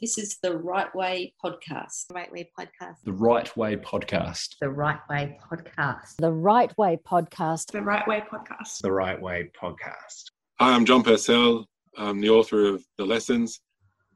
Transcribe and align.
This 0.00 0.16
is 0.16 0.38
the 0.42 0.56
Right 0.56 0.94
Way 0.94 1.34
podcast. 1.44 2.06
The 2.08 2.14
Right 2.14 2.32
Way 2.32 2.50
podcast. 2.58 2.94
The 3.04 3.12
Right 3.12 3.54
Way 3.54 3.76
podcast. 3.76 4.56
The 4.58 4.70
Right 4.70 5.06
Way 5.10 5.38
podcast. 5.46 6.16
The 6.16 6.32
Right 6.32 6.78
Way 6.78 6.98
podcast. 7.06 7.70
The 7.72 7.82
Right 7.82 8.08
Way 8.08 8.24
podcast. 8.32 8.80
The 8.80 8.92
Right 8.92 9.20
Way 9.20 9.50
podcast. 9.62 10.30
Hi, 10.58 10.74
I'm 10.74 10.86
John 10.86 11.02
Purcell. 11.02 11.66
I'm 11.98 12.22
the 12.22 12.30
author 12.30 12.66
of 12.66 12.82
The 12.96 13.04
Lessons, 13.04 13.60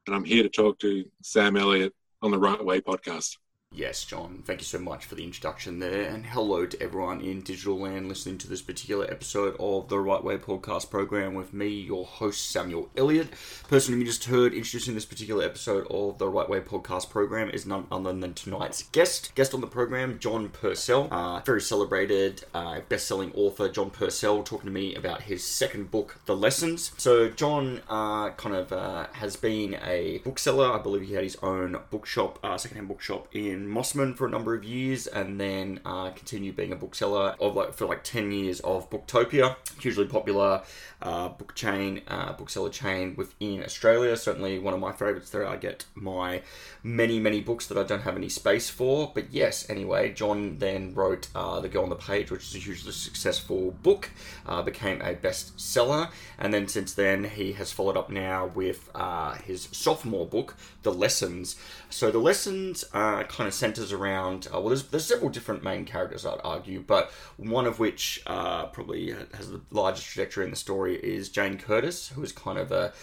and 0.06 0.16
I'm 0.16 0.24
here 0.24 0.42
to 0.42 0.48
talk 0.48 0.78
to 0.78 1.04
Sam 1.22 1.54
Elliott 1.54 1.92
on 2.22 2.30
the 2.30 2.38
Right 2.38 2.64
Way 2.64 2.80
podcast. 2.80 3.36
Yes, 3.76 4.04
John, 4.04 4.44
thank 4.44 4.60
you 4.60 4.64
so 4.64 4.78
much 4.78 5.04
for 5.04 5.16
the 5.16 5.24
introduction 5.24 5.80
there, 5.80 6.02
and 6.06 6.24
hello 6.26 6.64
to 6.64 6.80
everyone 6.80 7.20
in 7.20 7.40
digital 7.40 7.80
land 7.80 8.08
listening 8.08 8.38
to 8.38 8.48
this 8.48 8.62
particular 8.62 9.04
episode 9.10 9.56
of 9.58 9.88
the 9.88 9.98
Right 9.98 10.22
Way 10.22 10.38
podcast 10.38 10.90
program 10.90 11.34
with 11.34 11.52
me, 11.52 11.66
your 11.66 12.04
host, 12.04 12.52
Samuel 12.52 12.88
Elliott. 12.96 13.30
Person 13.66 13.98
you 13.98 14.06
just 14.06 14.26
heard 14.26 14.54
introducing 14.54 14.94
this 14.94 15.04
particular 15.04 15.44
episode 15.44 15.88
of 15.90 16.18
the 16.18 16.28
Right 16.28 16.48
Way 16.48 16.60
podcast 16.60 17.10
program 17.10 17.50
is 17.50 17.66
none 17.66 17.88
other 17.90 18.12
than 18.12 18.34
tonight's 18.34 18.84
guest. 18.84 19.34
Guest 19.34 19.52
on 19.54 19.60
the 19.60 19.66
program, 19.66 20.20
John 20.20 20.50
Purcell, 20.50 21.08
uh, 21.10 21.40
very 21.40 21.60
celebrated 21.60 22.44
uh, 22.54 22.78
best 22.88 23.08
selling 23.08 23.32
author, 23.34 23.68
John 23.68 23.90
Purcell, 23.90 24.44
talking 24.44 24.66
to 24.66 24.72
me 24.72 24.94
about 24.94 25.22
his 25.22 25.42
second 25.42 25.90
book, 25.90 26.20
The 26.26 26.36
Lessons. 26.36 26.92
So, 26.96 27.28
John 27.28 27.82
uh, 27.88 28.30
kind 28.30 28.54
of 28.54 28.72
uh, 28.72 29.08
has 29.14 29.34
been 29.34 29.74
a 29.84 30.18
bookseller. 30.18 30.72
I 30.72 30.80
believe 30.80 31.08
he 31.08 31.14
had 31.14 31.24
his 31.24 31.38
own 31.42 31.76
bookshop, 31.90 32.38
uh, 32.44 32.56
secondhand 32.56 32.86
bookshop 32.86 33.26
in 33.34 33.63
Mosman 33.68 34.16
for 34.16 34.26
a 34.26 34.30
number 34.30 34.54
of 34.54 34.64
years, 34.64 35.06
and 35.06 35.40
then 35.40 35.80
uh, 35.84 36.10
continued 36.10 36.56
being 36.56 36.72
a 36.72 36.76
bookseller 36.76 37.34
of 37.40 37.54
like 37.54 37.74
for 37.74 37.86
like 37.86 38.04
ten 38.04 38.32
years 38.32 38.60
of 38.60 38.90
Booktopia, 38.90 39.56
hugely 39.80 40.06
popular 40.06 40.62
uh, 41.02 41.28
book 41.28 41.54
chain, 41.54 42.02
uh, 42.08 42.32
bookseller 42.32 42.70
chain 42.70 43.14
within 43.16 43.62
Australia. 43.62 44.16
Certainly 44.16 44.58
one 44.58 44.74
of 44.74 44.80
my 44.80 44.92
favourites. 44.92 45.30
There, 45.30 45.46
I 45.46 45.56
get 45.56 45.86
my 45.94 46.42
many 46.82 47.18
many 47.18 47.40
books 47.40 47.66
that 47.66 47.78
I 47.78 47.82
don't 47.82 48.02
have 48.02 48.16
any 48.16 48.28
space 48.28 48.70
for. 48.70 49.10
But 49.14 49.32
yes, 49.32 49.68
anyway, 49.68 50.12
John 50.12 50.58
then 50.58 50.94
wrote 50.94 51.28
uh, 51.34 51.60
The 51.60 51.68
Girl 51.68 51.84
on 51.84 51.88
the 51.90 51.96
Page, 51.96 52.30
which 52.30 52.42
is 52.42 52.54
a 52.54 52.58
hugely 52.58 52.92
successful 52.92 53.72
book, 53.82 54.10
uh, 54.46 54.62
became 54.62 55.00
a 55.00 55.14
bestseller, 55.14 56.10
and 56.38 56.52
then 56.52 56.68
since 56.68 56.94
then 56.94 57.24
he 57.24 57.52
has 57.52 57.72
followed 57.72 57.96
up 57.96 58.10
now 58.10 58.46
with 58.54 58.90
uh, 58.94 59.34
his 59.34 59.68
sophomore 59.72 60.26
book, 60.26 60.56
The 60.82 60.92
Lessons. 60.92 61.56
So 61.90 62.10
the 62.10 62.18
lessons 62.18 62.84
uh, 62.92 63.22
kind 63.44 63.52
of 63.52 63.54
centers 63.54 63.92
around 63.92 64.48
uh, 64.48 64.58
well, 64.58 64.68
there's 64.68 64.84
there's 64.84 65.04
several 65.04 65.28
different 65.28 65.62
main 65.62 65.84
characters 65.84 66.24
I'd 66.24 66.40
argue, 66.42 66.80
but 66.80 67.10
one 67.36 67.66
of 67.66 67.78
which 67.78 68.22
uh, 68.26 68.66
probably 68.66 69.10
has 69.34 69.50
the 69.50 69.60
largest 69.70 70.06
trajectory 70.06 70.44
in 70.44 70.50
the 70.50 70.56
story 70.56 70.96
is 70.96 71.28
Jane 71.28 71.58
Curtis, 71.58 72.08
who 72.08 72.22
is 72.22 72.32
kind 72.32 72.58
of 72.58 72.72
a 72.72 72.94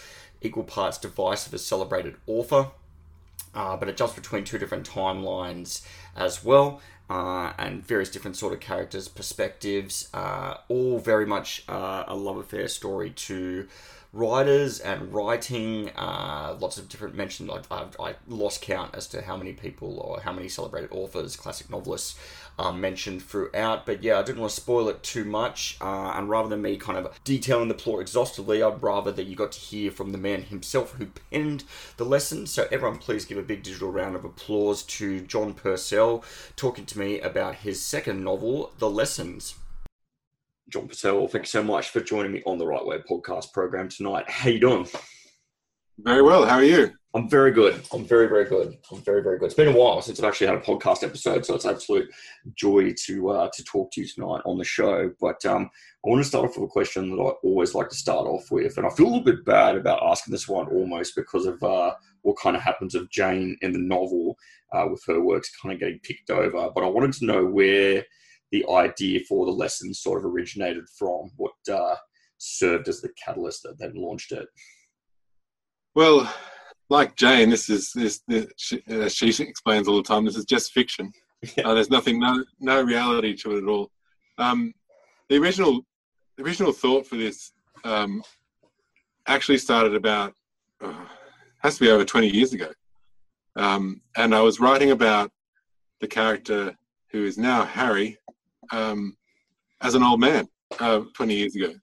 equal 0.42 0.64
parts 0.64 0.98
divisive 0.98 1.54
as 1.54 1.64
celebrated 1.64 2.16
author, 2.26 2.70
uh, 3.54 3.78
but 3.78 3.88
it 3.88 3.98
jumps 3.98 4.16
between 4.16 4.44
two 4.44 4.58
different 4.58 4.90
timelines 4.90 5.86
as 6.16 6.44
well. 6.44 6.82
Uh, 7.08 7.52
and 7.60 7.86
various 7.86 8.10
different 8.10 8.38
sort 8.38 8.54
of 8.54 8.62
characters, 8.62 9.10
perspectives, 9.10 10.10
uh, 10.14 10.56
all 10.70 10.98
very 10.98 11.26
much 11.26 11.62
uh, 11.68 12.06
a 12.08 12.16
love 12.16 12.38
affair 12.38 12.70
story 12.70 13.10
to 13.10 13.68
writers 14.14 14.80
and 14.80 15.14
writing. 15.14 15.90
Uh, 15.96 16.56
lots 16.60 16.78
of 16.78 16.90
different 16.90 17.16
mentions. 17.16 17.50
I, 17.50 17.62
I, 17.76 17.86
I, 18.00 18.16
lost 18.28 18.62
count 18.62 18.94
as 18.94 19.08
to 19.08 19.22
how 19.22 19.38
many 19.38 19.54
people 19.54 20.00
or 20.00 20.20
how 20.22 20.34
many 20.34 20.50
celebrated 20.50 20.92
authors, 20.92 21.36
classic 21.36 21.70
novelists 21.70 22.20
um, 22.60 22.82
mentioned 22.82 23.24
throughout. 23.24 23.86
But 23.86 24.04
yeah, 24.04 24.20
I 24.20 24.24
didn't 24.24 24.42
want 24.42 24.52
to 24.52 24.62
spoil 24.62 24.90
it 24.90 25.02
too 25.02 25.24
much. 25.24 25.78
Uh, 25.80 26.14
and 26.16 26.30
rather 26.30 26.50
than 26.50 26.62
me 26.62 26.78
kind 26.78 26.98
of 26.98 27.20
detailing 27.24 27.70
the 27.70 27.74
plot 27.74 28.02
exhaustively, 28.02 28.62
I'd 28.62 28.84
rather 28.84 29.12
that 29.12 29.28
you 29.28 29.36
got 29.36 29.54
to 29.54 29.60
hear 29.60 29.92
from 29.92 30.12
the 30.12 30.18
man 30.18 30.44
himself 30.44 30.94
who 30.94 31.08
penned 31.32 31.64
the 31.98 32.06
lesson. 32.06 32.48
So 32.48 32.68
everyone, 32.72 32.98
please 32.98 33.26
give 33.26 33.38
a 33.38 33.44
big 33.44 33.64
digital 33.64 33.92
round 33.92 34.16
of 34.16 34.26
applause 34.26 34.84
to 34.84 35.22
John 35.22 35.54
Purcell 35.54 36.24
talking 36.56 36.86
to 36.86 37.00
me 37.00 37.22
about 37.22 37.56
his 37.56 37.82
second 37.82 38.24
novel, 38.24 38.74
The 38.80 38.90
Lessons. 38.90 39.56
John 40.70 40.88
Purcell, 40.88 41.28
thank 41.28 41.44
you 41.46 41.50
so 41.50 41.64
much 41.64 41.90
for 41.90 42.00
joining 42.00 42.32
me 42.32 42.44
on 42.46 42.58
the 42.58 42.66
Right 42.66 42.86
Way 42.86 43.00
podcast 43.00 43.52
program 43.52 43.90
tonight. 43.90 44.30
How 44.30 44.50
you 44.50 44.60
doing? 44.60 44.88
Very 46.00 46.22
well. 46.22 46.46
How 46.46 46.56
are 46.56 46.64
you? 46.64 46.92
I'm 47.14 47.30
very 47.30 47.52
good. 47.52 47.84
I'm 47.92 48.06
very, 48.06 48.28
very 48.28 48.46
good. 48.46 48.78
I'm 48.90 49.02
very, 49.02 49.22
very 49.22 49.38
good. 49.38 49.48
It's 49.48 49.54
been 49.54 49.68
a 49.68 49.78
while 49.78 50.02
since 50.02 50.20
I've 50.20 50.26
actually 50.26 50.48
had 50.48 50.56
a 50.56 50.62
podcast 50.62 51.04
episode, 51.04 51.46
so 51.46 51.56
it's 51.56 51.66
absolute 51.66 52.10
joy 52.56 52.94
to 53.06 53.30
uh, 53.32 53.50
to 53.54 53.64
talk 53.66 53.92
to 53.92 54.02
you 54.02 54.08
tonight 54.08 54.42
on 54.46 54.58
the 54.58 54.64
show. 54.64 55.12
But 55.20 55.46
um, 55.46 55.70
I 56.06 56.10
want 56.10 56.24
to 56.24 56.28
start 56.28 56.46
off 56.46 56.58
with 56.58 56.70
a 56.70 56.72
question 56.72 57.10
that 57.10 57.22
I 57.22 57.32
always 57.44 57.76
like 57.76 57.90
to 57.90 57.96
start 57.96 58.28
off 58.28 58.50
with, 58.50 58.78
and 58.78 58.88
I 58.88 58.90
feel 58.92 59.08
a 59.08 59.08
little 59.08 59.26
bit 59.26 59.44
bad 59.44 59.76
about 59.76 60.04
asking 60.04 60.32
this 60.32 60.48
one 60.48 60.68
almost 60.68 61.16
because 61.16 61.46
of 61.46 61.62
uh, 61.62 61.96
what 62.22 62.40
kind 62.40 62.56
of 62.56 62.62
happens 62.62 62.96
of 62.96 63.10
Jane 63.10 63.58
in 63.62 63.74
the 63.74 63.80
novel 63.80 64.38
uh, 64.72 64.86
with 64.90 65.04
her 65.08 65.20
works 65.20 65.52
kind 65.62 65.74
of 65.74 65.82
getting 65.82 66.00
picked 66.00 66.30
over. 66.30 66.72
But 66.74 66.86
I 66.86 66.88
wanted 66.88 67.12
to 67.14 67.26
know 67.26 67.46
where 67.46 68.06
the 68.52 68.66
idea 68.70 69.22
for 69.28 69.46
the 69.46 69.52
lesson 69.52 69.94
sort 69.94 70.20
of 70.20 70.26
originated 70.26 70.84
from, 70.98 71.32
what 71.38 71.54
uh, 71.72 71.96
served 72.38 72.88
as 72.88 73.02
the 73.02 73.10
catalyst 73.24 73.64
that 73.64 73.80
then 73.80 73.94
launched 73.96 74.32
it. 74.32 74.48
Well, 75.96 76.32
like 76.90 77.16
Jane, 77.16 77.50
this 77.50 77.70
is 77.70 77.92
this, 77.94 78.22
this 78.28 78.48
she, 78.58 78.84
uh, 78.90 79.08
she, 79.08 79.30
explains 79.44 79.88
all 79.88 79.98
the 79.98 80.04
time. 80.04 80.26
This 80.26 80.36
is 80.36 80.46
just 80.46 80.74
fiction. 80.74 81.12
Yeah. 81.58 81.70
Uh, 81.70 81.74
there's 81.74 81.90
nothing, 81.90 82.20
no 82.20 82.46
no 82.60 82.84
reality 82.84 83.36
to 83.38 83.56
it 83.56 83.64
at 83.64 83.68
all. 83.68 83.90
Um, 84.38 84.76
the 85.28 85.38
original 85.38 85.82
the 86.38 86.44
original 86.44 86.72
thought 86.72 87.08
for 87.08 87.16
this 87.16 87.52
um, 87.84 88.22
actually 89.26 89.58
started 89.58 89.96
about 89.96 90.36
uh, 90.82 91.06
has 91.64 91.76
to 91.76 91.82
be 91.82 91.90
over 91.90 92.06
20 92.06 92.28
years 92.28 92.54
ago, 92.54 92.70
um, 93.56 94.02
and 94.18 94.36
I 94.36 94.42
was 94.42 94.60
writing 94.60 94.92
about 94.92 95.32
the 96.00 96.08
character 96.08 96.76
who 97.12 97.26
is 97.26 97.40
now 97.40 97.66
Harry 97.66 98.20
um, 98.72 99.16
as 99.82 99.96
an 99.96 100.04
old 100.04 100.20
man 100.20 100.48
uh, 100.80 101.02
20 101.16 101.34
years 101.34 101.56
ago, 101.56 101.74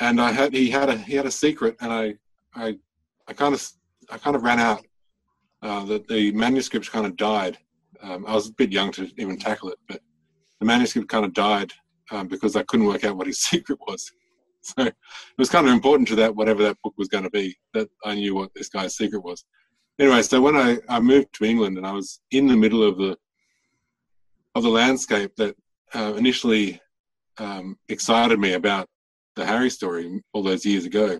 and 0.00 0.20
I 0.20 0.32
had 0.32 0.54
he 0.54 0.70
had 0.70 0.88
a 0.88 0.96
he 0.96 1.14
had 1.14 1.26
a 1.26 1.30
secret, 1.30 1.76
and 1.80 1.92
I 1.92 2.14
I 2.54 2.78
I 3.28 3.32
kind 3.32 3.54
of 3.54 3.70
I 4.10 4.18
kind 4.18 4.36
of 4.36 4.42
ran 4.42 4.58
out. 4.58 4.84
Uh, 5.62 5.84
the, 5.84 6.04
the 6.08 6.32
manuscript 6.32 6.90
kind 6.90 7.04
of 7.04 7.16
died. 7.16 7.58
Um, 8.02 8.24
I 8.26 8.34
was 8.34 8.48
a 8.48 8.52
bit 8.52 8.72
young 8.72 8.92
to 8.92 9.10
even 9.18 9.38
tackle 9.38 9.68
it, 9.68 9.78
but 9.88 10.00
the 10.58 10.66
manuscript 10.66 11.08
kind 11.08 11.24
of 11.24 11.34
died 11.34 11.70
um, 12.10 12.28
because 12.28 12.56
I 12.56 12.62
couldn't 12.62 12.86
work 12.86 13.04
out 13.04 13.16
what 13.16 13.26
his 13.26 13.40
secret 13.52 13.78
was. 13.86 14.10
So 14.62 14.84
it 14.84 14.94
was 15.38 15.48
kind 15.48 15.66
of 15.66 15.72
important 15.72 16.06
to 16.08 16.14
that, 16.16 16.34
whatever 16.34 16.62
that 16.62 16.76
book 16.82 16.94
was 16.98 17.08
going 17.08 17.24
to 17.24 17.30
be, 17.30 17.56
that 17.72 17.88
I 18.04 18.14
knew 18.14 18.34
what 18.34 18.50
this 18.54 18.68
guy's 18.68 18.96
secret 18.96 19.24
was. 19.24 19.44
Anyway, 19.98 20.22
so 20.22 20.40
when 20.40 20.56
I, 20.56 20.78
I 20.88 21.00
moved 21.00 21.34
to 21.34 21.44
England 21.44 21.78
and 21.78 21.86
I 21.86 21.92
was 21.92 22.20
in 22.30 22.46
the 22.46 22.56
middle 22.56 22.82
of 22.82 22.98
the 22.98 23.16
of 24.54 24.64
the 24.64 24.68
landscape 24.68 25.36
that 25.36 25.54
uh, 25.94 26.14
initially 26.16 26.80
um, 27.38 27.76
excited 27.88 28.38
me 28.38 28.54
about 28.54 28.86
the 29.36 29.44
Harry 29.44 29.70
story 29.70 30.22
all 30.32 30.42
those 30.42 30.66
years 30.66 30.84
ago, 30.84 31.18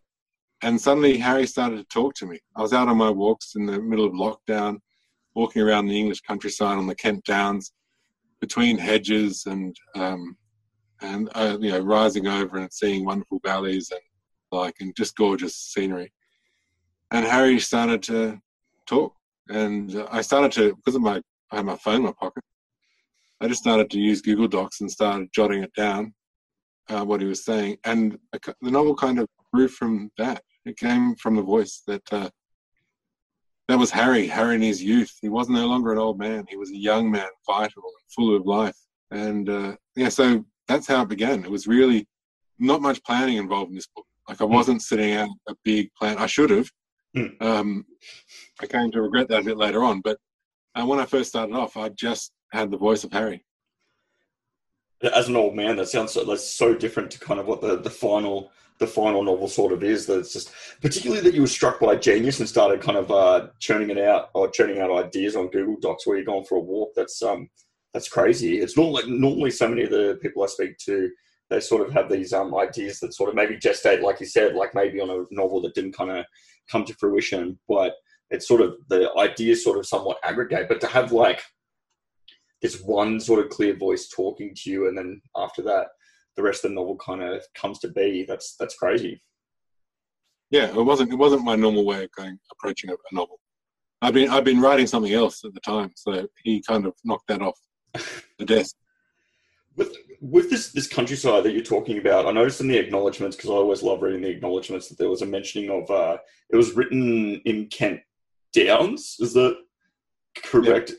and 0.63 0.81
suddenly 0.81 1.17
Harry 1.19 1.47
started 1.47 1.77
to 1.77 1.85
talk 1.85 2.15
to 2.15 2.27
me. 2.27 2.39
I 2.57 2.63
was 2.63 2.73
out 2.73 2.89
on 2.89 2.97
my 2.97 3.11
walks 3.11 3.55
in 3.55 3.67
the 3.67 3.81
middle 3.81 4.05
of 4.05 4.13
lockdown, 4.13 4.79
walking 5.35 5.63
around 5.63 5.87
the 5.87 5.99
English 5.99 6.21
countryside 6.21 6.79
on 6.79 6.87
the 6.87 6.95
Kent 6.95 7.25
Downs, 7.25 7.73
between 8.41 8.79
hedges 8.79 9.45
and 9.47 9.77
um, 9.95 10.37
and 11.03 11.29
uh, 11.35 11.57
you 11.61 11.71
know 11.71 11.81
rising 11.81 12.27
over 12.27 12.59
and 12.59 12.73
seeing 12.73 13.05
wonderful 13.05 13.41
valleys 13.45 13.91
and 13.91 14.01
like 14.53 14.77
and 14.81 14.97
just 14.97 15.17
gorgeous 15.17 15.55
scenery. 15.55 16.13
And 17.11 17.25
Harry 17.25 17.59
started 17.59 18.03
to 18.05 18.41
talk, 18.87 19.15
and 19.49 20.05
I 20.11 20.21
started 20.23 20.53
to 20.53 20.77
because 20.77 20.95
of 20.95 21.03
my 21.03 21.23
I 21.51 21.57
had 21.57 21.67
my 21.67 21.77
phone 21.77 21.97
in 21.97 22.03
my 22.03 22.13
pocket. 22.13 22.45
I 23.41 23.49
just 23.49 23.63
started 23.63 23.91
to 23.91 23.99
use 23.99 24.21
Google 24.21 24.49
Docs 24.49 24.81
and 24.81 24.91
started 24.91 25.29
jotting 25.33 25.63
it 25.63 25.73
down, 25.75 26.13
uh, 26.89 27.05
what 27.05 27.21
he 27.21 27.27
was 27.27 27.45
saying, 27.45 27.79
and 27.85 28.19
the 28.33 28.71
novel 28.71 28.95
kind 28.95 29.19
of 29.19 29.29
grew 29.53 29.69
from 29.69 30.11
that. 30.19 30.43
It 30.67 30.77
came 30.77 31.15
from 31.17 31.37
the 31.37 31.43
voice 31.43 31.83
that 31.87 32.03
uh, 32.13 32.29
that 33.69 33.79
was 33.79 33.91
Harry. 33.91 34.27
Harry 34.27 34.57
in 34.57 34.63
his 34.63 34.83
youth. 34.83 35.13
He 35.23 35.29
wasn't 35.29 35.57
no 35.59 35.67
longer 35.67 35.93
an 35.93 35.99
old 35.99 36.19
man. 36.19 36.45
He 36.49 36.57
was 36.57 36.71
a 36.71 36.77
young 36.77 37.11
man, 37.11 37.29
vital 37.47 37.83
and 37.85 38.13
full 38.15 38.37
of 38.37 38.45
life. 38.45 38.77
And 39.11 39.49
uh, 39.49 39.77
yeah, 39.97 40.09
so 40.09 40.45
that's 40.69 40.87
how 40.87 41.03
it 41.03 41.09
began. 41.09 41.45
It 41.45 41.51
was 41.51 41.67
really 41.67 42.07
not 42.59 42.83
much 42.83 43.03
planning 43.05 43.37
involved 43.37 43.71
in 43.71 43.77
this 43.77 43.89
book. 43.95 44.07
Like 44.29 44.41
I 44.41 44.45
hmm. 44.45 44.53
wasn't 44.53 44.83
sitting 44.83 45.15
out 45.15 45.31
a 45.49 45.55
big 45.65 45.89
plan. 45.95 46.19
I 46.19 46.27
should 46.27 46.51
have. 46.51 46.69
Mm. 47.17 47.43
Um, 47.43 47.85
I 48.61 48.67
came 48.67 48.91
to 48.93 49.03
regret 49.03 49.29
that 49.29 49.43
a 49.43 49.45
bit 49.45 49.57
later 49.57 49.83
on. 49.83 50.01
But 50.01 50.19
uh, 50.75 50.87
when 50.87 51.01
I 51.01 51.07
first 51.07 51.31
started 51.31 51.55
off, 51.55 51.77
I 51.77 51.89
just 51.91 52.33
had 52.51 52.71
the 52.71 52.77
voice 52.77 53.05
of 53.05 53.13
Harry. 53.13 53.45
As 55.03 55.29
an 55.29 55.37
old 55.37 55.57
man, 55.57 55.77
that 55.77 55.89
sounds 55.89 56.13
so, 56.13 56.25
that's 56.25 56.51
so 56.51 56.75
different 56.75 57.11
to 57.13 57.19
kind 57.19 57.41
of 57.41 57.47
what 57.47 57.61
the, 57.61 57.77
the 57.77 57.91
final 57.91 58.51
the 58.79 58.87
final 58.87 59.23
novel 59.23 59.49
sort 59.49 59.73
of 59.73 59.83
is. 59.83 60.07
That 60.07 60.21
it's 60.21 60.33
just 60.33 60.53
particularly 60.83 61.23
that 61.23 61.35
you 61.35 61.41
were 61.41 61.47
struck 61.47 61.81
by 61.81 61.97
genius 61.97 62.41
and 62.41 62.49
started 62.49 62.81
kind 62.83 62.99
of 62.99 63.11
uh, 63.11 63.49
churning 63.59 63.91
it 63.91 63.99
out 63.99 64.31
or 64.35 64.51
churning 64.51 64.81
out 64.81 64.91
ideas 64.91 65.37
on 65.37 65.49
Google 65.49 65.77
Docs 65.81 66.07
where 66.07 66.17
you're 66.17 66.27
going 66.27 66.45
for 66.45 66.57
a 66.57 66.61
walk. 66.61 66.93
That's 66.95 67.23
um 67.23 67.49
that's 67.95 68.09
crazy. 68.09 68.61
It's 68.61 68.77
not 68.77 68.93
like 68.93 69.07
normally 69.07 69.51
so 69.51 69.69
many 69.69 69.83
of 69.83 69.91
the 69.91 70.19
people 70.21 70.43
I 70.43 70.47
speak 70.47 70.77
to 70.85 71.11
they 71.51 71.61
sort 71.61 71.87
of 71.87 71.93
have 71.93 72.09
these 72.09 72.33
um, 72.33 72.57
ideas 72.57 73.01
that 73.01 73.13
sort 73.13 73.29
of 73.29 73.35
maybe 73.35 73.57
gestate, 73.57 74.03
like 74.03 74.21
you 74.21 74.27
said, 74.27 74.55
like 74.55 74.75
maybe 74.75 75.01
on 75.01 75.11
a 75.11 75.25
novel 75.33 75.61
that 75.63 75.75
didn't 75.75 75.97
kind 75.97 76.11
of 76.11 76.25
come 76.71 76.85
to 76.85 76.95
fruition. 76.95 77.59
But 77.69 77.95
it's 78.31 78.47
sort 78.47 78.61
of 78.61 78.77
the 78.89 79.11
ideas 79.19 79.65
sort 79.65 79.79
of 79.79 79.87
somewhat 79.87 80.19
aggregate, 80.25 80.69
but 80.69 80.81
to 80.81 80.87
have 80.87 81.11
like 81.11 81.43
this 82.63 82.81
one 82.83 83.21
sort 83.21 83.45
of 83.45 83.51
clear 83.51 83.75
voice 83.77 84.09
talking 84.09 84.55
to 84.55 84.71
you, 84.71 84.89
and 84.89 84.97
then 84.97 85.21
after 85.37 85.63
that, 85.63 85.89
the 86.37 86.43
rest 86.43 86.65
of 86.65 86.71
the 86.71 86.75
novel 86.75 86.97
kind 86.97 87.23
of 87.23 87.43
comes 87.55 87.79
to 87.81 87.89
be. 87.89 88.25
That's 88.27 88.57
that's 88.59 88.77
crazy. 88.77 89.23
Yeah, 90.51 90.67
it 90.67 90.85
wasn't 90.85 91.13
it 91.13 91.17
wasn't 91.17 91.45
my 91.45 91.57
normal 91.57 91.85
way 91.85 92.05
of 92.05 92.11
going 92.13 92.39
approaching 92.53 92.91
a, 92.91 92.95
a 92.95 93.15
novel. 93.15 93.41
I've 94.03 94.15
been 94.15 94.31
I've 94.31 94.45
been 94.45 94.61
writing 94.61 94.87
something 94.87 95.13
else 95.13 95.45
at 95.45 95.55
the 95.55 95.61
time, 95.61 95.93
so 95.95 96.27
he 96.43 96.63
kind 96.67 96.87
of 96.87 96.95
knocked 97.05 97.29
that 97.29 97.43
off 97.43 97.59
the 98.39 98.45
desk. 98.45 98.77
With 99.77 99.97
with 100.21 100.51
this 100.51 100.73
this 100.73 100.89
countryside 100.89 101.45
that 101.45 101.53
you're 101.53 101.63
talking 101.63 101.99
about, 101.99 102.27
I 102.27 102.33
noticed 102.33 102.61
in 102.61 102.67
the 102.67 102.77
acknowledgements 102.77 103.37
because 103.37 103.51
I 103.51 103.55
always 103.55 103.85
love 103.85 104.03
reading 104.03 104.21
the 104.21 104.29
acknowledgements 104.29 104.89
that 104.89 104.99
there 104.99 105.09
was 105.09 105.23
a 105.23 105.27
mentioning 105.27 105.71
of 105.71 105.89
uh, 105.91 106.19
it 106.51 106.57
was 106.57 106.75
written 106.75 107.37
in 107.45 107.69
Kent 107.69 108.01
Downs. 108.53 109.17
Is 109.21 109.33
that 109.35 109.57
correct? 110.43 110.93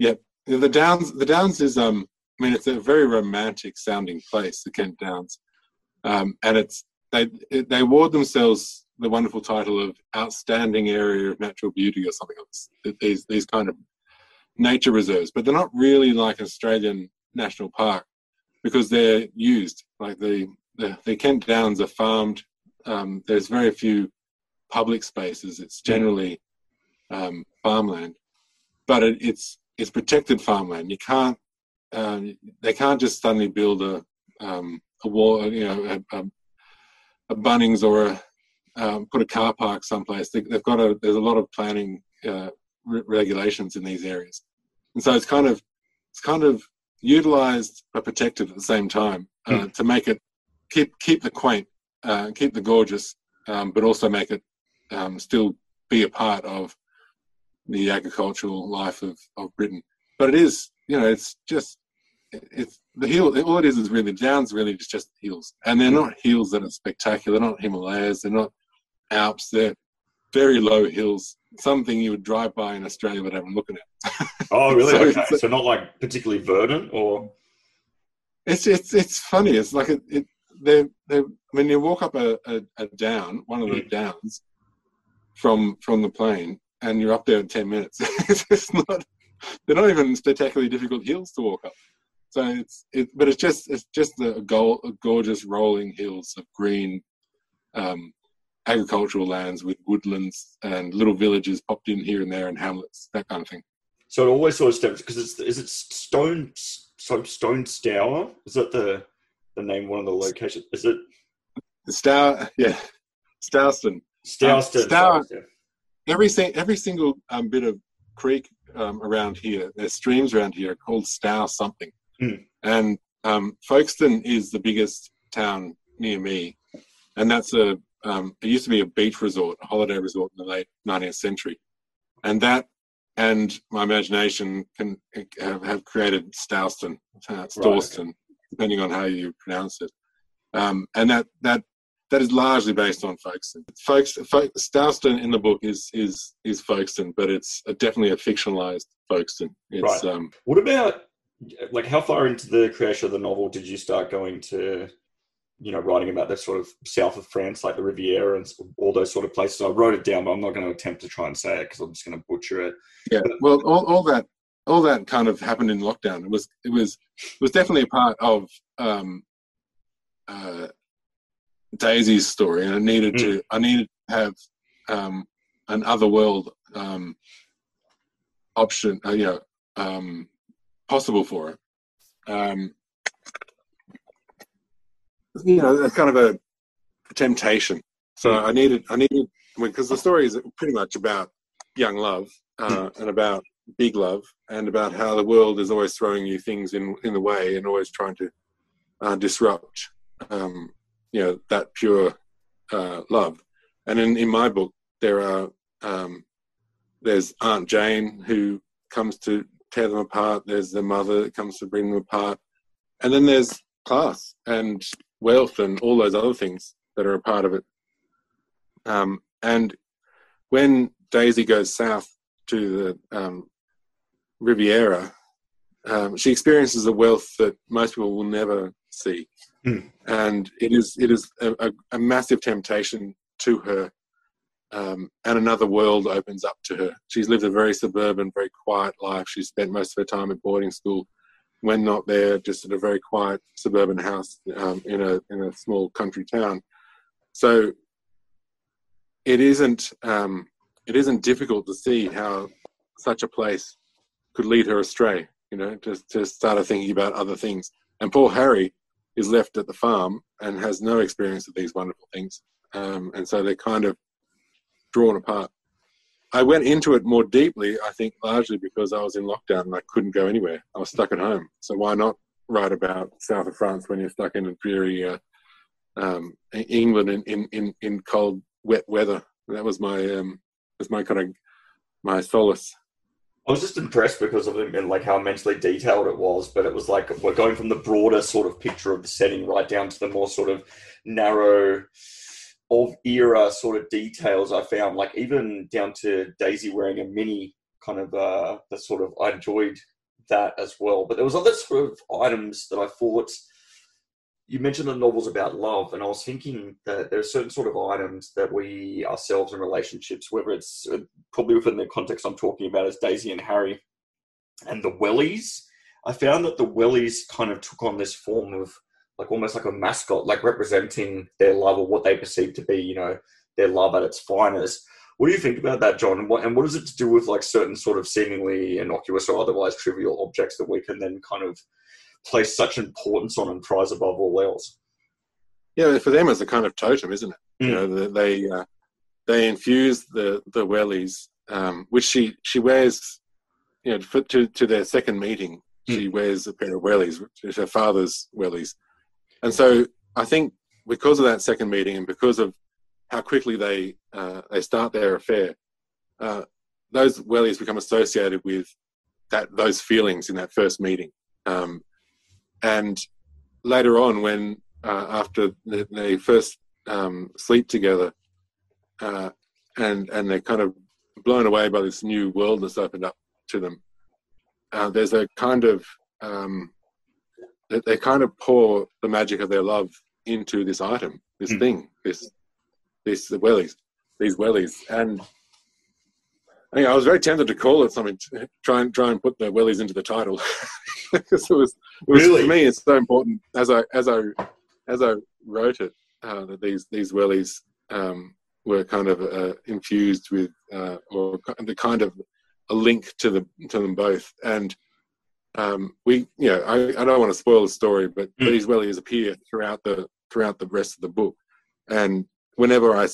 Yep. 0.00 0.20
The 0.58 0.68
Downs 0.68 1.12
the 1.12 1.26
Downs 1.26 1.60
is 1.60 1.78
um 1.78 2.06
I 2.40 2.44
mean 2.44 2.52
it's 2.54 2.66
a 2.66 2.80
very 2.80 3.06
romantic 3.06 3.78
sounding 3.78 4.20
place, 4.30 4.62
the 4.62 4.70
Kent 4.70 4.98
Downs, 4.98 5.38
um, 6.04 6.34
and 6.42 6.56
it's 6.56 6.84
they 7.12 7.28
they 7.50 7.80
award 7.80 8.12
themselves 8.12 8.86
the 8.98 9.08
wonderful 9.08 9.40
title 9.40 9.80
of 9.80 9.96
outstanding 10.16 10.90
area 10.90 11.30
of 11.30 11.40
natural 11.40 11.72
beauty 11.72 12.06
or 12.06 12.12
something 12.12 12.36
else. 12.38 12.68
These 13.00 13.26
these 13.26 13.46
kind 13.46 13.68
of 13.68 13.76
nature 14.58 14.92
reserves, 14.92 15.30
but 15.30 15.44
they're 15.44 15.54
not 15.54 15.70
really 15.72 16.12
like 16.12 16.38
an 16.40 16.46
Australian 16.46 17.10
national 17.34 17.70
park 17.70 18.04
because 18.64 18.90
they're 18.90 19.26
used. 19.34 19.84
Like 20.00 20.18
the 20.18 20.48
the, 20.76 20.98
the 21.04 21.14
Kent 21.14 21.46
Downs 21.46 21.80
are 21.80 21.86
farmed. 21.86 22.42
Um, 22.86 23.22
there's 23.28 23.46
very 23.46 23.70
few 23.70 24.10
public 24.70 25.04
spaces. 25.04 25.60
It's 25.60 25.80
generally 25.80 26.40
um, 27.10 27.44
farmland, 27.62 28.14
but 28.88 29.02
it, 29.02 29.18
it's 29.20 29.59
it's 29.80 29.90
protected 29.90 30.40
farmland. 30.40 30.90
You 30.90 30.98
can't 30.98 31.38
um, 31.92 32.36
they 32.60 32.72
can't 32.72 33.00
just 33.00 33.20
suddenly 33.20 33.48
build 33.48 33.82
a 33.82 34.04
um, 34.40 34.80
a 35.04 35.08
wall, 35.08 35.52
you 35.52 35.64
know, 35.64 35.84
a, 36.12 36.16
a, 36.16 36.24
a 37.30 37.36
Bunnings 37.36 37.82
or 37.82 38.06
a 38.06 38.22
um, 38.76 39.06
put 39.10 39.22
a 39.22 39.26
car 39.26 39.52
park 39.54 39.84
someplace. 39.84 40.30
They, 40.30 40.44
have 40.50 40.62
got 40.62 40.80
a 40.80 40.98
there's 41.02 41.16
a 41.16 41.20
lot 41.20 41.36
of 41.36 41.50
planning 41.52 42.02
uh, 42.26 42.50
re- 42.84 43.02
regulations 43.06 43.76
in 43.76 43.84
these 43.84 44.04
areas, 44.04 44.42
and 44.94 45.02
so 45.02 45.14
it's 45.14 45.26
kind 45.26 45.46
of 45.46 45.62
it's 46.12 46.20
kind 46.20 46.44
of 46.44 46.62
utilized 47.00 47.84
but 47.92 48.04
protected 48.04 48.50
at 48.50 48.54
the 48.54 48.62
same 48.62 48.88
time 48.88 49.28
uh, 49.46 49.52
mm. 49.52 49.72
to 49.72 49.84
make 49.84 50.06
it 50.06 50.20
keep 50.70 50.96
keep 51.00 51.22
the 51.22 51.30
quaint, 51.30 51.66
uh, 52.04 52.30
keep 52.34 52.54
the 52.54 52.60
gorgeous, 52.60 53.16
um, 53.48 53.72
but 53.72 53.84
also 53.84 54.08
make 54.08 54.30
it 54.30 54.42
um, 54.90 55.18
still 55.18 55.56
be 55.88 56.04
a 56.04 56.08
part 56.08 56.44
of 56.44 56.76
the 57.70 57.90
agricultural 57.90 58.68
life 58.68 59.02
of, 59.02 59.18
of 59.36 59.54
Britain. 59.56 59.82
But 60.18 60.30
it 60.30 60.34
is, 60.34 60.70
you 60.88 60.98
know, 60.98 61.06
it's 61.06 61.36
just 61.48 61.78
it's 62.32 62.80
the 62.94 63.08
hill. 63.08 63.36
All 63.42 63.58
it 63.58 63.64
is 63.64 63.78
is 63.78 63.90
really 63.90 64.12
downs. 64.12 64.52
Really, 64.52 64.72
it's 64.72 64.86
just 64.86 65.10
hills, 65.20 65.54
and 65.64 65.80
they're 65.80 65.90
not 65.90 66.14
hills 66.22 66.50
that 66.50 66.62
are 66.62 66.70
spectacular. 66.70 67.38
They're 67.38 67.48
not 67.48 67.60
Himalayas. 67.60 68.22
They're 68.22 68.32
not 68.32 68.52
Alps. 69.10 69.48
They're 69.50 69.74
very 70.32 70.60
low 70.60 70.88
hills. 70.88 71.36
Something 71.58 71.98
you 71.98 72.12
would 72.12 72.22
drive 72.22 72.54
by 72.54 72.74
in 72.74 72.84
Australia 72.84 73.22
without 73.22 73.42
even 73.42 73.54
looking 73.54 73.76
at. 73.76 74.28
Oh, 74.50 74.74
really? 74.74 75.12
so, 75.12 75.20
okay. 75.22 75.36
So 75.36 75.48
not 75.48 75.64
like 75.64 75.98
particularly 76.00 76.42
verdant, 76.42 76.90
or 76.92 77.32
it's 78.46 78.66
it's 78.66 78.94
it's 78.94 79.18
funny. 79.18 79.56
It's 79.56 79.72
like 79.72 79.88
it. 79.88 80.02
it 80.08 80.26
they 80.62 80.86
they 81.08 81.22
when 81.52 81.68
you 81.68 81.80
walk 81.80 82.02
up 82.02 82.14
a, 82.14 82.38
a, 82.46 82.62
a 82.76 82.86
down, 82.96 83.42
one 83.46 83.62
of 83.62 83.70
the 83.70 83.80
mm. 83.80 83.90
downs 83.90 84.42
from 85.34 85.76
from 85.80 86.02
the 86.02 86.08
plane, 86.10 86.60
and 86.82 87.00
you're 87.00 87.12
up 87.12 87.26
there 87.26 87.40
in 87.40 87.48
ten 87.48 87.68
minutes. 87.68 87.98
it's 88.50 88.72
not. 88.72 89.04
They're 89.66 89.76
not 89.76 89.90
even 89.90 90.14
spectacularly 90.16 90.68
difficult 90.68 91.06
hills 91.06 91.32
to 91.32 91.42
walk 91.42 91.64
up. 91.64 91.72
So 92.30 92.46
it's 92.46 92.86
it, 92.92 93.08
but 93.14 93.28
it's 93.28 93.36
just 93.36 93.70
it's 93.70 93.84
just 93.94 94.12
the 94.16 94.42
gold, 94.46 94.80
gorgeous 95.02 95.44
rolling 95.44 95.92
hills 95.92 96.34
of 96.38 96.44
green, 96.54 97.02
um, 97.74 98.12
agricultural 98.66 99.26
lands 99.26 99.64
with 99.64 99.78
woodlands 99.86 100.56
and 100.62 100.94
little 100.94 101.14
villages 101.14 101.60
popped 101.60 101.88
in 101.88 102.04
here 102.04 102.22
and 102.22 102.32
there 102.32 102.48
and 102.48 102.58
hamlets, 102.58 103.08
that 103.14 103.26
kind 103.28 103.42
of 103.42 103.48
thing. 103.48 103.62
So 104.08 104.26
it 104.26 104.30
always 104.30 104.56
sort 104.56 104.70
of 104.70 104.74
steps 104.74 105.00
because 105.00 105.16
it's 105.16 105.38
is 105.40 105.58
it 105.58 105.68
Stone 105.68 106.52
so 106.54 107.22
Stone 107.22 107.66
Stour? 107.66 108.30
Is 108.46 108.54
that 108.54 108.70
the 108.72 109.04
the 109.56 109.62
name 109.62 109.88
one 109.88 110.00
of 110.00 110.06
the 110.06 110.12
locations? 110.12 110.66
Is 110.72 110.84
it 110.84 110.98
the 111.86 111.92
Stour? 111.92 112.48
Yeah, 112.56 112.76
Stourston. 113.40 114.02
Stourston. 114.24 114.82
Um, 114.82 114.88
Stour, 114.88 115.24
every 116.06 116.28
every 116.54 116.76
single 116.76 117.18
um, 117.30 117.48
bit 117.48 117.64
of 117.64 117.78
creek 118.16 118.48
um, 118.74 119.02
around 119.02 119.36
here, 119.36 119.70
there's 119.76 119.94
streams 119.94 120.34
around 120.34 120.54
here 120.54 120.74
called 120.74 121.06
Stour 121.06 121.48
something. 121.48 121.90
Mm. 122.20 122.44
And 122.62 122.98
um, 123.24 123.56
Folkestone 123.62 124.22
is 124.22 124.50
the 124.50 124.60
biggest 124.60 125.10
town 125.32 125.76
near 125.98 126.18
me, 126.18 126.56
and 127.16 127.30
that's 127.30 127.54
a 127.54 127.78
um, 128.04 128.34
it 128.40 128.48
used 128.48 128.64
to 128.64 128.70
be 128.70 128.80
a 128.80 128.86
beach 128.86 129.20
resort, 129.20 129.58
a 129.62 129.66
holiday 129.66 129.98
resort 129.98 130.32
in 130.32 130.44
the 130.44 130.50
late 130.50 130.66
19th 130.88 131.16
century, 131.16 131.60
and 132.24 132.40
that 132.40 132.66
and 133.16 133.60
my 133.70 133.82
imagination 133.82 134.64
can 134.76 134.96
have, 135.40 135.62
have 135.62 135.84
created 135.84 136.34
Stourston, 136.34 136.98
uh, 137.28 137.46
Storston, 137.46 138.06
right. 138.06 138.14
depending 138.50 138.80
on 138.80 138.90
how 138.90 139.04
you 139.04 139.34
pronounce 139.38 139.82
it, 139.82 139.90
um, 140.54 140.86
and 140.94 141.10
that 141.10 141.26
that 141.42 141.62
that 142.10 142.20
is 142.20 142.32
largely 142.32 142.72
based 142.72 143.04
on 143.04 143.16
Folkestone. 143.18 143.64
Folks, 143.78 144.12
Folk, 144.30 144.50
Stourston 144.56 145.18
in 145.18 145.30
the 145.30 145.38
book 145.38 145.60
is 145.62 145.88
is 145.92 146.34
is 146.44 146.60
Folkestone, 146.60 147.12
but 147.16 147.30
it's 147.30 147.62
a, 147.66 147.74
definitely 147.74 148.10
a 148.10 148.16
fictionalized 148.16 148.86
Folkestone. 149.08 149.54
It's, 149.70 150.04
right. 150.04 150.12
Um, 150.12 150.30
what 150.44 150.58
about 150.58 151.02
like 151.72 151.86
how 151.86 152.00
far 152.00 152.26
into 152.26 152.48
the 152.48 152.70
creation 152.70 153.06
of 153.06 153.12
the 153.12 153.18
novel 153.18 153.48
did 153.48 153.66
you 153.66 153.76
start 153.76 154.10
going 154.10 154.40
to 154.40 154.88
you 155.58 155.72
know 155.72 155.78
writing 155.78 156.10
about 156.10 156.28
the 156.28 156.36
sort 156.36 156.58
of 156.58 156.68
south 156.86 157.16
of 157.16 157.26
france 157.26 157.64
like 157.64 157.76
the 157.76 157.82
riviera 157.82 158.36
and 158.36 158.50
all 158.76 158.92
those 158.92 159.12
sort 159.12 159.24
of 159.24 159.32
places 159.32 159.60
i 159.60 159.66
wrote 159.66 159.94
it 159.94 160.04
down 160.04 160.24
but 160.24 160.32
i'm 160.32 160.40
not 160.40 160.54
going 160.54 160.64
to 160.64 160.72
attempt 160.72 161.00
to 161.00 161.08
try 161.08 161.26
and 161.26 161.36
say 161.36 161.60
it 161.60 161.64
because 161.64 161.80
i'm 161.80 161.92
just 161.92 162.04
going 162.04 162.18
to 162.18 162.24
butcher 162.28 162.66
it 162.66 162.74
yeah 163.10 163.20
well 163.40 163.60
all, 163.64 163.86
all 163.86 164.02
that 164.02 164.26
all 164.66 164.82
that 164.82 165.06
kind 165.06 165.28
of 165.28 165.40
happened 165.40 165.70
in 165.70 165.80
lockdown 165.80 166.24
it 166.24 166.30
was 166.30 166.48
it 166.64 166.72
was 166.72 166.98
it 167.18 167.40
was 167.40 167.50
definitely 167.50 167.82
a 167.82 167.86
part 167.86 168.16
of 168.20 168.48
um 168.78 169.22
uh 170.28 170.66
daisy's 171.76 172.26
story 172.26 172.66
and 172.66 172.74
i 172.74 172.78
needed 172.78 173.14
mm. 173.14 173.18
to 173.18 173.42
i 173.50 173.58
needed 173.58 173.88
to 174.08 174.14
have 174.14 174.34
um 174.88 175.24
an 175.68 175.84
other 175.84 176.08
world 176.08 176.50
um 176.74 177.14
option 178.56 179.00
uh, 179.06 179.12
you 179.12 179.24
know 179.24 179.40
um 179.76 180.28
possible 180.90 181.22
for 181.22 181.50
it. 181.50 181.58
Um, 182.26 182.74
you 185.44 185.56
know, 185.56 185.84
it's 185.84 185.94
kind 185.94 186.10
of 186.10 186.16
a 186.16 186.38
temptation. 187.14 187.80
So 188.16 188.32
I 188.32 188.52
needed, 188.52 188.84
I 188.90 188.96
needed, 188.96 189.26
because 189.56 189.88
the 189.88 189.96
story 189.96 190.26
is 190.26 190.38
pretty 190.56 190.74
much 190.74 190.96
about 190.96 191.30
young 191.76 191.96
love 191.96 192.28
uh, 192.58 192.90
and 192.98 193.08
about 193.08 193.44
big 193.78 193.94
love 193.94 194.22
and 194.50 194.66
about 194.66 194.92
how 194.92 195.14
the 195.14 195.24
world 195.24 195.60
is 195.60 195.70
always 195.70 195.94
throwing 195.94 196.26
you 196.26 196.38
things 196.40 196.74
in 196.74 196.96
in 197.04 197.12
the 197.14 197.20
way 197.20 197.56
and 197.56 197.66
always 197.66 197.90
trying 197.90 198.16
to 198.16 198.28
uh, 199.00 199.16
disrupt, 199.16 199.90
um, 200.28 200.70
you 201.12 201.22
know, 201.22 201.40
that 201.48 201.74
pure 201.74 202.14
uh, 202.72 203.02
love. 203.10 203.40
And 203.86 203.98
in, 203.98 204.16
in 204.16 204.28
my 204.28 204.48
book, 204.48 204.72
there 205.00 205.20
are 205.20 205.50
um, 205.82 206.24
there's 207.02 207.34
Aunt 207.40 207.68
Jane 207.68 208.22
who 208.26 208.60
comes 208.90 209.18
to 209.20 209.44
tear 209.70 209.88
them 209.88 209.98
apart. 209.98 210.44
There's 210.46 210.70
the 210.70 210.82
mother 210.82 211.22
that 211.22 211.34
comes 211.34 211.58
to 211.58 211.66
bring 211.66 211.90
them 211.90 212.00
apart. 212.00 212.38
And 213.02 213.12
then 213.12 213.24
there's 213.24 213.58
class 213.84 214.34
and 214.46 214.84
wealth 215.20 215.58
and 215.58 215.80
all 215.80 215.96
those 215.96 216.14
other 216.14 216.34
things 216.34 216.74
that 216.96 217.06
are 217.06 217.14
a 217.14 217.20
part 217.20 217.44
of 217.44 217.54
it. 217.54 217.64
Um, 218.84 219.20
and 219.42 219.74
when 220.50 220.90
Daisy 221.10 221.44
goes 221.44 221.74
south 221.74 222.08
to 222.48 222.98
the 223.10 223.18
um, 223.18 223.48
Riviera, 224.40 225.12
um, 225.86 226.16
she 226.16 226.30
experiences 226.30 226.86
a 226.86 226.92
wealth 226.92 227.26
that 227.38 227.56
most 227.70 227.94
people 227.94 228.14
will 228.14 228.24
never 228.24 228.72
see. 228.90 229.26
Mm. 229.66 229.90
And 230.06 230.50
it 230.60 230.72
is 230.72 230.96
it 230.98 231.10
is 231.10 231.30
a, 231.40 231.52
a, 231.58 231.72
a 231.92 231.98
massive 231.98 232.40
temptation 232.40 233.14
to 233.40 233.58
her 233.60 233.90
um, 234.72 235.10
and 235.24 235.38
another 235.38 235.66
world 235.66 236.06
opens 236.06 236.44
up 236.44 236.56
to 236.64 236.76
her. 236.76 236.94
She's 237.08 237.28
lived 237.28 237.44
a 237.44 237.50
very 237.50 237.74
suburban, 237.74 238.30
very 238.34 238.50
quiet 238.64 238.94
life. 239.00 239.26
She's 239.28 239.48
spent 239.48 239.72
most 239.72 239.96
of 239.96 240.02
her 240.02 240.04
time 240.04 240.30
at 240.30 240.42
boarding 240.42 240.70
school. 240.70 241.06
When 241.62 241.84
not 241.84 242.06
there, 242.06 242.38
just 242.38 242.64
at 242.64 242.72
a 242.72 242.78
very 242.78 243.00
quiet 243.00 243.42
suburban 243.54 243.98
house 243.98 244.40
um, 244.56 244.80
in 244.86 245.02
a 245.02 245.20
in 245.28 245.42
a 245.42 245.52
small 245.52 245.90
country 245.90 246.24
town. 246.24 246.62
So 247.32 247.72
it 249.26 249.40
isn't 249.40 249.92
um, 250.02 250.46
it 250.86 250.96
isn't 250.96 251.22
difficult 251.22 251.66
to 251.66 251.74
see 251.74 252.08
how 252.08 252.48
such 252.98 253.22
a 253.22 253.28
place 253.28 253.76
could 254.34 254.46
lead 254.46 254.66
her 254.68 254.78
astray. 254.78 255.28
You 255.50 255.58
know, 255.58 255.76
to 255.76 256.02
to 256.10 256.24
start 256.24 256.64
thinking 256.64 256.92
about 256.92 257.12
other 257.12 257.36
things. 257.36 257.70
And 258.00 258.10
poor 258.10 258.30
Harry 258.30 258.72
is 259.20 259.28
left 259.28 259.56
at 259.56 259.66
the 259.66 259.72
farm 259.72 260.20
and 260.40 260.58
has 260.58 260.80
no 260.80 260.98
experience 260.98 261.46
of 261.46 261.54
these 261.54 261.74
wonderful 261.74 262.08
things. 262.12 262.42
Um, 262.74 263.12
and 263.14 263.28
so 263.28 263.42
they're 263.42 263.54
kind 263.54 263.84
of 263.84 263.96
drawn 264.92 265.16
apart. 265.16 265.50
I 266.32 266.42
went 266.42 266.64
into 266.64 266.94
it 266.94 267.04
more 267.04 267.24
deeply. 267.24 267.76
I 267.84 267.90
think 267.90 268.14
largely 268.22 268.56
because 268.56 268.92
I 268.92 269.02
was 269.02 269.16
in 269.16 269.24
lockdown 269.24 269.66
and 269.66 269.74
I 269.74 269.80
couldn't 269.88 270.14
go 270.14 270.26
anywhere. 270.26 270.64
I 270.74 270.78
was 270.78 270.90
stuck 270.90 271.12
at 271.12 271.18
home. 271.18 271.48
So 271.60 271.74
why 271.76 271.94
not 271.94 272.16
write 272.48 272.72
about 272.72 273.12
south 273.20 273.46
of 273.48 273.56
France 273.56 273.88
when 273.88 274.00
you're 274.00 274.10
stuck 274.10 274.36
in 274.36 274.46
a 274.46 274.54
dreary 274.62 275.04
uh, 275.04 275.18
um, 275.96 276.34
England 276.52 277.10
in, 277.10 277.22
in, 277.24 277.48
in, 277.52 277.74
in 277.82 278.00
cold, 278.02 278.42
wet 278.62 278.84
weather? 278.86 279.22
That 279.48 279.64
was 279.64 279.80
my 279.80 279.98
um, 280.14 280.40
was 280.78 280.90
my 280.90 281.02
kind 281.02 281.20
of 281.20 281.28
my 282.04 282.20
solace. 282.20 282.74
I 283.48 283.52
was 283.52 283.60
just 283.60 283.78
impressed 283.78 284.20
because 284.20 284.46
of 284.46 284.58
it 284.58 284.74
and 284.74 284.88
like 284.88 285.02
how 285.02 285.18
immensely 285.18 285.58
detailed 285.58 286.06
it 286.06 286.18
was, 286.18 286.48
but 286.48 286.66
it 286.66 286.74
was 286.74 286.88
like 286.88 287.10
we're 287.18 287.34
going 287.34 287.56
from 287.56 287.68
the 287.68 287.76
broader 287.76 288.22
sort 288.22 288.46
of 288.46 288.60
picture 288.60 288.92
of 288.92 289.02
the 289.02 289.08
setting 289.08 289.46
right 289.46 289.68
down 289.68 289.88
to 289.88 289.98
the 289.98 290.08
more 290.08 290.28
sort 290.28 290.50
of 290.50 290.62
narrow 291.04 291.84
of 292.70 292.94
era 293.04 293.50
sort 293.50 293.76
of 293.76 293.88
details 293.88 294.52
I 294.52 294.62
found, 294.62 294.96
like 294.96 295.16
even 295.16 295.68
down 295.72 295.92
to 296.02 296.32
Daisy 296.38 296.70
wearing 296.70 297.00
a 297.00 297.04
mini 297.04 297.56
kind 297.84 297.98
of 297.98 298.12
uh 298.14 298.58
the 298.70 298.78
sort 298.78 299.02
of 299.02 299.14
I 299.20 299.30
enjoyed 299.30 299.78
that 300.28 300.54
as 300.58 300.76
well. 300.78 301.06
But 301.06 301.16
there 301.16 301.24
was 301.24 301.34
other 301.34 301.54
sort 301.54 301.92
of 301.92 302.20
items 302.22 302.68
that 302.68 302.78
I 302.78 302.86
thought 302.86 303.30
you 304.50 304.58
mentioned 304.58 304.88
the 304.88 304.96
novels 304.96 305.28
about 305.28 305.54
love, 305.54 305.94
and 305.94 306.02
I 306.02 306.06
was 306.06 306.24
thinking 306.24 306.74
that 306.84 307.08
there 307.08 307.20
are 307.20 307.22
certain 307.22 307.50
sort 307.50 307.68
of 307.68 307.76
items 307.76 308.32
that 308.34 308.52
we 308.52 309.06
ourselves 309.06 309.52
in 309.52 309.60
relationships, 309.60 310.32
whether 310.32 310.50
it's 310.50 310.88
uh, 310.92 310.98
probably 311.32 311.54
within 311.54 311.76
the 311.76 311.86
context 311.86 312.26
I'm 312.26 312.34
talking 312.34 312.66
about 312.66 312.88
as 312.88 312.96
Daisy 312.96 313.30
and 313.30 313.40
Harry, 313.40 313.80
and 314.66 314.82
the 314.82 314.90
wellies. 314.90 315.62
I 316.04 316.12
found 316.12 316.44
that 316.46 316.56
the 316.56 316.66
wellies 316.66 317.28
kind 317.28 317.52
of 317.52 317.60
took 317.60 317.80
on 317.84 317.96
this 317.96 318.12
form 318.12 318.52
of 318.52 318.74
like 319.20 319.30
almost 319.30 319.54
like 319.54 319.66
a 319.66 319.72
mascot, 319.72 320.26
like 320.26 320.42
representing 320.42 321.28
their 321.38 321.54
love 321.54 321.78
or 321.78 321.86
what 321.86 322.02
they 322.02 322.16
perceive 322.16 322.54
to 322.54 322.62
be, 322.62 322.82
you 322.82 322.96
know, 322.96 323.18
their 323.56 323.68
love 323.68 323.94
at 323.94 324.02
its 324.02 324.18
finest. 324.18 324.82
What 325.18 325.28
do 325.28 325.32
you 325.32 325.38
think 325.38 325.58
about 325.58 325.78
that, 325.78 325.96
John? 326.00 326.18
And 326.18 326.28
what, 326.28 326.44
and 326.44 326.56
what 326.56 326.64
does 326.64 326.74
it 326.74 326.88
to 326.88 326.96
do 326.96 327.08
with 327.08 327.28
like 327.28 327.44
certain 327.44 327.76
sort 327.76 327.98
of 327.98 328.08
seemingly 328.08 328.78
innocuous 328.78 329.28
or 329.28 329.40
otherwise 329.40 329.76
trivial 329.76 330.24
objects 330.26 330.56
that 330.56 330.68
we 330.68 330.80
can 330.80 330.98
then 330.98 331.20
kind 331.22 331.44
of 331.44 331.56
place 332.26 332.56
such 332.56 332.78
importance 332.78 333.38
on 333.38 333.48
and 333.48 333.62
prize 333.62 333.92
above 333.92 334.18
all 334.18 334.40
else? 334.40 334.78
Yeah, 335.76 335.98
for 335.98 336.10
them 336.10 336.28
it's 336.28 336.40
a 336.40 336.46
kind 336.46 336.66
of 336.66 336.76
totem, 336.76 337.12
isn't 337.12 337.30
it? 337.30 337.64
Mm. 337.64 337.66
You 337.66 337.74
know, 337.74 338.08
they 338.08 338.48
uh, 338.48 338.64
they 339.26 339.48
infuse 339.48 340.06
the 340.06 340.42
the 340.52 340.66
wellies, 340.66 341.28
um, 341.48 341.86
which 341.90 342.04
she 342.04 342.34
she 342.42 342.58
wears, 342.58 343.20
you 343.84 343.92
know, 343.92 344.00
for, 344.00 344.22
to 344.22 344.46
to 344.46 344.66
their 344.66 344.84
second 344.84 345.18
meeting. 345.18 345.62
Mm. 345.88 345.94
She 345.94 346.08
wears 346.08 346.46
a 346.46 346.52
pair 346.52 346.76
of 346.76 346.82
wellies, 346.82 347.20
which 347.20 347.44
is 347.44 347.56
her 347.56 347.66
father's 347.66 348.28
wellies, 348.36 348.74
and 349.42 349.54
so 349.54 349.86
I 350.16 350.24
think 350.24 350.52
because 350.86 351.18
of 351.18 351.24
that 351.26 351.42
second 351.42 351.70
meeting 351.70 351.96
and 351.96 352.06
because 352.06 352.38
of 352.38 352.52
how 353.10 353.20
quickly 353.20 353.56
they 353.56 353.94
uh, 354.12 354.42
they 354.50 354.60
start 354.60 354.92
their 354.92 355.14
affair, 355.14 355.54
uh, 356.18 356.42
those 356.92 357.20
wellies 357.20 357.58
become 357.58 357.76
associated 357.76 358.40
with 358.44 358.66
that 359.30 359.54
those 359.56 359.80
feelings 359.80 360.28
in 360.28 360.36
that 360.36 360.52
first 360.52 360.80
meeting, 360.80 361.10
um, 361.46 361.82
and 362.62 362.98
later 363.64 363.98
on 363.98 364.22
when 364.22 364.60
uh, 364.84 365.06
after 365.10 365.50
they, 365.66 366.16
first 366.16 366.58
um, 366.86 367.30
sleep 367.36 367.68
together, 367.68 368.12
uh, 369.00 369.30
and 369.76 370.08
and 370.10 370.30
they're 370.30 370.40
kind 370.40 370.60
of 370.60 370.74
blown 371.24 371.46
away 371.46 371.68
by 371.68 371.80
this 371.82 372.02
new 372.02 372.30
world 372.30 372.62
that's 372.62 372.78
opened 372.78 373.04
up 373.04 373.16
to 373.48 373.60
them. 373.60 373.82
Uh, 374.72 374.88
there's 374.90 375.12
a 375.12 375.28
kind 375.36 375.64
of 375.64 375.84
um, 376.22 376.70
they, 377.68 377.80
they 377.86 377.96
kind 377.96 378.22
of 378.22 378.36
pour 378.38 378.86
the 379.02 379.08
magic 379.08 379.40
of 379.40 379.48
their 379.48 379.62
love 379.62 379.90
into 380.26 380.64
this 380.64 380.80
item, 380.80 381.20
this 381.38 381.52
Mm. 381.52 381.58
thing, 381.58 381.88
this 382.04 382.30
this 383.04 383.28
the 383.28 383.38
wellies, 383.38 383.74
these 384.18 384.36
wellies, 384.36 384.74
and. 384.88 385.20
I, 386.72 386.94
was 386.94 387.04
very 387.04 387.20
tempted 387.20 387.46
to 387.48 387.54
call 387.54 387.82
it 387.84 387.92
something. 387.92 388.18
Try 388.64 388.82
and 388.82 388.94
try 388.94 389.10
and 389.10 389.22
put 389.22 389.36
the 389.38 389.52
wellies 389.52 389.80
into 389.80 389.94
the 389.94 390.02
title, 390.02 390.40
because 391.12 391.50
it 391.50 391.54
was, 391.54 391.74
it 392.06 392.08
was 392.12 392.22
Really? 392.22 392.42
for 392.42 392.48
me. 392.48 392.64
It's 392.64 392.82
so 392.82 392.96
important 392.96 393.40
as 393.56 393.70
I 393.70 393.82
as 393.92 394.08
I 394.08 394.20
as 394.88 395.02
I 395.02 395.14
wrote 395.46 395.80
it 395.80 395.92
uh, 396.22 396.44
that 396.46 396.60
these 396.60 396.86
these 396.90 397.12
wellies 397.12 397.60
um, 397.90 398.34
were 398.64 398.84
kind 398.84 399.08
of 399.08 399.20
uh, 399.22 399.54
infused 399.66 400.30
with 400.30 400.50
uh, 400.72 400.98
or 401.10 401.38
the 401.58 401.74
kind 401.74 402.02
of 402.02 402.12
a 402.70 402.74
link 402.74 403.12
to 403.18 403.30
the 403.30 403.46
to 403.68 403.80
them 403.80 403.94
both 403.94 404.32
and 404.44 404.76
um, 405.56 405.96
we 406.06 406.28
you 406.38 406.48
know 406.50 406.60
I, 406.62 406.90
I 406.90 407.04
don't 407.04 407.18
want 407.18 407.30
to 407.32 407.38
spoil 407.38 407.62
the 407.62 407.68
story 407.68 408.06
but 408.06 408.28
Mm. 408.40 408.46
these 408.46 408.66
wellies 408.66 408.98
appear 408.98 409.34
throughout 409.48 409.82
the 409.82 410.06
throughout 410.30 410.58
the 410.60 410.66
rest 410.68 410.94
of 410.94 411.00
the 411.00 411.08
book 411.08 411.34
and 411.88 412.26
whenever 412.60 412.90
I 413.04 413.06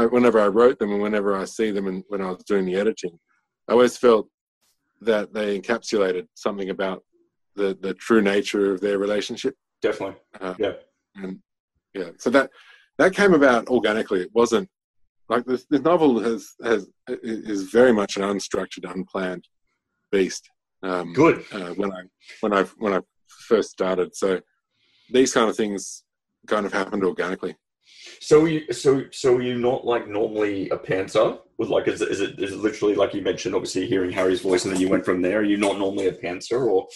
I- 0.00 0.06
whenever 0.16 0.38
I 0.40 0.48
wrote 0.56 0.78
them 0.78 0.92
and 0.92 1.02
whenever 1.06 1.30
I 1.42 1.44
see 1.56 1.70
them 1.70 1.86
and 1.90 1.98
when 2.08 2.20
I 2.26 2.30
was 2.32 2.44
doing 2.50 2.64
the 2.66 2.76
editing 2.82 3.14
I 3.68 3.72
always 3.72 3.96
felt 3.96 4.26
that 5.10 5.26
they 5.32 5.48
encapsulated 5.58 6.26
something 6.44 6.70
about 6.76 6.98
the 7.60 7.68
the 7.86 7.94
true 8.06 8.22
nature 8.34 8.64
of 8.72 8.80
their 8.80 8.98
relationship 9.06 9.54
Definitely. 9.86 10.16
uh, 10.40 10.54
Yeah. 10.64 10.74
and 11.22 11.32
yeah 11.98 12.10
so 12.24 12.28
that 12.36 12.46
that 13.00 13.14
came 13.20 13.34
about 13.40 13.62
organically 13.76 14.20
it 14.26 14.32
wasn't 14.40 14.68
like 15.32 15.44
this, 15.50 15.62
this 15.72 15.82
novel 15.90 16.10
has 16.28 16.40
has 16.70 16.80
is 17.54 17.60
very 17.78 17.92
much 18.00 18.12
an 18.16 18.24
unstructured 18.32 18.84
unplanned 18.94 19.44
beast 20.12 20.44
um 20.88 21.06
Good. 21.22 21.36
uh, 21.56 21.72
when 21.80 21.90
i 21.98 22.02
when 22.42 22.52
i 22.58 22.62
when 22.82 22.92
i 22.98 23.00
first 23.50 23.68
started 23.78 24.08
so 24.22 24.28
these 25.16 25.32
kind 25.36 25.48
of 25.50 25.56
things 25.62 25.80
kind 26.52 26.64
of 26.66 26.72
happened 26.80 27.04
organically 27.12 27.54
So 28.20 28.44
you 28.44 28.72
so 28.72 29.04
so 29.10 29.36
are 29.36 29.42
you 29.42 29.58
not 29.58 29.84
like 29.86 30.06
normally 30.08 30.68
a 30.70 30.76
pantser 30.76 31.38
with 31.58 31.68
like 31.70 31.88
is 31.88 32.02
it, 32.02 32.10
is 32.10 32.20
it 32.20 32.38
is 32.38 32.52
it 32.52 32.58
literally 32.58 32.94
like 32.94 33.14
you 33.14 33.22
mentioned 33.22 33.54
obviously 33.54 33.86
hearing 33.86 34.10
Harry's 34.12 34.42
voice 34.42 34.64
and 34.64 34.74
then 34.74 34.80
you 34.80 34.88
went 34.90 35.04
from 35.04 35.22
there? 35.22 35.38
Are 35.40 35.42
you 35.42 35.56
not 35.56 35.78
normally 35.78 36.08
a 36.08 36.12
pantser 36.12 36.66
or 36.66 36.86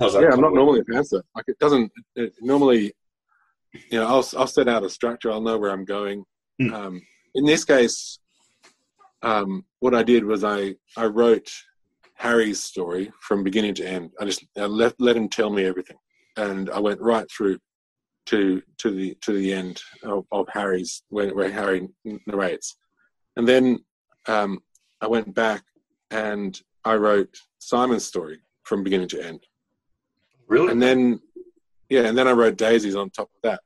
how's 0.00 0.14
that? 0.14 0.22
yeah 0.22 0.30
i'm 0.32 0.40
not 0.40 0.52
work? 0.52 0.54
normally 0.54 0.80
a 0.80 0.84
pantser 0.84 1.22
like 1.36 1.44
it 1.46 1.58
doesn't 1.58 1.92
it, 2.16 2.32
normally 2.40 2.92
you 3.90 3.98
know 3.98 4.06
i'll 4.06 4.26
i'll 4.36 4.46
set 4.46 4.68
out 4.68 4.82
a 4.82 4.90
structure 4.90 5.30
i'll 5.30 5.40
know 5.40 5.58
where 5.58 5.70
i'm 5.70 5.84
going 5.84 6.24
Mm. 6.60 6.72
um 6.74 7.02
in 7.34 7.46
this 7.46 7.64
case 7.64 8.18
um 9.22 9.64
what 9.80 9.94
i 9.94 10.02
did 10.02 10.22
was 10.22 10.44
i 10.44 10.74
i 10.98 11.06
wrote 11.06 11.50
harry's 12.14 12.62
story 12.62 13.10
from 13.20 13.42
beginning 13.42 13.74
to 13.74 13.86
end 13.88 14.10
i 14.20 14.24
just 14.26 14.44
I 14.58 14.66
let 14.66 14.94
let 15.00 15.16
him 15.16 15.30
tell 15.30 15.48
me 15.48 15.64
everything 15.64 15.96
and 16.36 16.68
i 16.70 16.78
went 16.78 17.00
right 17.00 17.26
through 17.30 17.58
to 18.26 18.62
to 18.78 18.90
the 18.90 19.16
to 19.20 19.32
the 19.32 19.52
end 19.52 19.80
of, 20.04 20.24
of 20.30 20.46
harry's 20.48 21.02
where, 21.08 21.34
where 21.34 21.50
harry 21.50 21.88
narrates. 22.26 22.76
And 23.36 23.46
then 23.46 23.78
um 24.26 24.60
i 25.00 25.06
went 25.06 25.34
back 25.34 25.62
and 26.10 26.60
i 26.84 26.94
wrote 26.94 27.36
simon's 27.58 28.04
story 28.04 28.38
from 28.64 28.82
beginning 28.84 29.08
to 29.08 29.24
end. 29.24 29.40
Really? 30.48 30.72
and 30.72 30.82
then 30.82 31.20
yeah 31.88 32.02
and 32.02 32.16
then 32.16 32.28
i 32.28 32.32
wrote 32.32 32.56
daisy's 32.56 32.96
on 32.96 33.10
top 33.10 33.30
of 33.34 33.42
that. 33.42 33.60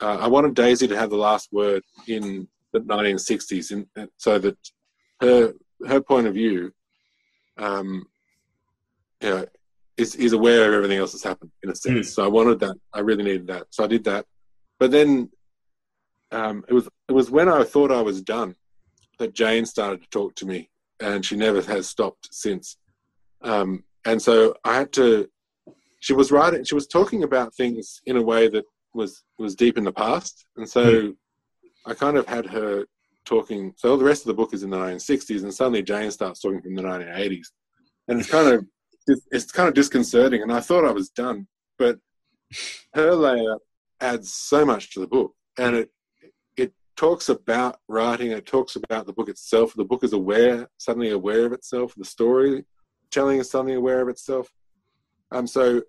Uh, 0.00 0.18
i 0.20 0.26
wanted 0.26 0.54
daisy 0.54 0.88
to 0.88 0.96
have 0.96 1.10
the 1.10 1.16
last 1.16 1.52
word 1.52 1.82
in 2.08 2.48
the 2.72 2.80
1960s 2.80 3.70
in, 3.70 4.08
so 4.16 4.38
that 4.38 4.58
her 5.20 5.52
her 5.86 6.00
point 6.00 6.26
of 6.26 6.34
view 6.34 6.72
um 7.58 8.06
you 9.24 9.30
know, 9.30 9.46
is 9.96 10.14
is 10.16 10.32
aware 10.32 10.68
of 10.68 10.74
everything 10.74 10.98
else 10.98 11.12
that's 11.12 11.24
happened 11.24 11.50
in 11.62 11.70
a 11.70 11.74
sense. 11.74 12.12
So 12.14 12.24
i 12.24 12.28
wanted 12.28 12.60
that. 12.60 12.76
I 12.92 13.00
really 13.00 13.24
needed 13.24 13.46
that. 13.48 13.66
So 13.70 13.84
i 13.84 13.86
did 13.86 14.04
that. 14.04 14.26
But 14.78 14.90
then 14.90 15.30
um 16.32 16.64
it 16.68 16.74
was 16.74 16.88
it 17.08 17.12
was 17.12 17.30
when 17.30 17.48
i 17.48 17.62
thought 17.62 17.92
i 17.92 18.00
was 18.00 18.22
done 18.22 18.54
that 19.18 19.34
jane 19.34 19.64
started 19.64 20.02
to 20.02 20.08
talk 20.08 20.34
to 20.34 20.46
me 20.46 20.70
and 21.00 21.24
she 21.24 21.36
never 21.36 21.62
has 21.62 21.88
stopped 21.88 22.28
since. 22.32 22.76
Um 23.42 23.84
and 24.04 24.20
so 24.20 24.54
i 24.64 24.74
had 24.74 24.92
to 24.94 25.28
she 26.00 26.12
was 26.12 26.32
writing 26.32 26.64
she 26.64 26.74
was 26.74 26.86
talking 26.86 27.22
about 27.22 27.54
things 27.54 28.00
in 28.06 28.16
a 28.16 28.22
way 28.22 28.48
that 28.48 28.64
was 28.94 29.22
was 29.38 29.54
deep 29.54 29.78
in 29.78 29.84
the 29.84 29.92
past. 29.92 30.46
And 30.56 30.68
so 30.68 31.14
i 31.86 31.94
kind 31.94 32.16
of 32.16 32.26
had 32.26 32.46
her 32.46 32.84
talking 33.24 33.72
so 33.76 33.90
all 33.90 33.96
the 33.96 34.04
rest 34.04 34.22
of 34.22 34.26
the 34.26 34.34
book 34.34 34.52
is 34.52 34.62
in 34.62 34.70
the 34.70 34.76
1960s 34.76 35.42
and 35.42 35.54
suddenly 35.54 35.82
jane 35.82 36.10
starts 36.10 36.40
talking 36.40 36.60
from 36.60 36.74
the 36.74 36.82
1980s 36.82 37.46
and 38.08 38.20
it's 38.20 38.28
kind 38.28 38.48
of 38.48 38.66
it's 39.06 39.52
kind 39.52 39.68
of 39.68 39.74
disconcerting 39.74 40.42
and 40.42 40.52
i 40.52 40.60
thought 40.60 40.84
i 40.84 40.92
was 40.92 41.10
done 41.10 41.46
but 41.78 41.98
her 42.94 43.14
layer 43.14 43.56
adds 44.00 44.32
so 44.32 44.64
much 44.64 44.92
to 44.92 45.00
the 45.00 45.06
book 45.06 45.34
and 45.58 45.76
it 45.76 45.90
it 46.56 46.72
talks 46.96 47.28
about 47.28 47.78
writing 47.88 48.30
it 48.30 48.46
talks 48.46 48.76
about 48.76 49.06
the 49.06 49.12
book 49.12 49.28
itself 49.28 49.74
the 49.74 49.84
book 49.84 50.04
is 50.04 50.12
aware 50.12 50.68
suddenly 50.78 51.10
aware 51.10 51.44
of 51.44 51.52
itself 51.52 51.94
the 51.96 52.04
story 52.04 52.64
telling 53.14 53.38
is 53.38 53.48
suddenly 53.48 53.74
aware 53.74 54.00
of 54.00 54.08
itself. 54.08 54.52
Um 55.30 55.46
so 55.46 55.82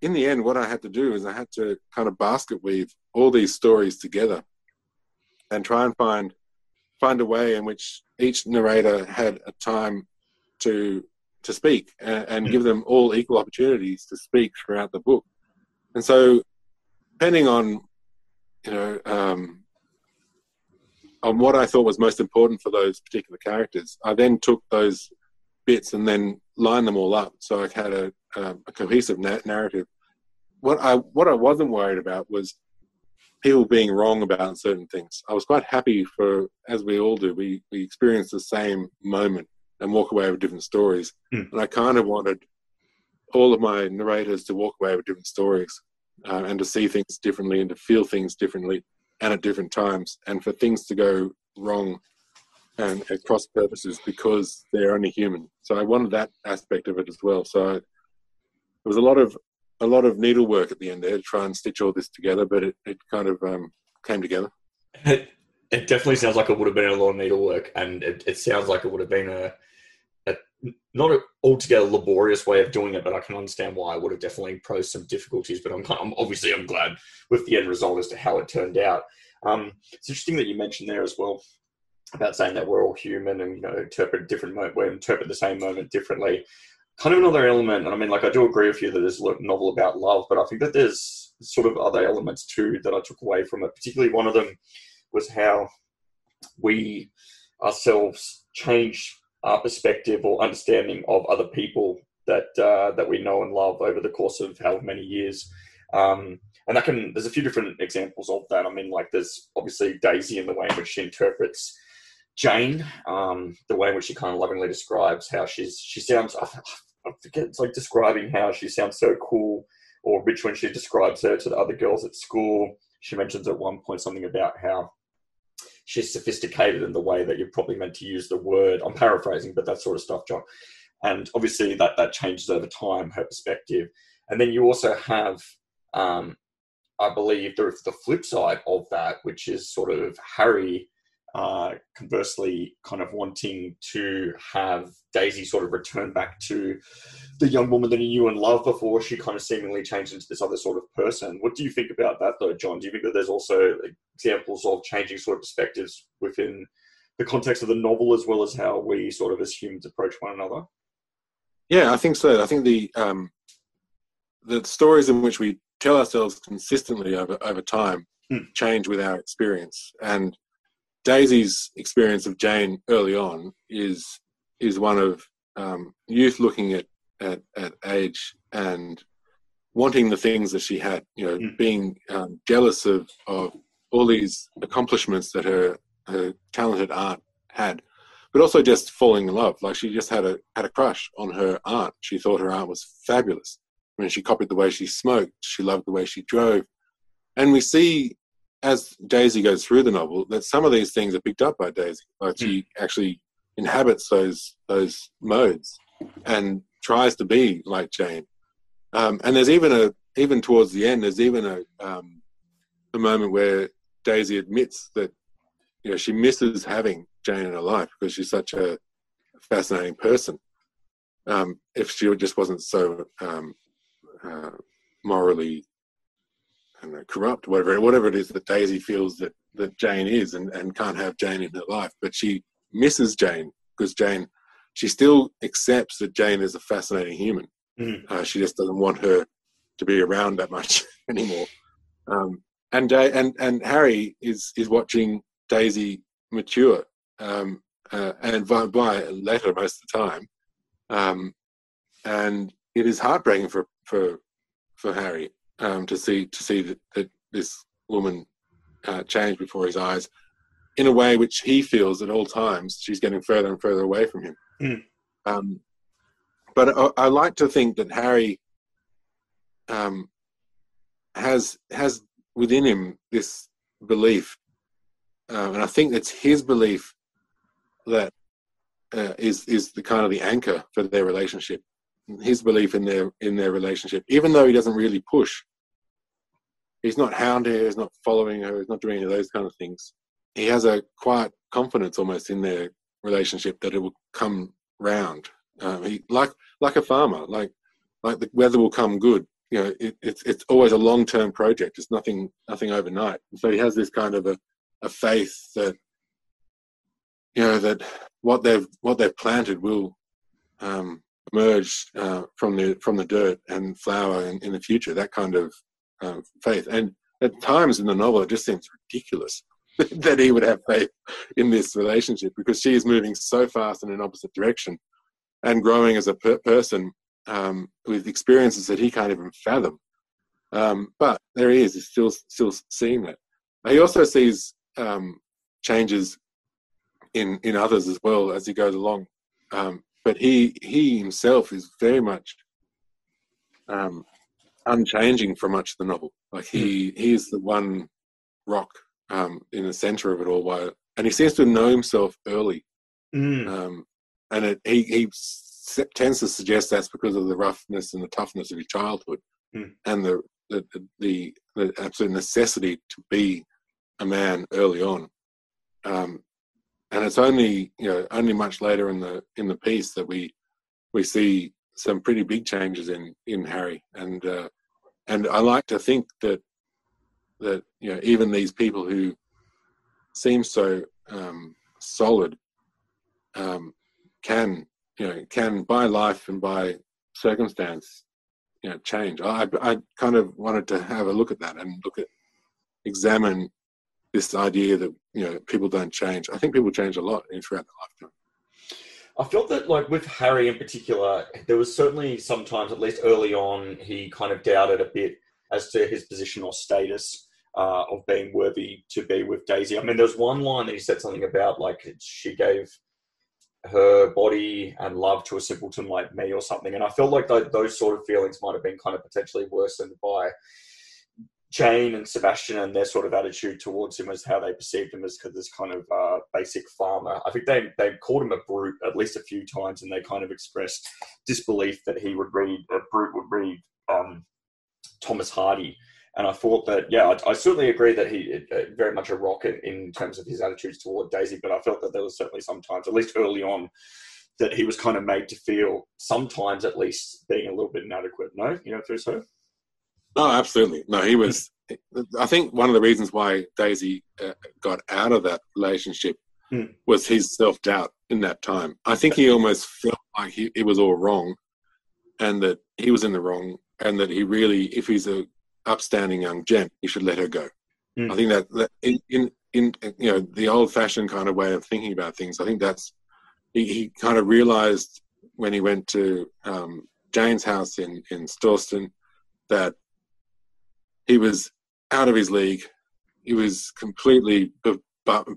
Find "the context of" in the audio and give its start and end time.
157.18-157.68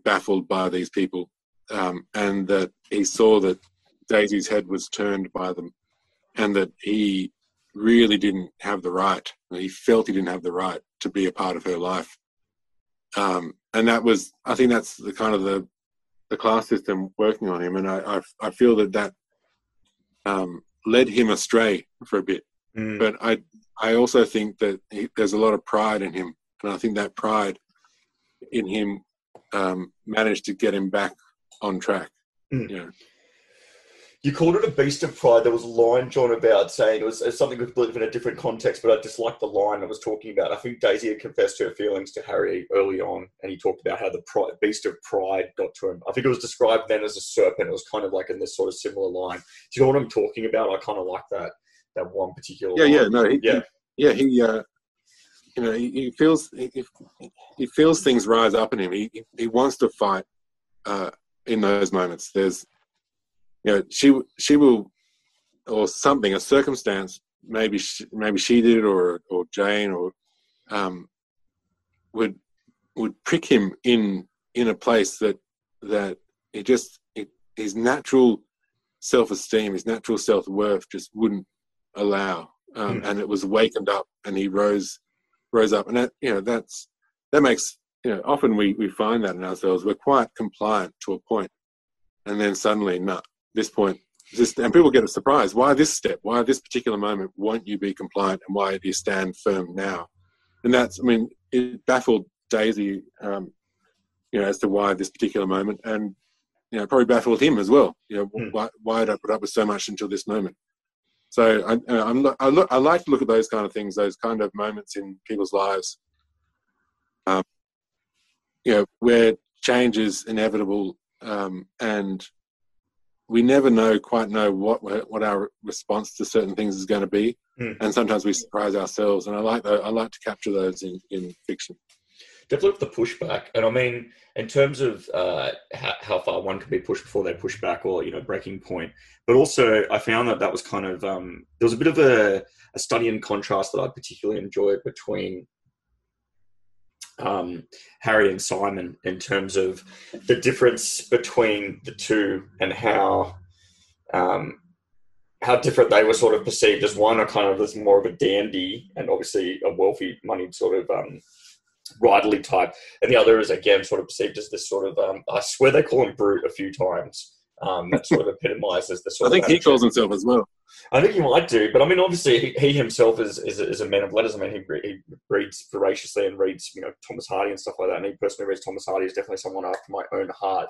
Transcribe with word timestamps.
baffled 0.04 0.48
by 0.48 0.70
these 0.70 0.90
people, 0.90 1.30
um, 1.72 2.08
and 2.14 2.48
that 2.48 2.72
he 2.90 3.04
saw 3.04 3.40
that 3.42 3.60
Daisy's 4.08 4.48
head 4.48 4.68
was 4.68 4.90
turned 4.90 5.32
by 5.34 5.54
them, 5.54 5.74
and 6.36 6.56
that 6.56 6.72
he 6.82 7.32
really 7.74 8.18
didn't 8.18 8.52
have 8.62 8.82
the 8.82 8.92
right. 8.92 9.32
He 9.52 9.68
felt 9.68 10.08
he 10.08 10.14
didn't 10.14 10.30
have 10.30 10.44
the 10.44 10.52
right 10.52 10.82
to 11.02 11.10
be 11.10 11.26
a 11.26 11.32
part 11.32 11.58
of 11.58 11.64
her 11.66 11.78
life, 11.78 12.18
um, 13.18 13.54
and 13.74 13.88
that 13.88 14.04
was, 14.04 14.32
I 14.46 14.56
think, 14.56 14.72
that's 14.72 14.96
the 14.96 15.14
kind 15.14 15.36
of 15.36 15.44
the 15.44 15.68
the 16.30 16.38
class 16.38 16.68
system 16.68 17.14
working 17.18 17.50
on 17.50 17.62
him, 17.62 17.76
and 17.76 17.88
I 17.88 18.18
I, 18.18 18.22
I 18.48 18.50
feel 18.52 18.76
that 18.78 18.94
that 18.94 19.14
um, 20.26 20.64
led 20.86 21.08
him 21.08 21.30
astray 21.30 21.86
for 22.06 22.18
a 22.18 22.24
bit 22.24 22.44
Mm. 22.78 23.00
but 23.00 23.16
I 23.22 23.42
I 23.82 23.96
also 23.96 24.26
think 24.26 24.60
that 24.60 24.80
he, 24.90 25.10
there's 25.18 25.34
a 25.34 25.38
lot 25.38 25.54
of 25.54 25.66
pride 25.66 26.02
in 26.02 26.14
him, 26.14 26.34
and 26.64 26.72
I 26.72 26.78
think 26.78 26.96
that 26.96 27.16
pride 27.16 27.60
in 28.52 28.68
him 28.68 29.02
um, 29.54 29.92
managed 30.06 30.46
to 30.46 30.54
get 30.54 30.74
him 30.74 30.90
back 30.90 31.14
on 31.62 31.80
track. 31.80 32.10
Mm. 32.54 32.70
You 32.70 32.78
know, 32.78 32.90
You 34.22 34.32
called 34.34 34.56
it 34.56 34.66
a 34.66 34.72
beast 34.72 35.04
of 35.04 35.18
pride. 35.18 35.44
There 35.44 35.52
was 35.52 35.64
a 35.64 35.68
line, 35.68 36.10
John, 36.10 36.32
about 36.34 36.72
saying 36.72 37.02
it 37.02 37.06
was 37.06 37.22
it's 37.22 37.38
something 37.38 37.60
we 37.60 37.66
believe 37.66 37.96
in 37.96 38.04
a 38.04 38.10
different 38.10 38.38
context, 38.38 38.82
but 38.82 38.98
I 38.98 39.02
disliked 39.02 39.40
the 39.40 39.46
line 39.48 39.84
I 39.84 39.88
was 39.88 40.00
talking 40.00 40.32
about. 40.32 40.52
I 40.52 40.56
think 40.56 40.80
Daisy 40.80 41.10
had 41.10 41.20
confessed 41.20 41.60
her 41.60 41.76
feelings 41.76 42.12
to 42.14 42.22
Harry 42.22 42.68
early 42.74 43.02
on, 43.02 43.28
and 43.44 43.52
he 43.52 43.58
talked 43.58 43.82
about 43.86 44.00
how 44.00 44.10
the 44.10 44.24
pride, 44.26 44.54
beast 44.62 44.86
of 44.86 45.02
pride 45.04 45.46
got 45.58 45.74
to 45.76 45.90
him. 45.90 46.02
I 46.08 46.12
think 46.12 46.26
it 46.26 46.30
was 46.30 46.40
described 46.40 46.84
then 46.88 47.04
as 47.04 47.18
a 47.18 47.22
serpent. 47.22 47.70
It 47.70 47.72
was 47.72 47.86
kind 47.92 48.06
of 48.06 48.14
like 48.14 48.30
in 48.30 48.40
this 48.40 48.56
sort 48.56 48.70
of 48.70 48.76
similar 48.76 49.10
line. 49.10 49.40
Do 49.40 49.44
you 49.80 49.82
know 49.82 49.92
what 49.92 50.02
I'm 50.02 50.10
talking 50.10 50.46
about? 50.46 50.70
I 50.70 50.78
kind 50.78 51.00
of 51.00 51.06
like 51.06 51.26
that 51.32 51.52
that 51.96 52.14
one 52.14 52.34
particular. 52.34 52.74
yeah, 52.78 52.84
line. 52.84 52.94
yeah, 52.94 53.08
no, 53.10 53.30
he, 53.30 53.40
yeah. 53.44 53.54
he- 53.54 53.62
yeah, 53.98 54.12
he, 54.12 54.42
uh, 54.42 54.62
you 55.56 55.64
know, 55.64 55.72
he, 55.72 55.90
he 55.92 56.12
feels 56.12 56.50
he, 56.50 56.70
he- 57.58 57.66
feels 57.68 58.04
things 58.04 58.28
rise 58.28 58.54
up 58.54 58.74
in 58.74 58.80
him. 58.80 58.92
He 58.92 59.10
he- 59.14 59.24
he 59.38 59.48
wants 59.48 59.78
to 59.78 59.90
fight 59.90 60.26
uh, 60.86 61.12
in 61.46 61.62
those 61.62 61.94
moments. 61.94 62.32
There's, 62.34 62.66
you 63.64 63.72
know, 63.76 63.84
she 63.90 64.20
she 64.38 64.58
will, 64.58 64.92
or 65.68 65.88
something, 65.88 66.34
a 66.34 66.40
circumstance. 66.40 67.22
Maybe 67.48 67.78
she, 67.78 68.06
maybe 68.12 68.38
she 68.38 68.62
did, 68.62 68.84
or 68.84 69.22
or 69.30 69.46
Jane, 69.54 69.92
or 69.92 70.12
um, 70.70 71.08
would 72.14 72.36
would 72.98 73.14
prick 73.24 73.46
him 73.46 73.74
in 73.86 74.28
in 74.56 74.68
a 74.70 74.76
place 74.76 75.18
that 75.20 75.38
that 75.84 76.18
it 76.52 76.64
just 76.66 77.00
it, 77.16 77.30
his 77.56 77.76
natural 77.76 78.42
self 79.00 79.32
esteem, 79.32 79.72
his 79.74 79.86
natural 79.86 80.18
self 80.18 80.48
worth, 80.50 80.90
just 80.90 81.12
wouldn't 81.14 81.46
allow, 81.96 82.50
um, 82.76 83.00
Hmm. 83.00 83.06
and 83.06 83.20
it 83.20 83.28
was 83.28 83.46
wakened 83.46 83.90
up, 83.90 84.08
and 84.26 84.38
he 84.38 84.48
rose 84.48 85.00
rose 85.54 85.74
up, 85.74 85.88
and 85.88 85.98
that 85.98 86.12
you 86.22 86.32
know 86.34 86.42
that's 86.42 86.88
that 87.32 87.42
makes 87.42 87.78
you 88.04 88.12
know 88.12 88.22
often 88.26 88.56
we 88.56 88.74
we 88.74 88.90
find 88.90 89.24
that 89.24 89.36
in 89.36 89.44
ourselves. 89.44 89.86
We're 89.86 89.96
quite 89.96 90.30
compliant 90.36 90.94
to 91.06 91.14
a 91.14 91.20
point, 91.20 91.52
and 92.26 92.40
then 92.40 92.56
suddenly, 92.56 93.00
no, 93.00 93.22
this 93.54 93.70
point. 93.70 94.00
This, 94.36 94.58
and 94.58 94.74
people 94.74 94.90
get 94.90 95.08
surprised. 95.10 95.54
Why 95.54 95.74
this 95.76 95.94
step? 95.94 96.18
Why 96.24 96.42
this 96.42 96.60
particular 96.60 96.98
moment? 96.98 97.32
Won't 97.38 97.68
you 97.68 97.78
be 97.78 97.94
compliant? 97.94 98.42
And 98.48 98.56
why 98.56 98.72
do 98.72 98.80
you 98.84 98.94
stand 98.94 99.38
firm 99.38 99.76
now? 99.76 100.08
And 100.64 100.74
that's, 100.74 101.00
I 101.00 101.04
mean, 101.04 101.30
it 101.52 101.86
baffled 101.86 102.26
Daisy, 102.50 103.04
um, 103.22 103.54
you 104.32 104.42
know, 104.42 104.48
as 104.48 104.58
to 104.60 104.68
why 104.68 104.96
this 104.96 105.12
particular 105.12 105.46
moment, 105.46 105.80
and 105.84 106.16
you 106.72 106.80
know, 106.80 106.88
probably 106.88 107.06
baffled 107.06 107.40
him 107.40 107.60
as 107.60 107.70
well. 107.70 107.96
You 108.10 108.18
know, 108.18 108.26
Hmm. 108.36 108.50
why 108.52 108.70
why 108.82 109.00
did 109.02 109.12
I 109.14 109.18
put 109.22 109.30
up 109.32 109.42
with 109.42 109.52
so 109.52 109.64
much 109.66 109.88
until 109.90 110.08
this 110.08 110.28
moment? 110.28 110.56
So 111.36 111.62
I, 111.68 111.74
I'm 111.90 112.24
lo- 112.24 112.36
I 112.40 112.48
look 112.48 112.70
I 112.72 112.78
like 112.78 113.04
to 113.04 113.12
look 113.12 113.22
at 113.22 113.28
those 113.28 113.50
kind 113.50 113.66
of 113.66 113.74
things, 113.74 113.96
those 113.96 114.16
kind 114.16 114.40
of 114.42 114.50
moments 114.56 114.96
in 114.96 115.18
people's 115.28 115.52
lives, 115.52 116.00
um, 117.28 117.44
you 118.64 118.72
know, 118.72 118.86
where 119.00 119.34
change 119.62 119.98
is 119.98 120.24
inevitable, 120.30 120.96
um, 121.22 121.68
and 121.82 122.26
we 123.28 123.42
never 123.42 123.70
know 123.70 124.00
quite 124.00 124.30
know 124.30 124.50
what 124.50 124.82
what 125.12 125.24
our 125.24 125.50
response 125.62 126.16
to 126.16 126.24
certain 126.24 126.56
things 126.56 126.78
is 126.78 126.86
going 126.86 127.02
to 127.02 127.08
be, 127.22 127.38
Hmm. 127.58 127.74
and 127.82 127.94
sometimes 127.94 128.24
we 128.24 128.32
surprise 128.32 128.74
ourselves. 128.74 129.28
And 129.28 129.36
I 129.36 129.42
like 129.42 129.64
tho- 129.64 129.82
I 129.82 129.90
like 129.90 130.12
to 130.12 130.20
capture 130.24 130.54
those 130.54 130.84
in 130.84 130.98
in 131.12 131.34
fiction. 131.46 131.76
With 132.52 132.80
the 132.80 132.88
pushback. 132.88 133.46
And 133.56 133.66
I 133.66 133.70
mean, 133.70 134.12
in 134.36 134.48
terms 134.48 134.82
of 134.82 135.08
uh, 135.14 135.52
how, 135.74 135.94
how, 136.02 136.20
far 136.20 136.42
one 136.42 136.60
can 136.60 136.70
be 136.70 136.80
pushed 136.80 137.04
before 137.04 137.24
they 137.24 137.34
push 137.34 137.60
back, 137.62 137.86
or 137.86 138.04
you 138.04 138.12
know, 138.12 138.22
breaking 138.22 138.60
point. 138.60 138.92
But 139.28 139.36
also, 139.36 139.86
I 139.90 140.00
found 140.00 140.28
that 140.30 140.40
that 140.40 140.52
was 140.52 140.62
kind 140.62 140.86
of 140.86 141.04
um, 141.04 141.46
there 141.60 141.66
was 141.66 141.74
a 141.74 141.78
bit 141.78 141.88
of 141.88 142.00
a, 142.00 142.44
a 142.76 142.80
study 142.80 143.08
in 143.08 143.22
contrast 143.22 143.72
that 143.72 143.82
I 143.82 143.88
particularly 143.88 144.42
enjoyed 144.42 144.80
between 144.84 145.48
um, 147.20 147.64
Harry 148.02 148.30
and 148.30 148.42
Simon 148.42 148.98
in 149.04 149.20
terms 149.20 149.56
of 149.56 149.84
the 150.28 150.36
difference 150.36 151.02
between 151.02 151.82
the 151.86 151.94
two 151.94 152.44
and 152.60 152.74
how 152.74 153.36
um, 154.14 154.60
how 155.42 155.56
different 155.56 155.90
they 155.90 156.04
were 156.04 156.14
sort 156.14 156.34
of 156.34 156.44
perceived 156.44 156.84
as 156.84 156.96
one 156.96 157.20
a 157.20 157.26
kind 157.26 157.48
of 157.48 157.62
as 157.62 157.76
more 157.76 158.00
of 158.00 158.06
a 158.06 158.12
dandy 158.12 158.90
and 158.96 159.10
obviously 159.10 159.60
a 159.66 159.74
wealthy 159.74 160.18
moneyed 160.24 160.56
sort 160.56 160.78
of 160.78 160.90
um, 160.90 161.20
riderly 162.04 162.44
type, 162.44 162.74
and 163.02 163.12
the 163.12 163.16
other 163.16 163.40
is 163.40 163.50
again 163.50 163.84
sort 163.84 164.02
of 164.02 164.08
perceived 164.08 164.38
as 164.38 164.50
this 164.50 164.70
sort 164.70 164.88
of 164.88 164.98
um, 164.98 165.24
I 165.30 165.42
swear 165.42 165.72
they 165.72 165.84
call 165.84 166.08
him 166.08 166.16
brute 166.16 166.46
a 166.46 166.50
few 166.50 166.72
times. 166.72 167.34
Um, 167.62 167.90
that 167.92 168.06
sort 168.06 168.22
of 168.22 168.28
epitomizes 168.28 169.02
the 169.04 169.12
sort. 169.12 169.32
I 169.32 169.32
think 169.32 169.46
he 169.46 169.60
calls 169.60 169.82
himself 169.82 170.12
as 170.12 170.26
well. 170.26 170.46
I 170.92 171.02
think 171.02 171.14
he 171.14 171.22
might 171.22 171.48
do, 171.48 171.72
but 171.72 171.82
I 171.82 171.88
mean, 171.88 172.00
obviously, 172.00 172.40
he, 172.40 172.54
he 172.60 172.74
himself 172.74 173.20
is, 173.20 173.40
is, 173.40 173.60
is 173.60 173.82
a 173.82 173.88
man 173.88 174.04
of 174.04 174.14
letters. 174.14 174.36
I 174.36 174.40
mean, 174.40 174.52
he, 174.52 174.88
he 174.88 174.98
reads 175.30 175.68
voraciously 175.72 176.28
and 176.28 176.38
reads, 176.38 176.72
you 176.76 176.82
know, 176.82 176.92
Thomas 177.08 177.28
Hardy 177.28 177.52
and 177.52 177.60
stuff 177.60 177.76
like 177.80 177.90
that. 177.90 177.98
And 177.98 178.06
he 178.06 178.14
personally 178.14 178.50
reads 178.50 178.64
Thomas 178.64 178.86
Hardy 178.86 179.06
is 179.06 179.14
definitely 179.14 179.38
someone 179.38 179.66
after 179.66 179.90
my 179.90 180.04
own 180.12 180.30
heart. 180.38 180.68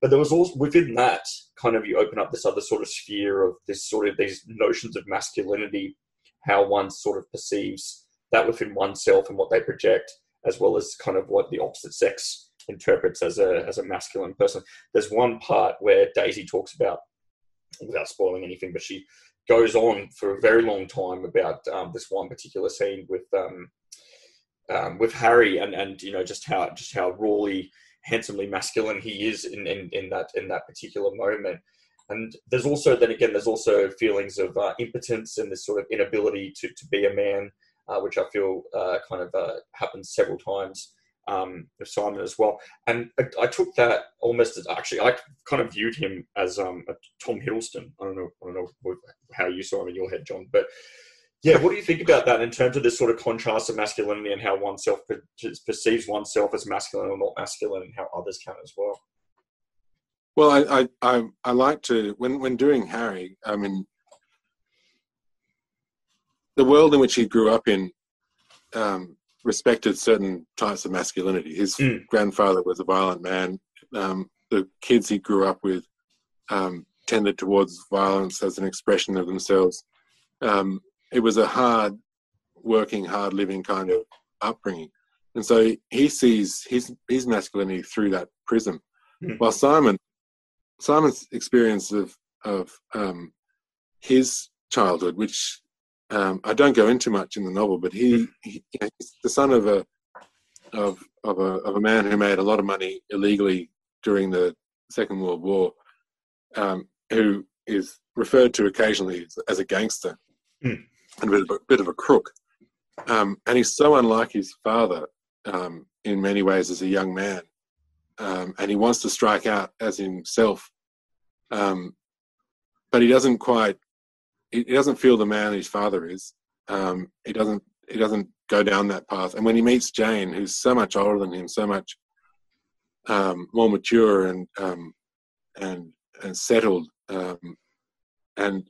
But 0.00 0.10
there 0.10 0.18
was 0.18 0.32
also 0.32 0.58
within 0.58 0.94
that 0.96 1.24
kind 1.56 1.76
of 1.76 1.86
you 1.86 1.98
open 1.98 2.18
up 2.18 2.32
this 2.32 2.44
other 2.44 2.60
sort 2.60 2.82
of 2.82 2.88
sphere 2.88 3.44
of 3.44 3.54
this 3.68 3.88
sort 3.88 4.08
of 4.08 4.16
these 4.16 4.42
notions 4.46 4.96
of 4.96 5.06
masculinity, 5.06 5.96
how 6.44 6.66
one 6.66 6.90
sort 6.90 7.18
of 7.18 7.30
perceives 7.30 8.06
that 8.32 8.46
within 8.46 8.74
oneself 8.74 9.28
and 9.28 9.38
what 9.38 9.50
they 9.50 9.60
project, 9.60 10.10
as 10.46 10.58
well 10.60 10.76
as 10.76 10.96
kind 10.96 11.16
of 11.16 11.28
what 11.28 11.50
the 11.50 11.58
opposite 11.58 11.94
sex 11.94 12.50
interprets 12.68 13.22
as 13.22 13.38
a 13.38 13.64
as 13.66 13.78
a 13.78 13.84
masculine 13.84 14.34
person. 14.34 14.62
There's 14.92 15.10
one 15.10 15.38
part 15.38 15.76
where 15.80 16.08
Daisy 16.14 16.44
talks 16.44 16.74
about, 16.74 17.00
without 17.86 18.08
spoiling 18.08 18.44
anything, 18.44 18.72
but 18.72 18.82
she 18.82 19.04
goes 19.48 19.74
on 19.74 20.08
for 20.16 20.36
a 20.36 20.40
very 20.40 20.62
long 20.62 20.86
time 20.86 21.24
about 21.24 21.66
um, 21.72 21.90
this 21.92 22.06
one 22.10 22.28
particular 22.28 22.68
scene 22.68 23.06
with 23.08 23.26
um, 23.36 23.68
um, 24.72 24.98
with 24.98 25.12
Harry 25.12 25.58
and 25.58 25.74
and 25.74 26.00
you 26.02 26.12
know 26.12 26.24
just 26.24 26.46
how 26.46 26.70
just 26.70 26.94
how 26.94 27.10
rawly 27.12 27.70
handsomely 28.04 28.46
masculine 28.46 29.00
he 29.00 29.28
is 29.28 29.44
in, 29.44 29.66
in, 29.66 29.88
in 29.92 30.10
that 30.10 30.28
in 30.34 30.48
that 30.48 30.66
particular 30.66 31.14
moment. 31.14 31.60
And 32.08 32.34
there's 32.50 32.66
also 32.66 32.96
then 32.96 33.10
again 33.10 33.32
there's 33.32 33.46
also 33.46 33.90
feelings 33.90 34.38
of 34.38 34.56
uh, 34.56 34.74
impotence 34.78 35.38
and 35.38 35.50
this 35.50 35.64
sort 35.64 35.80
of 35.80 35.86
inability 35.90 36.52
to, 36.60 36.68
to 36.68 36.86
be 36.90 37.06
a 37.06 37.14
man, 37.14 37.50
uh, 37.92 38.00
which 38.00 38.18
I 38.18 38.24
feel 38.32 38.62
uh, 38.74 38.98
kind 39.08 39.22
of 39.22 39.34
uh, 39.34 39.54
happens 39.74 40.14
several 40.14 40.38
times 40.38 40.94
um, 41.28 41.66
with 41.78 41.88
Simon 41.88 42.20
as 42.20 42.38
well. 42.38 42.58
And 42.86 43.10
I, 43.18 43.24
I, 43.42 43.46
took 43.46 43.74
that 43.76 44.00
almost 44.20 44.56
as 44.58 44.66
actually, 44.68 45.00
I 45.00 45.16
kind 45.48 45.62
of 45.62 45.72
viewed 45.72 45.94
him 45.94 46.26
as 46.36 46.58
um, 46.58 46.84
a 46.88 46.94
Tom 47.24 47.40
Hiddleston. 47.40 47.92
I 48.00 48.04
don't 48.04 48.16
know, 48.16 48.28
I 48.42 48.46
don't 48.46 48.54
know 48.54 48.94
how 49.32 49.46
you 49.46 49.62
saw 49.62 49.82
him 49.82 49.88
in 49.88 49.94
your 49.94 50.10
head, 50.10 50.24
John, 50.26 50.48
but 50.52 50.66
yeah, 51.42 51.58
what 51.58 51.70
do 51.70 51.76
you 51.76 51.82
think 51.82 52.00
about 52.00 52.24
that 52.26 52.40
in 52.40 52.50
terms 52.50 52.76
of 52.76 52.84
this 52.84 52.98
sort 52.98 53.10
of 53.10 53.22
contrast 53.22 53.68
of 53.68 53.76
masculinity 53.76 54.32
and 54.32 54.40
how 54.40 54.56
oneself 54.58 55.00
perceives 55.66 56.06
oneself 56.06 56.54
as 56.54 56.68
masculine 56.68 57.10
or 57.10 57.18
not 57.18 57.32
masculine, 57.36 57.82
and 57.82 57.94
how 57.96 58.08
others 58.16 58.38
can 58.44 58.54
as 58.62 58.72
well? 58.76 59.00
Well, 60.36 60.50
I 60.50 60.80
I 60.80 60.88
I, 61.02 61.24
I 61.44 61.50
like 61.50 61.82
to 61.82 62.14
when 62.18 62.38
when 62.38 62.56
doing 62.56 62.86
Harry. 62.86 63.36
I 63.44 63.56
mean, 63.56 63.84
the 66.62 66.70
world 66.70 66.94
in 66.94 67.00
which 67.00 67.16
he 67.16 67.26
grew 67.26 67.50
up 67.50 67.66
in 67.66 67.90
um, 68.74 69.16
respected 69.42 69.98
certain 69.98 70.46
types 70.56 70.84
of 70.84 70.92
masculinity. 70.92 71.56
His 71.56 71.74
mm. 71.74 72.06
grandfather 72.06 72.62
was 72.62 72.78
a 72.78 72.84
violent 72.84 73.20
man. 73.20 73.58
Um, 73.92 74.30
the 74.52 74.68
kids 74.80 75.08
he 75.08 75.18
grew 75.18 75.44
up 75.44 75.58
with 75.64 75.84
um, 76.50 76.86
tended 77.08 77.36
towards 77.36 77.86
violence 77.90 78.44
as 78.44 78.58
an 78.58 78.64
expression 78.64 79.16
of 79.16 79.26
themselves. 79.26 79.84
Um, 80.40 80.80
it 81.12 81.18
was 81.18 81.36
a 81.36 81.46
hard 81.46 81.98
working, 82.62 83.04
hard 83.04 83.32
living 83.32 83.64
kind 83.64 83.90
of 83.90 84.02
upbringing. 84.40 84.90
And 85.34 85.44
so 85.44 85.74
he 85.90 86.08
sees 86.08 86.64
his, 86.68 86.94
his 87.08 87.26
masculinity 87.26 87.82
through 87.82 88.10
that 88.10 88.28
prism. 88.46 88.80
Mm. 89.24 89.40
While 89.40 89.50
Simon, 89.50 89.96
Simon's 90.80 91.26
experience 91.32 91.90
of, 91.90 92.16
of 92.44 92.70
um, 92.94 93.32
his 93.98 94.48
childhood, 94.70 95.16
which 95.16 95.61
um, 96.12 96.40
I 96.44 96.52
don't 96.52 96.76
go 96.76 96.88
into 96.88 97.10
much 97.10 97.36
in 97.36 97.44
the 97.44 97.50
novel, 97.50 97.78
but 97.78 97.92
he, 97.92 98.28
he 98.42 98.62
you 98.72 98.78
know, 98.80 98.88
he's 98.98 99.14
the 99.22 99.30
son 99.30 99.50
of 99.50 99.66
a 99.66 99.84
of 100.74 101.02
of 101.24 101.38
a 101.38 101.54
of 101.64 101.76
a 101.76 101.80
man 101.80 102.04
who 102.04 102.16
made 102.16 102.38
a 102.38 102.42
lot 102.42 102.58
of 102.58 102.66
money 102.66 103.00
illegally 103.10 103.70
during 104.02 104.30
the 104.30 104.54
Second 104.90 105.20
World 105.20 105.42
War, 105.42 105.72
um, 106.56 106.86
who 107.10 107.46
is 107.66 107.98
referred 108.14 108.52
to 108.54 108.66
occasionally 108.66 109.24
as, 109.24 109.38
as 109.48 109.58
a 109.58 109.64
gangster 109.64 110.18
mm. 110.62 110.82
and 111.22 111.30
a 111.30 111.32
bit 111.32 111.42
of 111.42 111.50
a, 111.50 111.58
bit 111.66 111.80
of 111.80 111.88
a 111.88 111.94
crook. 111.94 112.30
Um, 113.06 113.38
and 113.46 113.56
he's 113.56 113.74
so 113.74 113.94
unlike 113.94 114.32
his 114.32 114.54
father 114.62 115.06
um, 115.46 115.86
in 116.04 116.20
many 116.20 116.42
ways 116.42 116.70
as 116.70 116.82
a 116.82 116.86
young 116.86 117.14
man, 117.14 117.40
um, 118.18 118.54
and 118.58 118.68
he 118.68 118.76
wants 118.76 119.00
to 119.00 119.10
strike 119.10 119.46
out 119.46 119.72
as 119.80 119.96
himself, 119.96 120.70
um, 121.50 121.96
but 122.90 123.00
he 123.00 123.08
doesn't 123.08 123.38
quite 123.38 123.78
he, 124.52 124.64
doesn't 124.64 124.96
feel 124.96 125.16
the 125.16 125.26
man 125.26 125.52
his 125.52 125.66
father 125.66 126.06
is. 126.06 126.34
Um, 126.68 127.10
he 127.24 127.32
doesn't 127.32 127.62
he 127.88 127.98
doesn't 127.98 128.28
go 128.48 128.62
down 128.62 128.88
that 128.88 129.08
path. 129.08 129.34
And 129.34 129.44
when 129.44 129.56
he 129.56 129.62
meets 129.62 129.90
Jane, 129.90 130.32
who's 130.32 130.54
so 130.54 130.74
much 130.74 130.94
older 130.96 131.18
than 131.18 131.32
him, 131.32 131.48
so 131.48 131.66
much 131.66 131.96
um, 133.08 133.48
more 133.52 133.68
mature 133.68 134.26
and 134.26 134.46
um, 134.58 134.94
and 135.60 135.88
and 136.22 136.36
settled, 136.36 136.88
um, 137.08 137.38
and 138.36 138.68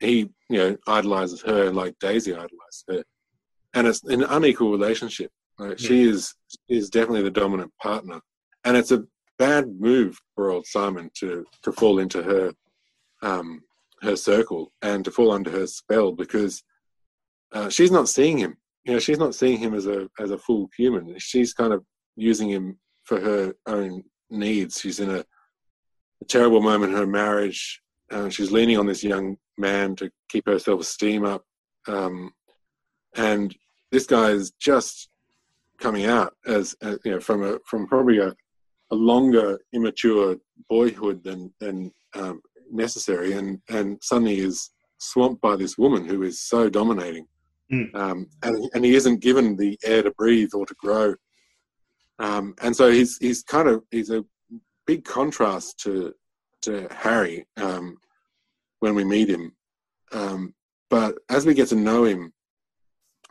he 0.00 0.30
you 0.50 0.58
know 0.58 0.76
idolizes 0.86 1.42
her 1.42 1.70
like 1.70 1.98
Daisy 2.00 2.32
idolizes 2.32 2.84
her, 2.88 3.04
and 3.74 3.86
it's 3.86 4.02
an 4.04 4.24
unequal 4.24 4.72
relationship. 4.72 5.30
Right? 5.58 5.80
Yeah. 5.80 5.88
She 5.88 6.02
is 6.02 6.34
is 6.68 6.90
definitely 6.90 7.22
the 7.22 7.30
dominant 7.30 7.72
partner, 7.80 8.20
and 8.64 8.76
it's 8.76 8.90
a 8.90 9.04
bad 9.38 9.68
move 9.80 10.18
for 10.34 10.50
old 10.50 10.66
Simon 10.66 11.10
to 11.20 11.44
to 11.62 11.72
fall 11.72 12.00
into 12.00 12.22
her 12.22 12.52
um, 13.22 13.62
her 14.02 14.16
circle 14.16 14.72
and 14.82 15.04
to 15.04 15.10
fall 15.10 15.30
under 15.30 15.50
her 15.50 15.66
spell 15.66 16.12
because 16.12 16.62
uh, 17.52 17.68
she's 17.68 17.90
not 17.90 18.08
seeing 18.08 18.38
him. 18.38 18.56
You 18.84 18.94
know, 18.94 18.98
she's 18.98 19.18
not 19.18 19.34
seeing 19.34 19.58
him 19.58 19.74
as 19.74 19.86
a 19.86 20.08
as 20.18 20.30
a 20.30 20.38
full 20.38 20.68
human. 20.76 21.14
She's 21.18 21.54
kind 21.54 21.72
of 21.72 21.84
using 22.16 22.48
him 22.48 22.78
for 23.04 23.20
her 23.20 23.54
own 23.66 24.02
needs. 24.30 24.80
She's 24.80 25.00
in 25.00 25.10
a, 25.10 25.18
a 25.18 26.24
terrible 26.28 26.60
moment 26.60 26.92
in 26.92 26.98
her 26.98 27.06
marriage. 27.06 27.80
Uh, 28.10 28.28
she's 28.28 28.50
leaning 28.50 28.78
on 28.78 28.86
this 28.86 29.04
young 29.04 29.36
man 29.56 29.94
to 29.96 30.10
keep 30.28 30.46
her 30.46 30.58
self 30.58 30.80
esteem 30.80 31.24
up, 31.24 31.44
um, 31.86 32.32
and 33.16 33.54
this 33.92 34.06
guy 34.06 34.30
is 34.30 34.52
just 34.60 35.08
coming 35.78 36.06
out 36.06 36.34
as, 36.46 36.74
as 36.82 36.98
you 37.04 37.12
know 37.12 37.20
from 37.20 37.42
a 37.42 37.58
from 37.66 37.86
probably 37.86 38.18
a, 38.18 38.34
a 38.90 38.94
longer 38.94 39.58
immature 39.72 40.36
boyhood 40.68 41.22
than 41.22 41.52
than 41.60 41.92
um, 42.14 42.40
necessary, 42.72 43.32
and 43.32 43.60
and 43.68 43.98
suddenly 44.02 44.38
is 44.38 44.70
swamped 44.98 45.40
by 45.40 45.56
this 45.56 45.76
woman 45.76 46.04
who 46.06 46.22
is 46.22 46.40
so 46.40 46.68
dominating, 46.68 47.26
mm. 47.72 47.94
um, 47.94 48.26
and 48.42 48.70
and 48.74 48.84
he 48.84 48.94
isn't 48.94 49.20
given 49.20 49.56
the 49.56 49.78
air 49.84 50.02
to 50.02 50.10
breathe 50.12 50.50
or 50.54 50.66
to 50.66 50.74
grow, 50.74 51.14
um, 52.18 52.54
and 52.62 52.74
so 52.74 52.90
he's 52.90 53.18
he's 53.18 53.42
kind 53.42 53.68
of 53.68 53.82
he's 53.90 54.10
a 54.10 54.24
big 54.86 55.04
contrast 55.04 55.78
to 55.80 56.12
to 56.62 56.86
Harry 56.90 57.46
um, 57.56 57.96
when 58.80 58.94
we 58.94 59.04
meet 59.04 59.28
him, 59.28 59.52
um, 60.12 60.54
but 60.90 61.18
as 61.30 61.46
we 61.46 61.54
get 61.54 61.68
to 61.68 61.76
know 61.76 62.04
him, 62.04 62.32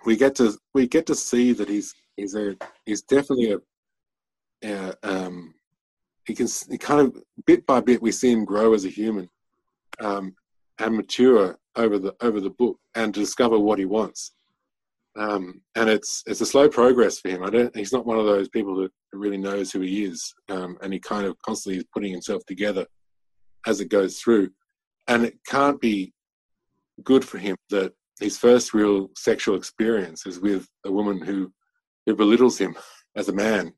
we 0.06 0.16
get 0.16 0.36
to 0.36 0.58
we 0.74 0.88
get 0.88 1.06
to 1.06 1.16
see 1.16 1.54
that 1.54 1.70
he's 1.70 1.94
he's 2.18 2.36
a 2.36 2.56
he's 2.86 3.02
definitely 3.04 3.54
a, 3.54 3.60
a 4.64 4.96
um, 5.04 5.54
he 6.32 6.36
can 6.36 6.78
kind 6.78 7.02
of 7.02 7.22
bit 7.46 7.66
by 7.66 7.82
bit 7.82 8.02
we 8.02 8.12
see 8.12 8.32
him 8.32 8.46
grow 8.46 8.74
as 8.74 8.86
a 8.86 8.90
human 8.90 9.30
um, 10.00 10.34
and 10.80 10.96
mature 10.96 11.58
over 11.76 12.00
the 12.00 12.16
over 12.22 12.40
the 12.40 12.50
book 12.50 12.78
and 12.96 13.14
discover 13.14 13.60
what 13.60 13.80
he 13.80 13.86
wants. 13.86 14.32
Um, 15.18 15.62
and 15.76 15.90
it's 15.90 16.24
it's 16.26 16.40
a 16.40 16.46
slow 16.46 16.70
progress 16.70 17.20
for 17.20 17.30
him. 17.30 17.44
I 17.44 17.50
don't. 17.50 17.76
He's 17.76 17.92
not 17.92 18.06
one 18.06 18.18
of 18.18 18.26
those 18.26 18.48
people 18.48 18.76
that 18.78 18.92
really 19.12 19.38
knows 19.38 19.72
who 19.72 19.82
he 19.82 20.06
is, 20.06 20.34
um, 20.48 20.78
and 20.82 20.94
he 20.94 21.00
kind 21.00 21.26
of 21.26 21.38
constantly 21.46 21.80
is 21.80 21.86
putting 21.94 22.14
himself 22.14 22.46
together 22.46 22.86
as 23.68 23.82
it 23.82 23.90
goes 23.90 24.18
through. 24.18 24.52
And 25.10 25.26
it 25.26 25.38
can't 25.46 25.82
be 25.82 26.14
good 27.04 27.26
for 27.26 27.40
him 27.40 27.58
that 27.72 27.92
his 28.22 28.38
first 28.38 28.74
real 28.74 29.10
sexual 29.18 29.58
experience 29.58 30.26
is 30.26 30.40
with 30.40 30.66
a 30.86 30.92
woman 30.92 31.22
who 31.22 31.52
who 32.06 32.16
belittles 32.16 32.58
him 32.58 32.78
as 33.18 33.28
a 33.28 33.34
man 33.34 33.74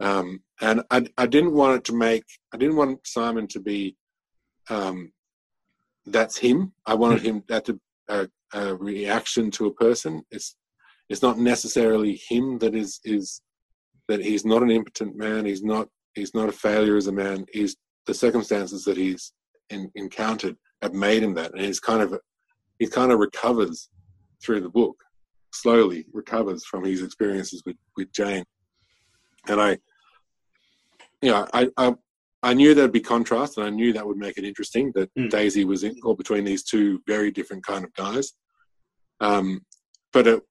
um, 0.00 0.42
and 0.60 0.82
I, 0.90 1.06
I 1.16 1.26
didn't 1.26 1.52
want 1.52 1.76
it 1.76 1.84
to 1.84 1.94
make, 1.94 2.24
I 2.52 2.56
didn't 2.56 2.76
want 2.76 3.06
Simon 3.06 3.46
to 3.48 3.60
be, 3.60 3.96
um, 4.68 5.12
that's 6.06 6.38
him. 6.38 6.72
I 6.86 6.94
wanted 6.94 7.22
him 7.22 7.42
that 7.48 7.64
to 7.66 7.80
a, 8.08 8.28
a 8.52 8.74
reaction 8.74 9.50
to 9.52 9.66
a 9.66 9.74
person. 9.74 10.22
It's, 10.30 10.56
it's 11.08 11.22
not 11.22 11.38
necessarily 11.38 12.20
him 12.28 12.58
that 12.58 12.74
is 12.74 13.00
is 13.04 13.40
that 14.08 14.24
he's 14.24 14.44
not 14.44 14.62
an 14.62 14.70
impotent 14.70 15.16
man. 15.16 15.44
He's 15.44 15.62
not 15.62 15.88
he's 16.14 16.34
not 16.34 16.48
a 16.48 16.52
failure 16.52 16.96
as 16.96 17.06
a 17.06 17.12
man. 17.12 17.46
He's 17.52 17.76
the 18.06 18.14
circumstances 18.14 18.84
that 18.84 18.96
he's 18.96 19.32
in, 19.70 19.90
encountered 19.94 20.56
have 20.82 20.94
made 20.94 21.22
him 21.22 21.34
that, 21.34 21.52
and 21.52 21.60
he's 21.60 21.80
kind 21.80 22.02
of 22.02 22.18
he 22.78 22.86
kind 22.86 23.12
of 23.12 23.18
recovers 23.18 23.88
through 24.42 24.60
the 24.60 24.68
book, 24.68 24.96
slowly 25.52 26.06
recovers 26.12 26.64
from 26.64 26.84
his 26.84 27.02
experiences 27.02 27.62
with 27.64 27.76
with 27.96 28.12
Jane, 28.12 28.44
and 29.48 29.60
I, 29.60 29.78
you 31.22 31.30
know, 31.30 31.46
I 31.52 31.68
I, 31.76 31.94
I 32.42 32.54
knew 32.54 32.74
there'd 32.74 32.92
be 32.92 33.00
contrast, 33.00 33.56
and 33.56 33.66
I 33.66 33.70
knew 33.70 33.92
that 33.92 34.06
would 34.06 34.18
make 34.18 34.38
it 34.38 34.44
interesting 34.44 34.92
that 34.94 35.12
Mm. 35.14 35.30
Daisy 35.30 35.64
was 35.64 35.82
in 35.84 35.94
caught 36.00 36.18
between 36.18 36.44
these 36.44 36.62
two 36.62 37.02
very 37.06 37.30
different 37.30 37.64
kind 37.64 37.84
of 37.84 37.92
guys. 37.94 38.32
Um, 39.20 39.64
but 40.12 40.26
it, 40.26 40.42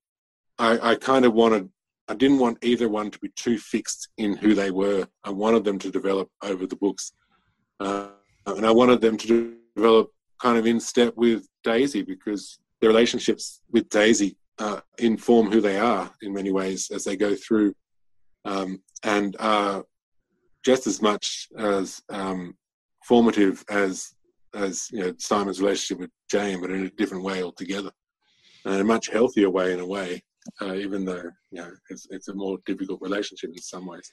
I 0.58 0.90
I 0.90 0.94
kind 0.96 1.24
of 1.24 1.32
wanted 1.34 1.70
I 2.08 2.14
didn't 2.14 2.38
want 2.38 2.58
either 2.62 2.88
one 2.88 3.10
to 3.10 3.18
be 3.18 3.30
too 3.36 3.58
fixed 3.58 4.08
in 4.16 4.36
who 4.36 4.54
they 4.54 4.70
were. 4.70 5.06
I 5.24 5.30
wanted 5.30 5.64
them 5.64 5.78
to 5.80 5.90
develop 5.90 6.28
over 6.42 6.66
the 6.66 6.76
books, 6.76 7.12
uh, 7.80 8.08
and 8.46 8.64
I 8.64 8.70
wanted 8.70 9.00
them 9.00 9.16
to 9.16 9.56
develop 9.74 10.10
kind 10.40 10.58
of 10.58 10.66
in 10.66 10.78
step 10.80 11.14
with 11.16 11.48
Daisy 11.64 12.02
because 12.02 12.58
the 12.80 12.86
relationships 12.88 13.60
with 13.70 13.88
Daisy 13.88 14.36
uh, 14.58 14.80
inform 14.98 15.50
who 15.50 15.60
they 15.60 15.78
are 15.78 16.10
in 16.22 16.32
many 16.32 16.52
ways 16.52 16.90
as 16.90 17.04
they 17.04 17.16
go 17.16 17.34
through, 17.34 17.74
um, 18.46 18.82
and 19.02 19.36
are 19.38 19.84
just 20.64 20.86
as 20.86 21.02
much 21.02 21.48
as 21.58 22.02
um, 22.08 22.56
formative 23.04 23.64
as 23.68 24.14
as 24.54 24.88
you 24.90 25.00
know 25.00 25.12
Simon's 25.18 25.60
relationship 25.60 26.00
with 26.00 26.10
Jane, 26.30 26.60
but 26.60 26.70
in 26.70 26.86
a 26.86 26.90
different 26.90 27.24
way 27.24 27.42
altogether, 27.42 27.90
and 28.64 28.80
a 28.80 28.84
much 28.84 29.08
healthier 29.08 29.50
way 29.50 29.72
in 29.72 29.80
a 29.80 29.86
way 29.86 30.22
uh, 30.60 30.74
even 30.74 31.04
though 31.04 31.30
you 31.50 31.60
know 31.60 31.70
it's 31.90 32.06
it's 32.10 32.28
a 32.28 32.34
more 32.34 32.58
difficult 32.66 33.00
relationship 33.00 33.50
in 33.50 33.62
some 33.62 33.86
ways. 33.86 34.10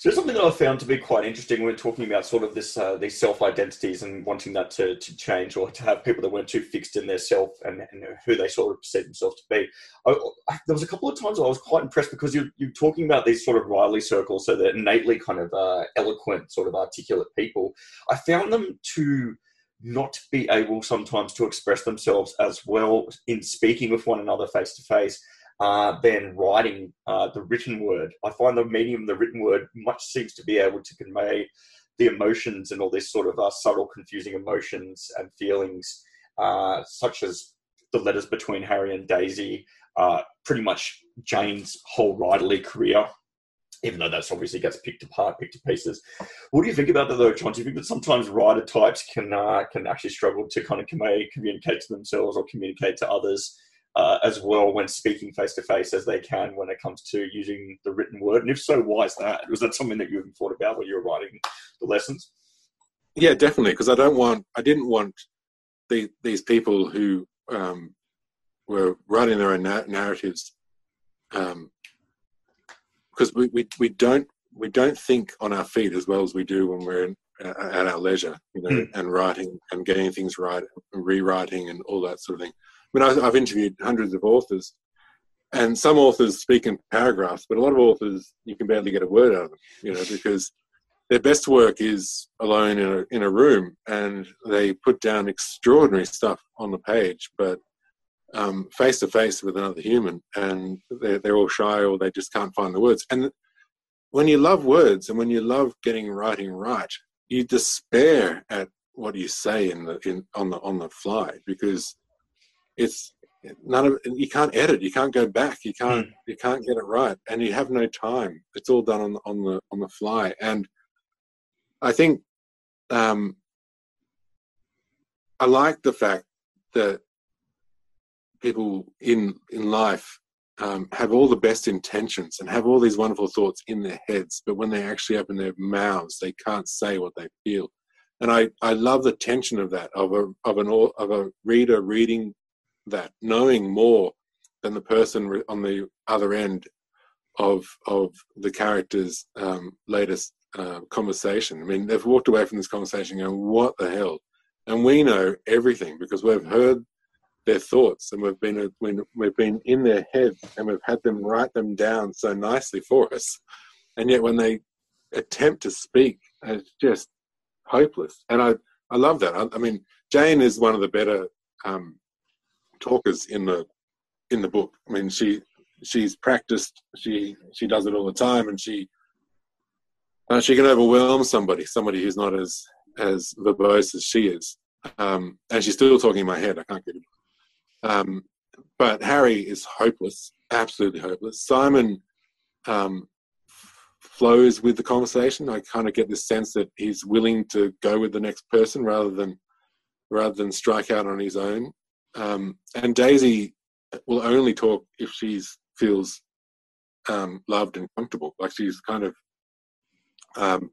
So 0.00 0.10
something 0.10 0.34
that 0.34 0.42
I 0.42 0.50
found 0.50 0.80
to 0.80 0.86
be 0.86 0.96
quite 0.96 1.26
interesting 1.26 1.58
when 1.58 1.66
we're 1.66 1.76
talking 1.76 2.06
about 2.06 2.24
sort 2.24 2.42
of 2.42 2.54
this 2.54 2.78
uh, 2.78 2.96
these 2.96 3.20
self 3.20 3.42
identities 3.42 4.02
and 4.02 4.24
wanting 4.24 4.54
that 4.54 4.70
to, 4.70 4.96
to 4.96 5.16
change 5.16 5.58
or 5.58 5.70
to 5.70 5.82
have 5.82 6.02
people 6.02 6.22
that 6.22 6.30
weren't 6.30 6.48
too 6.48 6.62
fixed 6.62 6.96
in 6.96 7.06
their 7.06 7.18
self 7.18 7.50
and, 7.66 7.86
and 7.92 8.04
who 8.24 8.34
they 8.34 8.48
sort 8.48 8.72
of 8.72 8.80
perceive 8.80 9.04
themselves 9.04 9.36
to 9.36 9.42
be. 9.50 9.68
I, 10.06 10.12
I, 10.48 10.58
there 10.66 10.72
was 10.72 10.82
a 10.82 10.86
couple 10.86 11.10
of 11.10 11.20
times 11.20 11.38
I 11.38 11.42
was 11.42 11.58
quite 11.58 11.82
impressed 11.82 12.12
because 12.12 12.34
you're, 12.34 12.48
you're 12.56 12.70
talking 12.70 13.04
about 13.04 13.26
these 13.26 13.44
sort 13.44 13.58
of 13.58 13.64
writerly 13.64 14.02
circles, 14.02 14.46
so 14.46 14.56
they're 14.56 14.74
innately 14.74 15.18
kind 15.18 15.38
of 15.38 15.52
uh, 15.52 15.84
eloquent, 15.96 16.50
sort 16.50 16.68
of 16.68 16.74
articulate 16.74 17.28
people. 17.36 17.74
I 18.08 18.16
found 18.16 18.50
them 18.50 18.78
to 18.94 19.36
not 19.82 20.18
be 20.32 20.48
able 20.50 20.80
sometimes 20.80 21.34
to 21.34 21.44
express 21.44 21.84
themselves 21.84 22.34
as 22.40 22.66
well 22.66 23.06
in 23.26 23.42
speaking 23.42 23.90
with 23.90 24.06
one 24.06 24.20
another 24.20 24.46
face 24.46 24.76
to 24.76 24.82
face 24.82 25.22
uh, 25.60 26.00
than 26.00 26.34
writing 26.34 26.92
uh, 27.06 27.28
the 27.28 27.42
written 27.42 27.80
word. 27.80 28.12
I 28.24 28.30
find 28.30 28.56
the 28.56 28.64
medium, 28.64 29.06
the 29.06 29.14
written 29.14 29.40
word, 29.40 29.68
much 29.74 30.02
seems 30.02 30.32
to 30.34 30.44
be 30.44 30.58
able 30.58 30.82
to 30.82 30.96
convey 30.96 31.48
the 31.98 32.06
emotions 32.06 32.70
and 32.70 32.80
all 32.80 32.90
this 32.90 33.12
sort 33.12 33.28
of 33.28 33.38
uh, 33.38 33.50
subtle, 33.50 33.86
confusing 33.86 34.32
emotions 34.32 35.10
and 35.18 35.28
feelings, 35.38 36.02
uh, 36.38 36.82
such 36.86 37.22
as 37.22 37.52
the 37.92 37.98
letters 37.98 38.24
between 38.24 38.62
Harry 38.62 38.94
and 38.94 39.06
Daisy, 39.06 39.66
uh, 39.98 40.22
pretty 40.46 40.62
much 40.62 41.02
Jane's 41.24 41.76
whole 41.84 42.18
writerly 42.18 42.64
career. 42.64 43.06
Even 43.82 43.98
though 43.98 44.10
that's 44.10 44.30
obviously 44.30 44.60
gets 44.60 44.76
picked 44.78 45.02
apart, 45.02 45.38
picked 45.38 45.54
to 45.54 45.60
pieces. 45.66 46.02
What 46.50 46.62
do 46.62 46.68
you 46.68 46.74
think 46.74 46.90
about 46.90 47.08
that, 47.08 47.16
though, 47.16 47.32
John? 47.32 47.52
Do 47.52 47.60
you 47.60 47.64
think 47.64 47.76
that 47.76 47.86
sometimes 47.86 48.28
writer 48.28 48.62
types 48.62 49.06
can 49.12 49.32
uh, 49.32 49.64
can 49.72 49.86
actually 49.86 50.10
struggle 50.10 50.46
to 50.50 50.64
kind 50.64 50.82
of 50.82 50.86
convey, 50.86 51.30
communicate 51.32 51.80
to 51.80 51.94
themselves 51.94 52.36
or 52.36 52.44
communicate 52.50 52.98
to 52.98 53.10
others 53.10 53.58
uh, 53.96 54.18
as 54.22 54.40
well 54.40 54.72
when 54.72 54.88
speaking 54.88 55.32
face 55.32 55.54
to 55.54 55.62
face 55.62 55.92
as 55.92 56.04
they 56.04 56.20
can 56.20 56.54
when 56.56 56.70
it 56.70 56.80
comes 56.80 57.02
to 57.02 57.26
using 57.32 57.78
the 57.84 57.92
written 57.92 58.20
word? 58.20 58.42
And 58.42 58.50
if 58.50 58.60
so, 58.60 58.80
why 58.80 59.04
is 59.04 59.14
that? 59.16 59.48
Was 59.50 59.60
that 59.60 59.74
something 59.74 59.98
that 59.98 60.10
you 60.10 60.20
even 60.20 60.32
thought 60.32 60.54
about 60.54 60.78
when 60.78 60.86
you 60.86 60.96
were 60.96 61.02
writing 61.02 61.38
the 61.80 61.86
lessons? 61.86 62.30
Yeah, 63.16 63.34
definitely. 63.34 63.72
Because 63.72 63.88
I 63.88 63.96
don't 63.96 64.16
want, 64.16 64.46
I 64.56 64.62
didn't 64.62 64.88
want 64.88 65.14
the, 65.88 66.08
these 66.22 66.42
people 66.42 66.88
who 66.88 67.26
um, 67.50 67.94
were 68.68 68.96
writing 69.08 69.38
their 69.38 69.52
own 69.52 69.64
na- 69.64 69.82
narratives, 69.88 70.54
because 71.30 71.64
we, 73.34 73.48
we 73.48 73.66
we 73.78 73.88
don't 73.88 74.26
we 74.54 74.68
don't 74.68 74.98
think 74.98 75.32
on 75.40 75.52
our 75.52 75.64
feet 75.64 75.92
as 75.92 76.06
well 76.06 76.22
as 76.22 76.34
we 76.34 76.44
do 76.44 76.68
when 76.68 76.84
we're 76.84 77.04
in, 77.04 77.16
uh, 77.44 77.54
at 77.72 77.86
our 77.86 77.98
leisure, 77.98 78.36
you 78.54 78.62
know, 78.62 78.70
Mm. 78.70 78.90
and 78.94 79.12
writing 79.12 79.58
and 79.72 79.86
getting 79.86 80.10
things 80.12 80.38
right, 80.38 80.62
and 80.92 81.04
rewriting 81.04 81.70
and 81.70 81.80
all 81.86 82.00
that 82.02 82.20
sort 82.20 82.40
of 82.40 82.44
thing. 82.44 82.52
Mean, 82.92 83.04
I, 83.04 83.26
I've 83.26 83.36
interviewed 83.36 83.76
hundreds 83.80 84.14
of 84.14 84.24
authors, 84.24 84.74
and 85.52 85.76
some 85.76 85.98
authors 85.98 86.40
speak 86.40 86.66
in 86.66 86.78
paragraphs, 86.90 87.46
but 87.48 87.58
a 87.58 87.60
lot 87.60 87.72
of 87.72 87.78
authors 87.78 88.32
you 88.44 88.56
can 88.56 88.66
barely 88.66 88.90
get 88.90 89.02
a 89.02 89.06
word 89.06 89.34
out 89.34 89.44
of 89.44 89.50
them, 89.50 89.58
you 89.82 89.92
know, 89.92 90.04
because 90.08 90.52
their 91.08 91.20
best 91.20 91.48
work 91.48 91.80
is 91.80 92.28
alone 92.40 92.78
in 92.78 92.92
a 92.92 93.04
in 93.10 93.22
a 93.22 93.30
room, 93.30 93.76
and 93.88 94.26
they 94.48 94.72
put 94.72 95.00
down 95.00 95.28
extraordinary 95.28 96.06
stuff 96.06 96.40
on 96.58 96.70
the 96.70 96.78
page, 96.78 97.30
but 97.36 97.58
face 98.72 99.00
to 99.00 99.08
face 99.08 99.42
with 99.42 99.56
another 99.56 99.80
human, 99.80 100.22
and 100.36 100.78
they're, 101.00 101.18
they're 101.18 101.36
all 101.36 101.48
shy 101.48 101.82
or 101.82 101.98
they 101.98 102.10
just 102.12 102.32
can't 102.32 102.54
find 102.54 102.74
the 102.74 102.80
words. 102.80 103.04
And 103.10 103.30
when 104.10 104.28
you 104.28 104.38
love 104.38 104.64
words 104.64 105.08
and 105.08 105.18
when 105.18 105.30
you 105.30 105.40
love 105.40 105.74
getting 105.82 106.10
writing 106.10 106.50
right, 106.50 106.92
you 107.28 107.44
despair 107.44 108.44
at 108.50 108.68
what 108.94 109.14
you 109.14 109.28
say 109.28 109.70
in 109.70 109.84
the 109.84 109.98
in 110.04 110.26
on 110.34 110.50
the 110.50 110.58
on 110.60 110.78
the 110.78 110.88
fly 110.90 111.30
because 111.46 111.96
it's 112.80 113.14
none 113.64 113.86
of 113.86 113.98
you 114.04 114.28
can't 114.28 114.54
edit, 114.56 114.82
you 114.82 114.90
can't 114.90 115.14
go 115.14 115.26
back, 115.26 115.58
you 115.64 115.74
can't 115.74 116.08
you 116.26 116.36
can't 116.36 116.64
get 116.66 116.76
it 116.76 116.84
right, 116.84 117.16
and 117.28 117.42
you 117.42 117.52
have 117.52 117.70
no 117.70 117.86
time. 117.86 118.42
It's 118.54 118.70
all 118.70 118.82
done 118.82 119.00
on 119.00 119.12
the 119.12 119.20
on 119.26 119.44
the 119.44 119.60
on 119.70 119.80
the 119.80 119.88
fly, 119.88 120.34
and 120.40 120.66
I 121.82 121.92
think 121.92 122.22
um, 122.90 123.36
I 125.38 125.46
like 125.46 125.82
the 125.82 125.92
fact 125.92 126.24
that 126.74 127.00
people 128.40 128.92
in 129.00 129.34
in 129.50 129.70
life 129.70 130.18
um, 130.58 130.88
have 130.92 131.12
all 131.12 131.28
the 131.28 131.36
best 131.36 131.68
intentions 131.68 132.38
and 132.40 132.48
have 132.48 132.66
all 132.66 132.80
these 132.80 132.98
wonderful 132.98 133.28
thoughts 133.28 133.62
in 133.66 133.82
their 133.82 134.00
heads, 134.06 134.42
but 134.44 134.56
when 134.56 134.70
they 134.70 134.82
actually 134.82 135.16
open 135.16 135.36
their 135.36 135.54
mouths, 135.56 136.18
they 136.18 136.32
can't 136.32 136.68
say 136.68 136.98
what 136.98 137.14
they 137.16 137.28
feel. 137.44 137.68
And 138.20 138.30
I, 138.30 138.50
I 138.60 138.74
love 138.74 139.02
the 139.02 139.12
tension 139.12 139.58
of 139.58 139.70
that 139.70 139.90
of 139.94 140.12
a 140.12 140.26
of 140.44 140.58
an 140.58 140.68
of 140.98 141.10
a 141.10 141.30
reader 141.44 141.80
reading 141.80 142.34
that, 142.86 143.12
knowing 143.22 143.70
more 143.70 144.12
than 144.62 144.74
the 144.74 144.80
person 144.80 145.42
on 145.48 145.62
the 145.62 145.88
other 146.06 146.32
end 146.32 146.66
of 147.38 147.64
of 147.86 148.14
the 148.36 148.50
character's 148.50 149.26
um, 149.36 149.72
latest 149.88 150.32
uh, 150.58 150.80
conversation. 150.90 151.62
I 151.62 151.64
mean, 151.64 151.86
they've 151.86 152.04
walked 152.04 152.28
away 152.28 152.44
from 152.44 152.58
this 152.58 152.68
conversation 152.68 153.18
going, 153.18 153.38
"What 153.38 153.76
the 153.78 153.90
hell?" 153.90 154.18
And 154.66 154.84
we 154.84 155.02
know 155.02 155.34
everything 155.46 155.98
because 155.98 156.22
we've 156.22 156.44
heard 156.44 156.84
their 157.46 157.58
thoughts 157.58 158.12
and 158.12 158.22
we've 158.22 158.38
been 158.40 158.70
we've 158.80 159.36
been 159.36 159.60
in 159.64 159.82
their 159.82 160.06
head 160.12 160.34
and 160.56 160.66
we've 160.66 160.78
had 160.84 161.02
them 161.02 161.22
write 161.24 161.52
them 161.54 161.74
down 161.74 162.12
so 162.12 162.34
nicely 162.34 162.80
for 162.80 163.12
us 163.14 163.40
and 163.96 164.10
yet 164.10 164.22
when 164.22 164.36
they 164.36 164.60
attempt 165.14 165.62
to 165.62 165.70
speak 165.70 166.18
it's 166.44 166.70
just 166.80 167.08
hopeless 167.66 168.24
and 168.28 168.42
i 168.42 168.54
i 168.90 168.96
love 168.96 169.18
that 169.20 169.34
i, 169.34 169.46
I 169.52 169.58
mean 169.58 169.84
jane 170.12 170.40
is 170.40 170.60
one 170.60 170.74
of 170.74 170.80
the 170.80 170.88
better 170.88 171.26
um, 171.64 171.96
talkers 172.80 173.26
in 173.26 173.44
the 173.44 173.64
in 174.30 174.42
the 174.42 174.48
book 174.48 174.72
i 174.88 174.92
mean 174.92 175.08
she 175.08 175.40
she's 175.82 176.16
practiced 176.16 176.82
she 176.96 177.36
she 177.52 177.66
does 177.66 177.86
it 177.86 177.94
all 177.94 178.06
the 178.06 178.12
time 178.12 178.48
and 178.48 178.60
she 178.60 178.88
uh, 180.30 180.40
she 180.40 180.54
can 180.54 180.66
overwhelm 180.66 181.24
somebody 181.24 181.64
somebody 181.64 182.02
who's 182.02 182.16
not 182.16 182.38
as 182.38 182.62
as 182.98 183.34
verbose 183.38 183.94
as 183.94 184.04
she 184.04 184.28
is 184.28 184.58
um, 184.98 185.38
and 185.50 185.62
she's 185.62 185.74
still 185.74 185.98
talking 185.98 186.20
in 186.20 186.26
my 186.26 186.38
head 186.38 186.58
i 186.58 186.64
can't 186.64 186.84
get 186.84 186.96
it 186.96 187.02
um, 187.82 188.22
but 188.78 189.02
Harry 189.02 189.40
is 189.40 189.64
hopeless, 189.64 190.32
absolutely 190.50 191.00
hopeless. 191.00 191.42
Simon 191.42 192.02
um, 192.66 193.08
flows 194.00 194.62
with 194.62 194.76
the 194.76 194.82
conversation. 194.82 195.48
I 195.48 195.60
kind 195.60 195.88
of 195.88 195.94
get 195.94 196.08
this 196.08 196.26
sense 196.26 196.52
that 196.54 196.70
he's 196.76 197.04
willing 197.04 197.44
to 197.52 197.72
go 197.82 197.98
with 197.98 198.12
the 198.12 198.20
next 198.20 198.48
person 198.50 198.82
rather 198.84 199.10
than 199.10 199.38
rather 200.12 200.34
than 200.34 200.50
strike 200.50 200.90
out 200.90 201.06
on 201.06 201.20
his 201.20 201.36
own. 201.36 201.70
Um, 202.14 202.58
and 202.74 202.94
Daisy 202.94 203.54
will 204.06 204.22
only 204.22 204.54
talk 204.54 204.84
if 204.98 205.10
she 205.10 205.40
feels 205.76 206.20
um, 207.08 207.42
loved 207.48 207.76
and 207.76 207.88
comfortable. 207.96 208.34
Like 208.38 208.52
she's 208.52 208.80
kind 208.80 209.04
of 209.04 209.14
um, 210.36 210.70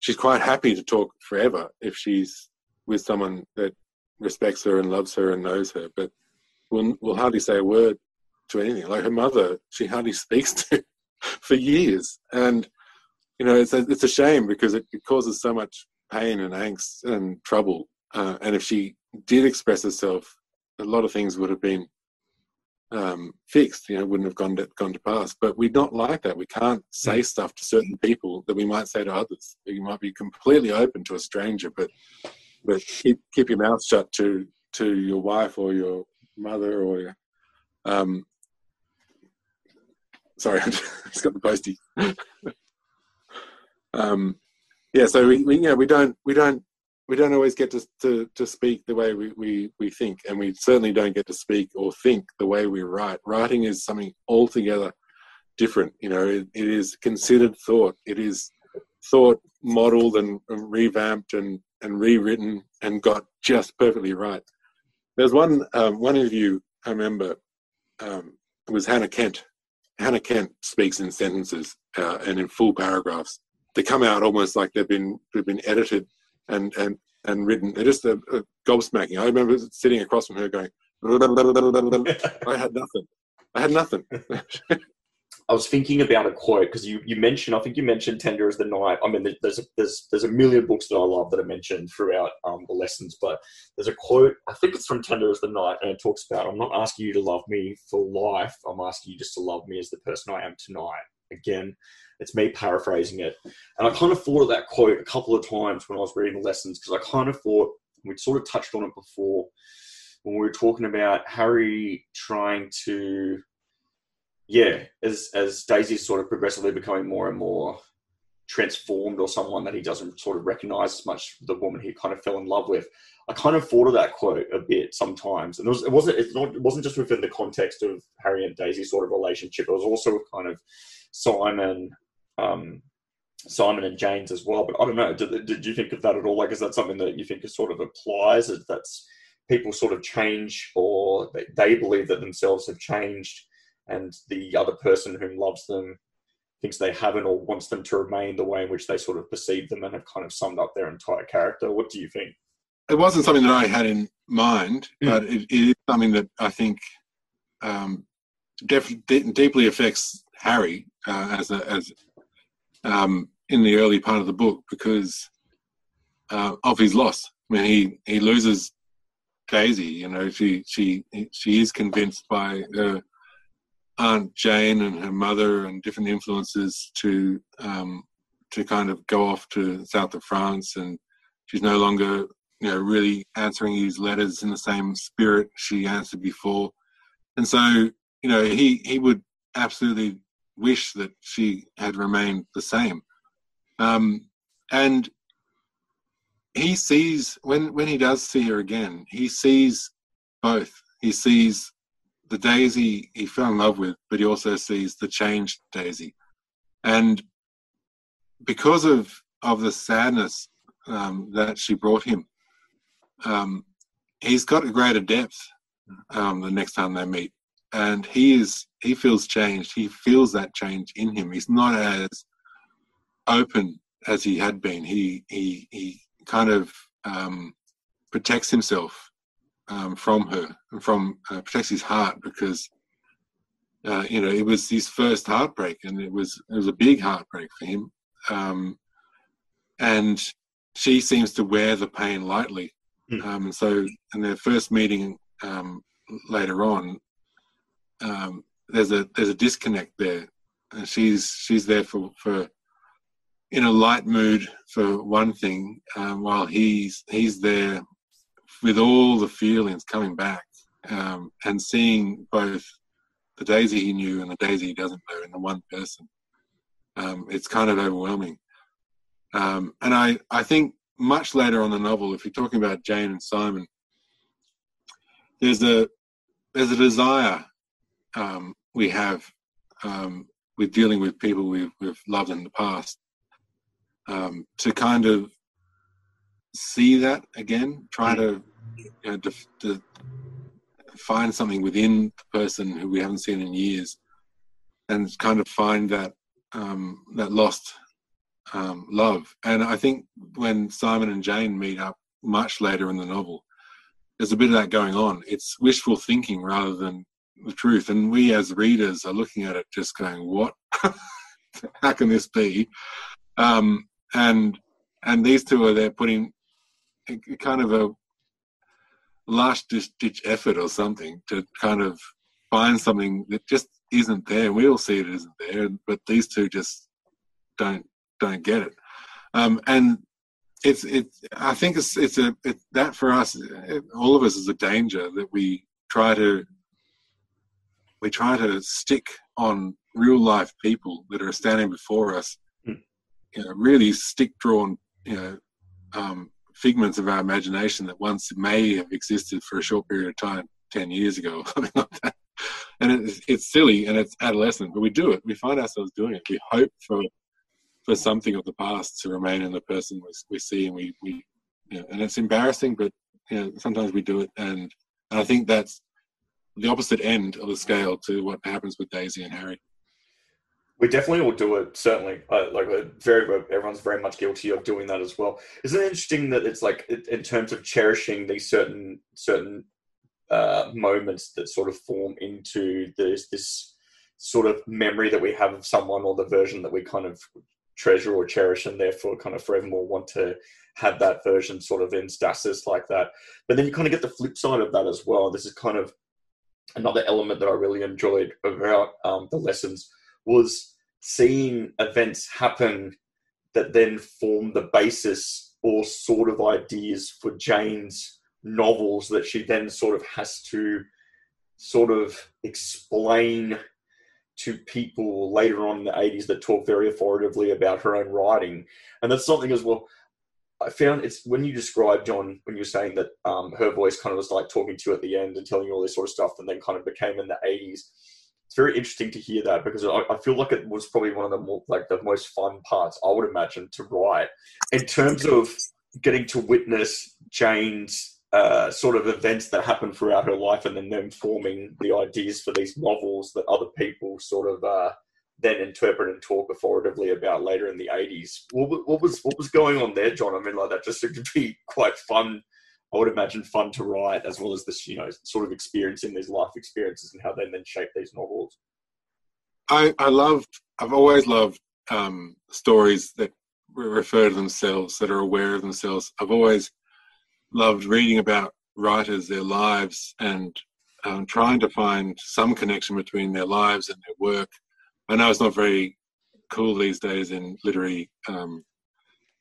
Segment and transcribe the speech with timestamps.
[0.00, 2.50] she's quite happy to talk forever if she's
[2.86, 3.74] with someone that
[4.18, 6.10] respects her and loves her and knows her, but
[6.70, 7.96] will will hardly say a word
[8.48, 8.88] to anything.
[8.88, 10.82] Like her mother, she hardly speaks to
[11.20, 12.68] for years, and
[13.38, 16.54] you know it's a, it's a shame because it, it causes so much pain and
[16.54, 17.88] angst and trouble.
[18.14, 18.94] Uh, and if she
[19.26, 20.34] did express herself,
[20.82, 21.86] a lot of things would have been
[22.90, 23.88] um, fixed.
[23.88, 25.34] You know, wouldn't have gone to, gone to pass.
[25.40, 26.36] But we're not like that.
[26.36, 27.24] We can't say Mm.
[27.24, 29.56] stuff to certain people that we might say to others.
[29.64, 31.90] You might be completely open to a stranger, but
[32.64, 36.04] but keep keep your mouth shut to to your wife or your
[36.36, 37.16] mother or your
[37.84, 38.24] um.
[40.38, 41.78] Sorry, I just got the postie.
[43.94, 44.36] um,
[44.92, 46.62] yeah, so we, we you know we don't we don't
[47.12, 50.38] we don't always get to, to, to speak the way we, we, we think, and
[50.38, 53.18] we certainly don't get to speak or think the way we write.
[53.26, 54.90] Writing is something altogether
[55.58, 55.92] different.
[56.00, 57.96] You know, it, it is considered thought.
[58.06, 58.50] It is
[59.10, 64.42] thought modeled and, and revamped and, and rewritten and got just perfectly right.
[65.18, 67.36] There's one um, one interview I remember.
[68.00, 69.44] Um, it was Hannah Kent.
[69.98, 73.38] Hannah Kent speaks in sentences uh, and in full paragraphs.
[73.74, 76.06] They come out almost like they've been they've been edited
[76.48, 77.72] and and and written.
[77.72, 79.18] They're just a, a gobsmacking.
[79.18, 80.68] I remember sitting across from her going,
[81.04, 83.06] I had nothing.
[83.54, 84.04] I had nothing.
[85.48, 88.48] I was thinking about a quote because you, you mentioned I think you mentioned Tender
[88.48, 88.98] Is the Night.
[89.04, 91.90] I mean, there's a, there's there's a million books that I love that are mentioned
[91.94, 93.38] throughout um, the lessons, but
[93.76, 96.46] there's a quote I think it's from Tender Is the Night, and it talks about
[96.46, 98.54] I'm not asking you to love me for life.
[98.68, 101.02] I'm asking you just to love me as the person I am tonight.
[101.32, 101.76] Again,
[102.22, 103.36] it's me paraphrasing it,
[103.78, 106.12] and I kind of thought of that quote a couple of times when I was
[106.16, 107.70] reading the lessons because I kind of thought
[108.04, 109.46] we'd sort of touched on it before
[110.22, 113.38] when we were talking about Harry trying to
[114.48, 117.78] yeah, as as Daisy's sort of progressively becoming more and more
[118.48, 122.12] transformed, or someone that he doesn't sort of recognize as much the woman he kind
[122.12, 122.86] of fell in love with.
[123.28, 126.18] I kind of thought of that quote a bit sometimes, and it, was, it wasn't
[126.18, 129.66] it's not it wasn't just within the context of Harry and Daisy sort of relationship.
[129.68, 130.60] It was also kind of
[131.12, 131.90] Simon.
[132.38, 132.82] Um,
[133.38, 135.12] Simon and James as well, but I don't know.
[135.12, 136.36] Did, did you think of that at all?
[136.36, 138.48] Like, is that something that you think is sort of applies?
[138.48, 139.06] Is that's
[139.48, 143.40] people sort of change, or they, they believe that themselves have changed,
[143.88, 145.98] and the other person whom loves them
[146.60, 149.28] thinks they haven't or wants them to remain the way in which they sort of
[149.28, 151.72] perceive them and have kind of summed up their entire character.
[151.72, 152.32] What do you think?
[152.88, 155.10] It wasn't something that I had in mind, Mm.
[155.10, 156.78] but it, it is something that I think
[157.62, 158.04] um,
[158.66, 161.92] def- de- deeply affects Harry uh, as a, as
[162.84, 165.28] um, in the early part of the book because
[166.30, 167.30] uh, of his loss.
[167.48, 168.72] When he he loses
[169.48, 173.02] Daisy, you know, she she she is convinced by her
[173.98, 178.04] aunt Jane and her mother and different influences to um,
[178.52, 180.98] to kind of go off to south of France, and
[181.46, 182.26] she's no longer
[182.60, 186.70] you know really answering his letters in the same spirit she answered before,
[187.36, 187.58] and so
[188.22, 189.22] you know he he would
[189.56, 190.16] absolutely
[190.56, 193.02] wish that she had remained the same,
[193.78, 194.28] um,
[194.70, 195.08] and
[196.54, 199.90] he sees when when he does see her again, he sees
[200.42, 200.72] both.
[201.00, 201.72] He sees
[202.28, 206.14] the Daisy he fell in love with, but he also sees the changed Daisy,
[206.84, 207.22] and
[208.44, 210.48] because of of the sadness
[210.86, 212.26] um, that she brought him,
[213.24, 213.64] um,
[214.20, 215.36] he's got a greater depth
[216.10, 217.32] um, the next time they meet,
[217.72, 219.72] and he is he feels changed.
[219.74, 221.32] He feels that change in him.
[221.32, 222.08] He's not as
[223.26, 224.84] open as he had been.
[224.84, 226.72] He he he kind of
[227.04, 227.52] um,
[228.10, 229.10] protects himself
[229.68, 232.68] um, from her and from uh, protects his heart because
[233.84, 237.00] uh, you know it was his first heartbreak and it was it was a big
[237.00, 237.90] heartbreak for him
[238.30, 238.78] um,
[239.80, 240.22] and
[240.74, 242.72] she seems to wear the pain lightly
[243.10, 243.24] Mm.
[243.24, 245.82] um, and so in their first meeting um,
[246.30, 246.98] later on
[248.02, 250.26] um, there's a there's a disconnect there
[250.72, 252.48] and she's she's there for for
[253.50, 257.82] in a light mood for one thing um, while he's he's there
[258.62, 260.44] with all the feelings coming back
[260.88, 262.64] um, and seeing both
[263.36, 266.08] the Daisy he knew and the Daisy he doesn't know in the one person.
[266.96, 268.38] Um, it's kind of overwhelming.
[269.34, 273.10] Um, and I, I think much later on the novel, if you're talking about Jane
[273.10, 273.66] and Simon,
[275.40, 275.88] there's a
[276.54, 277.44] there's a desire
[278.16, 279.24] um, we have
[279.84, 280.26] um,
[280.58, 282.98] with dealing with people we've, we've loved in the past
[284.08, 285.30] um, to kind of
[286.54, 288.42] see that again, try to,
[288.76, 289.82] you know, to, to
[290.96, 293.98] find something within the person who we haven't seen in years,
[294.88, 296.12] and kind of find that
[296.52, 297.74] um, that lost
[298.52, 299.34] um, love.
[299.44, 300.04] And I think
[300.34, 303.44] when Simon and Jane meet up much later in the novel,
[304.18, 305.22] there's a bit of that going on.
[305.26, 307.06] It's wishful thinking rather than
[307.44, 307.88] the truth.
[307.88, 310.54] And we as readers are looking at it just going, "What?
[311.82, 312.68] How can this be?"
[313.36, 314.58] Um, and
[315.04, 316.32] and these two are there putting
[317.40, 317.90] kind of a
[319.26, 321.98] last ditch effort or something to kind of
[322.50, 324.52] find something that just isn't there.
[324.52, 326.88] We all see it isn't there, but these two just
[327.58, 327.86] don't
[328.20, 328.74] don't get it.
[329.34, 329.98] Um, and
[330.64, 334.36] it's it's I think it's it's a it, that for us, it, all of us
[334.36, 336.44] is a danger that we try to
[338.02, 339.06] we try to stick
[339.38, 342.36] on real life people that are standing before us,
[342.66, 342.82] Mm.
[343.34, 345.38] you know, really stick drawn, you know,
[345.94, 350.16] um, figments of our imagination that once may have existed for a short period of
[350.16, 352.14] time, ten years ago or something like that.
[352.80, 355.22] And it's, it's silly and it's adolescent, but we do it.
[355.24, 356.22] We find ourselves doing it.
[356.28, 357.00] We hope for
[357.84, 360.94] for something of the past to remain in the person we, we see, and we
[361.02, 361.24] we,
[361.70, 362.92] you know, and it's embarrassing, but
[363.30, 364.72] you know, sometimes we do it, and
[365.10, 365.80] and I think that's
[366.56, 369.60] the opposite end of the scale to what happens with Daisy and Harry.
[370.78, 371.76] We definitely all do it.
[371.76, 372.66] Certainly, uh, like
[373.00, 375.38] very, everyone's very much guilty of doing that as well.
[375.62, 379.64] Isn't it interesting that it's like in terms of cherishing these certain certain
[380.30, 383.76] uh, moments that sort of form into this this
[384.18, 387.20] sort of memory that we have of someone or the version that we kind of
[387.76, 390.34] treasure or cherish, and therefore kind of forevermore want to
[390.76, 393.10] have that version sort of in stasis like that.
[393.46, 395.30] But then you kind of get the flip side of that as well.
[395.30, 395.92] This is kind of
[396.76, 399.90] another element that I really enjoyed about um, the lessons
[400.24, 402.96] was seeing events happen
[403.54, 409.68] that then form the basis or sort of ideas for Jane's novels that she then
[409.68, 410.82] sort of has to
[411.56, 413.58] sort of explain
[414.36, 418.64] to people later on in the 80s that talk very authoritatively about her own writing.
[419.02, 419.86] And that's something as well.
[420.66, 424.00] I found it's when you described John when you were saying that um, her voice
[424.00, 425.94] kind of was like talking to you at the end and telling you all this
[425.94, 427.90] sort of stuff, and then kind of became in the eighties.
[428.46, 431.24] It's very interesting to hear that because I, I feel like it was probably one
[431.24, 434.28] of the more like the most fun parts I would imagine to write
[434.72, 435.48] in terms of
[436.02, 440.90] getting to witness Jane's uh, sort of events that happen throughout her life, and then
[440.90, 444.92] them forming the ideas for these novels that other people sort of uh,
[445.42, 448.44] then interpret and talk authoritatively about later in the 80s.
[448.52, 450.34] What, what was what was going on there, John?
[450.34, 452.42] I mean, like that just seemed to be quite fun.
[452.94, 456.14] I would imagine fun to write, as well as this, you know, sort of experiencing
[456.14, 458.58] these life experiences and how they then shape these novels.
[459.70, 461.58] I, I loved, I've always loved
[461.90, 463.32] um, stories that
[463.74, 466.12] refer to themselves, that are aware of themselves.
[466.20, 466.70] I've always
[467.54, 470.54] loved reading about writers, their lives, and
[471.04, 474.50] um, trying to find some connection between their lives and their work.
[475.12, 475.98] I know it's not very
[476.50, 478.64] cool these days in literary um,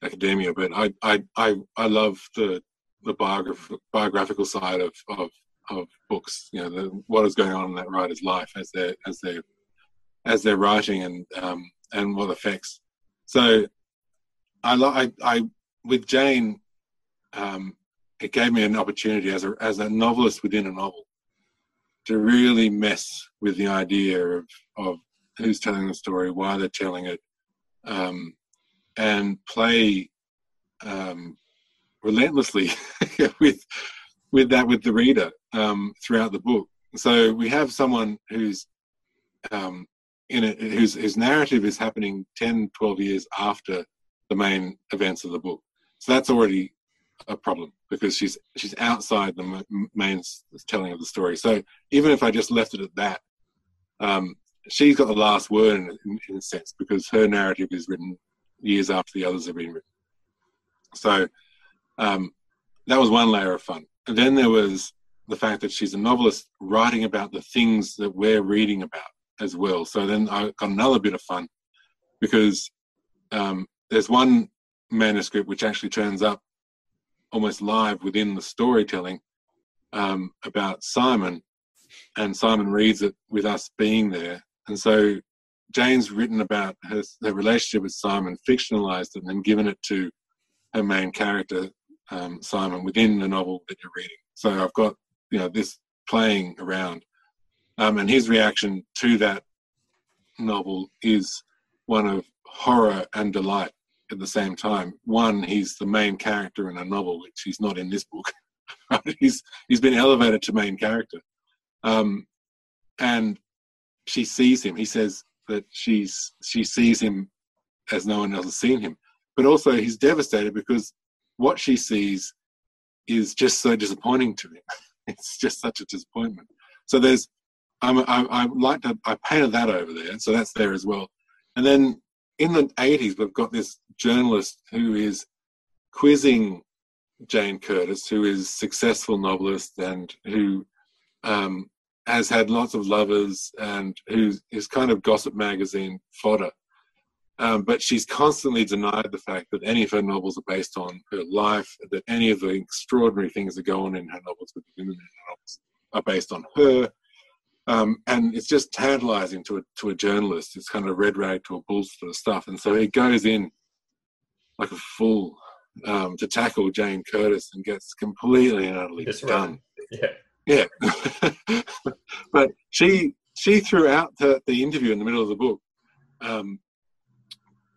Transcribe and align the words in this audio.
academia, 0.03 0.53
but 0.53 0.71
I, 0.75 0.93
I, 1.01 1.23
I, 1.37 1.55
I 1.77 1.87
love 1.87 2.19
the 2.35 2.61
the 3.03 3.13
biograph- 3.15 3.77
biographical 3.93 4.45
side 4.45 4.81
of, 4.81 4.91
of, 5.17 5.29
of 5.69 5.87
books. 6.09 6.49
You 6.51 6.63
know, 6.63 6.69
the, 6.69 7.03
what 7.07 7.25
is 7.25 7.35
going 7.35 7.53
on 7.53 7.69
in 7.69 7.75
that 7.75 7.89
writer's 7.89 8.21
life 8.21 8.51
as 8.57 8.69
they're 8.73 8.95
as 9.07 9.19
they 9.21 9.39
as 10.25 10.43
they're 10.43 10.57
writing 10.57 11.03
and 11.03 11.25
um, 11.41 11.71
and 11.93 12.17
what 12.17 12.29
affects. 12.29 12.81
So, 13.25 13.65
I, 14.65 14.75
lo- 14.75 14.89
I, 14.89 15.13
I 15.23 15.43
with 15.85 16.05
Jane, 16.05 16.59
um, 17.31 17.77
it 18.19 18.33
gave 18.33 18.51
me 18.51 18.63
an 18.63 18.75
opportunity 18.75 19.31
as 19.31 19.45
a 19.45 19.55
as 19.61 19.79
a 19.79 19.89
novelist 19.89 20.43
within 20.43 20.67
a 20.67 20.71
novel 20.71 21.05
to 22.07 22.17
really 22.17 22.69
mess 22.69 23.25
with 23.39 23.55
the 23.55 23.67
idea 23.67 24.21
of 24.21 24.45
of 24.77 24.97
who's 25.41 25.59
telling 25.59 25.87
the 25.87 25.93
story, 25.93 26.31
why 26.31 26.57
they're 26.57 26.69
telling 26.69 27.05
it, 27.05 27.19
um, 27.85 28.33
and 28.97 29.37
play 29.45 30.09
um, 30.83 31.37
relentlessly 32.03 32.71
with 33.39 33.63
with 34.31 34.49
that 34.49 34.67
with 34.67 34.83
the 34.83 34.93
reader 34.93 35.31
um, 35.53 35.93
throughout 36.03 36.31
the 36.31 36.39
book. 36.39 36.67
So 36.95 37.33
we 37.33 37.49
have 37.49 37.71
someone 37.71 38.17
who's 38.29 38.67
um, 39.51 39.87
in 40.29 40.43
it, 40.43 40.59
whose 40.59 40.93
whose 40.95 41.17
narrative 41.17 41.65
is 41.65 41.77
happening 41.77 42.25
10, 42.37 42.71
12 42.77 42.99
years 42.99 43.27
after 43.37 43.85
the 44.29 44.35
main 44.35 44.77
events 44.93 45.23
of 45.23 45.31
the 45.31 45.39
book. 45.39 45.61
So 45.99 46.13
that's 46.13 46.29
already 46.29 46.73
a 47.27 47.37
problem 47.37 47.71
because 47.89 48.15
she's 48.15 48.37
she's 48.55 48.73
outside 48.77 49.35
the 49.35 49.63
main 49.93 50.21
telling 50.67 50.91
of 50.91 50.99
the 50.99 51.05
story. 51.05 51.37
So 51.37 51.61
even 51.91 52.11
if 52.11 52.23
I 52.23 52.31
just 52.31 52.51
left 52.51 52.73
it 52.73 52.81
at 52.81 52.95
that, 52.95 53.21
um, 53.99 54.35
she's 54.69 54.95
got 54.95 55.07
the 55.07 55.13
last 55.13 55.49
word 55.49 55.79
in, 55.79 55.97
in, 56.05 56.19
in 56.29 56.37
a 56.37 56.41
sense 56.41 56.73
because 56.77 57.07
her 57.09 57.27
narrative 57.27 57.69
is 57.71 57.87
written 57.87 58.17
years 58.61 58.89
after 58.89 59.11
the 59.15 59.25
others 59.25 59.47
have 59.47 59.55
been 59.55 59.73
written. 59.73 59.81
So 60.95 61.27
um, 61.97 62.31
that 62.87 62.99
was 62.99 63.09
one 63.09 63.31
layer 63.31 63.53
of 63.53 63.61
fun. 63.61 63.85
And 64.07 64.17
then 64.17 64.35
there 64.35 64.49
was 64.49 64.93
the 65.27 65.35
fact 65.35 65.61
that 65.61 65.71
she's 65.71 65.93
a 65.93 65.97
novelist 65.97 66.49
writing 66.59 67.05
about 67.05 67.31
the 67.31 67.41
things 67.41 67.95
that 67.95 68.13
we're 68.13 68.41
reading 68.41 68.83
about 68.83 69.01
as 69.39 69.55
well. 69.55 69.85
So 69.85 70.05
then 70.05 70.29
I 70.29 70.51
got 70.57 70.69
another 70.69 70.99
bit 70.99 71.13
of 71.13 71.21
fun 71.21 71.47
because 72.19 72.69
um, 73.31 73.67
there's 73.89 74.09
one 74.09 74.49
manuscript 74.91 75.47
which 75.47 75.63
actually 75.63 75.89
turns 75.89 76.21
up 76.21 76.41
almost 77.31 77.61
live 77.61 78.03
within 78.03 78.35
the 78.35 78.41
storytelling 78.41 79.19
um, 79.93 80.31
about 80.45 80.83
Simon, 80.83 81.41
and 82.17 82.35
Simon 82.35 82.71
reads 82.71 83.01
it 83.01 83.15
with 83.29 83.45
us 83.45 83.69
being 83.77 84.09
there. 84.09 84.43
And 84.71 84.79
so 84.79 85.19
Jane's 85.73 86.11
written 86.11 86.39
about 86.39 86.77
her, 86.83 87.03
her 87.23 87.33
relationship 87.33 87.83
with 87.83 87.91
Simon, 87.91 88.37
fictionalized 88.47 89.17
it, 89.17 89.23
and 89.23 89.27
then 89.27 89.41
given 89.41 89.67
it 89.67 89.81
to 89.87 90.09
her 90.73 90.81
main 90.81 91.11
character, 91.11 91.69
um, 92.09 92.41
Simon, 92.41 92.85
within 92.85 93.19
the 93.19 93.27
novel 93.27 93.63
that 93.67 93.77
you're 93.83 93.91
reading. 93.97 94.15
So 94.33 94.63
I've 94.63 94.73
got 94.73 94.95
you 95.29 95.39
know 95.39 95.49
this 95.49 95.77
playing 96.07 96.55
around, 96.57 97.03
um, 97.79 97.97
and 97.97 98.09
his 98.09 98.29
reaction 98.29 98.85
to 98.99 99.17
that 99.17 99.43
novel 100.39 100.87
is 101.01 101.43
one 101.87 102.07
of 102.07 102.25
horror 102.45 103.05
and 103.13 103.33
delight 103.33 103.73
at 104.09 104.19
the 104.19 104.27
same 104.27 104.55
time. 104.55 104.93
One, 105.03 105.43
he's 105.43 105.75
the 105.75 105.85
main 105.85 106.15
character 106.15 106.69
in 106.69 106.77
a 106.77 106.85
novel, 106.85 107.19
which 107.19 107.41
he's 107.43 107.59
not 107.59 107.77
in 107.77 107.89
this 107.89 108.05
book. 108.05 108.31
He's 109.19 109.43
he's 109.67 109.81
been 109.81 109.95
elevated 109.95 110.41
to 110.43 110.53
main 110.53 110.77
character, 110.77 111.19
um, 111.83 112.25
and 112.99 113.37
she 114.11 114.25
sees 114.25 114.63
him. 114.63 114.75
He 114.75 114.85
says 114.85 115.23
that 115.47 115.65
she's 115.69 116.33
she 116.43 116.63
sees 116.63 117.01
him 117.01 117.29
as 117.91 118.05
no 118.05 118.19
one 118.19 118.35
else 118.35 118.45
has 118.45 118.55
seen 118.55 118.81
him, 118.81 118.97
but 119.35 119.45
also 119.45 119.71
he's 119.71 119.97
devastated 119.97 120.53
because 120.53 120.93
what 121.37 121.57
she 121.57 121.77
sees 121.77 122.33
is 123.07 123.33
just 123.33 123.61
so 123.61 123.75
disappointing 123.75 124.35
to 124.35 124.47
him. 124.49 124.63
It's 125.07 125.39
just 125.39 125.59
such 125.59 125.81
a 125.81 125.85
disappointment. 125.85 126.47
So 126.85 126.99
there's 126.99 127.27
I'm, 127.81 127.97
I, 127.99 128.25
I 128.29 128.45
like 128.53 128.81
to 128.81 128.95
I 129.03 129.17
painted 129.27 129.51
that 129.53 129.69
over 129.69 129.91
there, 129.93 130.19
so 130.19 130.31
that's 130.31 130.53
there 130.53 130.73
as 130.73 130.85
well. 130.85 131.09
And 131.55 131.65
then 131.65 132.01
in 132.37 132.53
the 132.53 132.65
80s, 132.77 133.17
we've 133.17 133.33
got 133.33 133.51
this 133.51 133.79
journalist 133.97 134.61
who 134.69 134.93
is 134.93 135.25
quizzing 135.91 136.61
Jane 137.25 137.59
Curtis, 137.59 138.07
who 138.07 138.23
is 138.25 138.49
successful 138.49 139.17
novelist 139.17 139.79
and 139.79 140.15
who 140.23 140.65
um, 141.23 141.69
has 142.07 142.29
had 142.29 142.49
lots 142.49 142.73
of 142.73 142.87
lovers 142.87 143.51
and 143.59 143.95
who's 144.07 144.41
is 144.51 144.67
kind 144.67 144.91
of 144.91 145.01
gossip 145.01 145.35
magazine 145.35 145.99
fodder. 146.13 146.49
Um, 147.39 147.63
but 147.63 147.81
she's 147.81 148.05
constantly 148.05 148.65
denied 148.65 149.09
the 149.11 149.17
fact 149.17 149.47
that 149.51 149.63
any 149.63 149.83
of 149.83 149.91
her 149.91 150.01
novels 150.01 150.37
are 150.37 150.43
based 150.53 150.77
on 150.77 151.01
her 151.11 151.23
life, 151.31 151.75
that 151.89 152.03
any 152.07 152.29
of 152.29 152.39
the 152.39 152.49
extraordinary 152.49 153.29
things 153.29 153.55
that 153.55 153.65
go 153.65 153.85
on 153.85 153.95
in 153.95 154.07
her 154.09 154.21
novels 154.25 154.51
with 154.53 154.63
the 154.65 154.71
women 154.77 154.93
in 154.93 154.99
her 154.99 155.31
novels 155.31 155.59
are 155.93 156.03
based 156.03 156.31
on 156.31 156.45
her. 156.55 156.91
Um, 157.67 157.97
and 158.07 158.35
it's 158.35 158.47
just 158.47 158.71
tantalizing 158.73 159.43
to 159.45 159.57
a, 159.57 159.61
to 159.77 159.89
a 159.89 159.95
journalist. 159.95 160.55
It's 160.55 160.69
kind 160.69 160.87
of 160.87 160.97
red 160.97 161.17
rag 161.17 161.43
to 161.47 161.55
a 161.55 161.61
bull 161.67 161.83
sort 161.83 162.09
of 162.09 162.15
stuff. 162.15 162.47
And 162.47 162.59
so 162.59 162.75
he 162.75 162.87
goes 162.87 163.25
in 163.25 163.49
like 164.59 164.71
a 164.71 164.75
fool 164.75 165.35
um, 165.85 166.17
to 166.17 166.27
tackle 166.27 166.69
Jane 166.69 167.03
Curtis 167.11 167.49
and 167.53 167.63
gets 167.63 167.93
completely 167.93 168.67
and 168.67 168.77
utterly 168.77 169.05
That's 169.05 169.23
right. 169.23 169.29
done. 169.29 169.59
Yeah. 169.91 170.09
Yeah, 170.45 170.65
but 172.33 172.49
she 172.71 173.15
she 173.37 173.59
throughout 173.59 174.17
the, 174.17 174.41
the 174.47 174.63
interview 174.63 174.91
in 174.91 174.99
the 174.99 175.05
middle 175.05 175.21
of 175.21 175.29
the 175.29 175.35
book 175.35 175.59
um, 176.21 176.59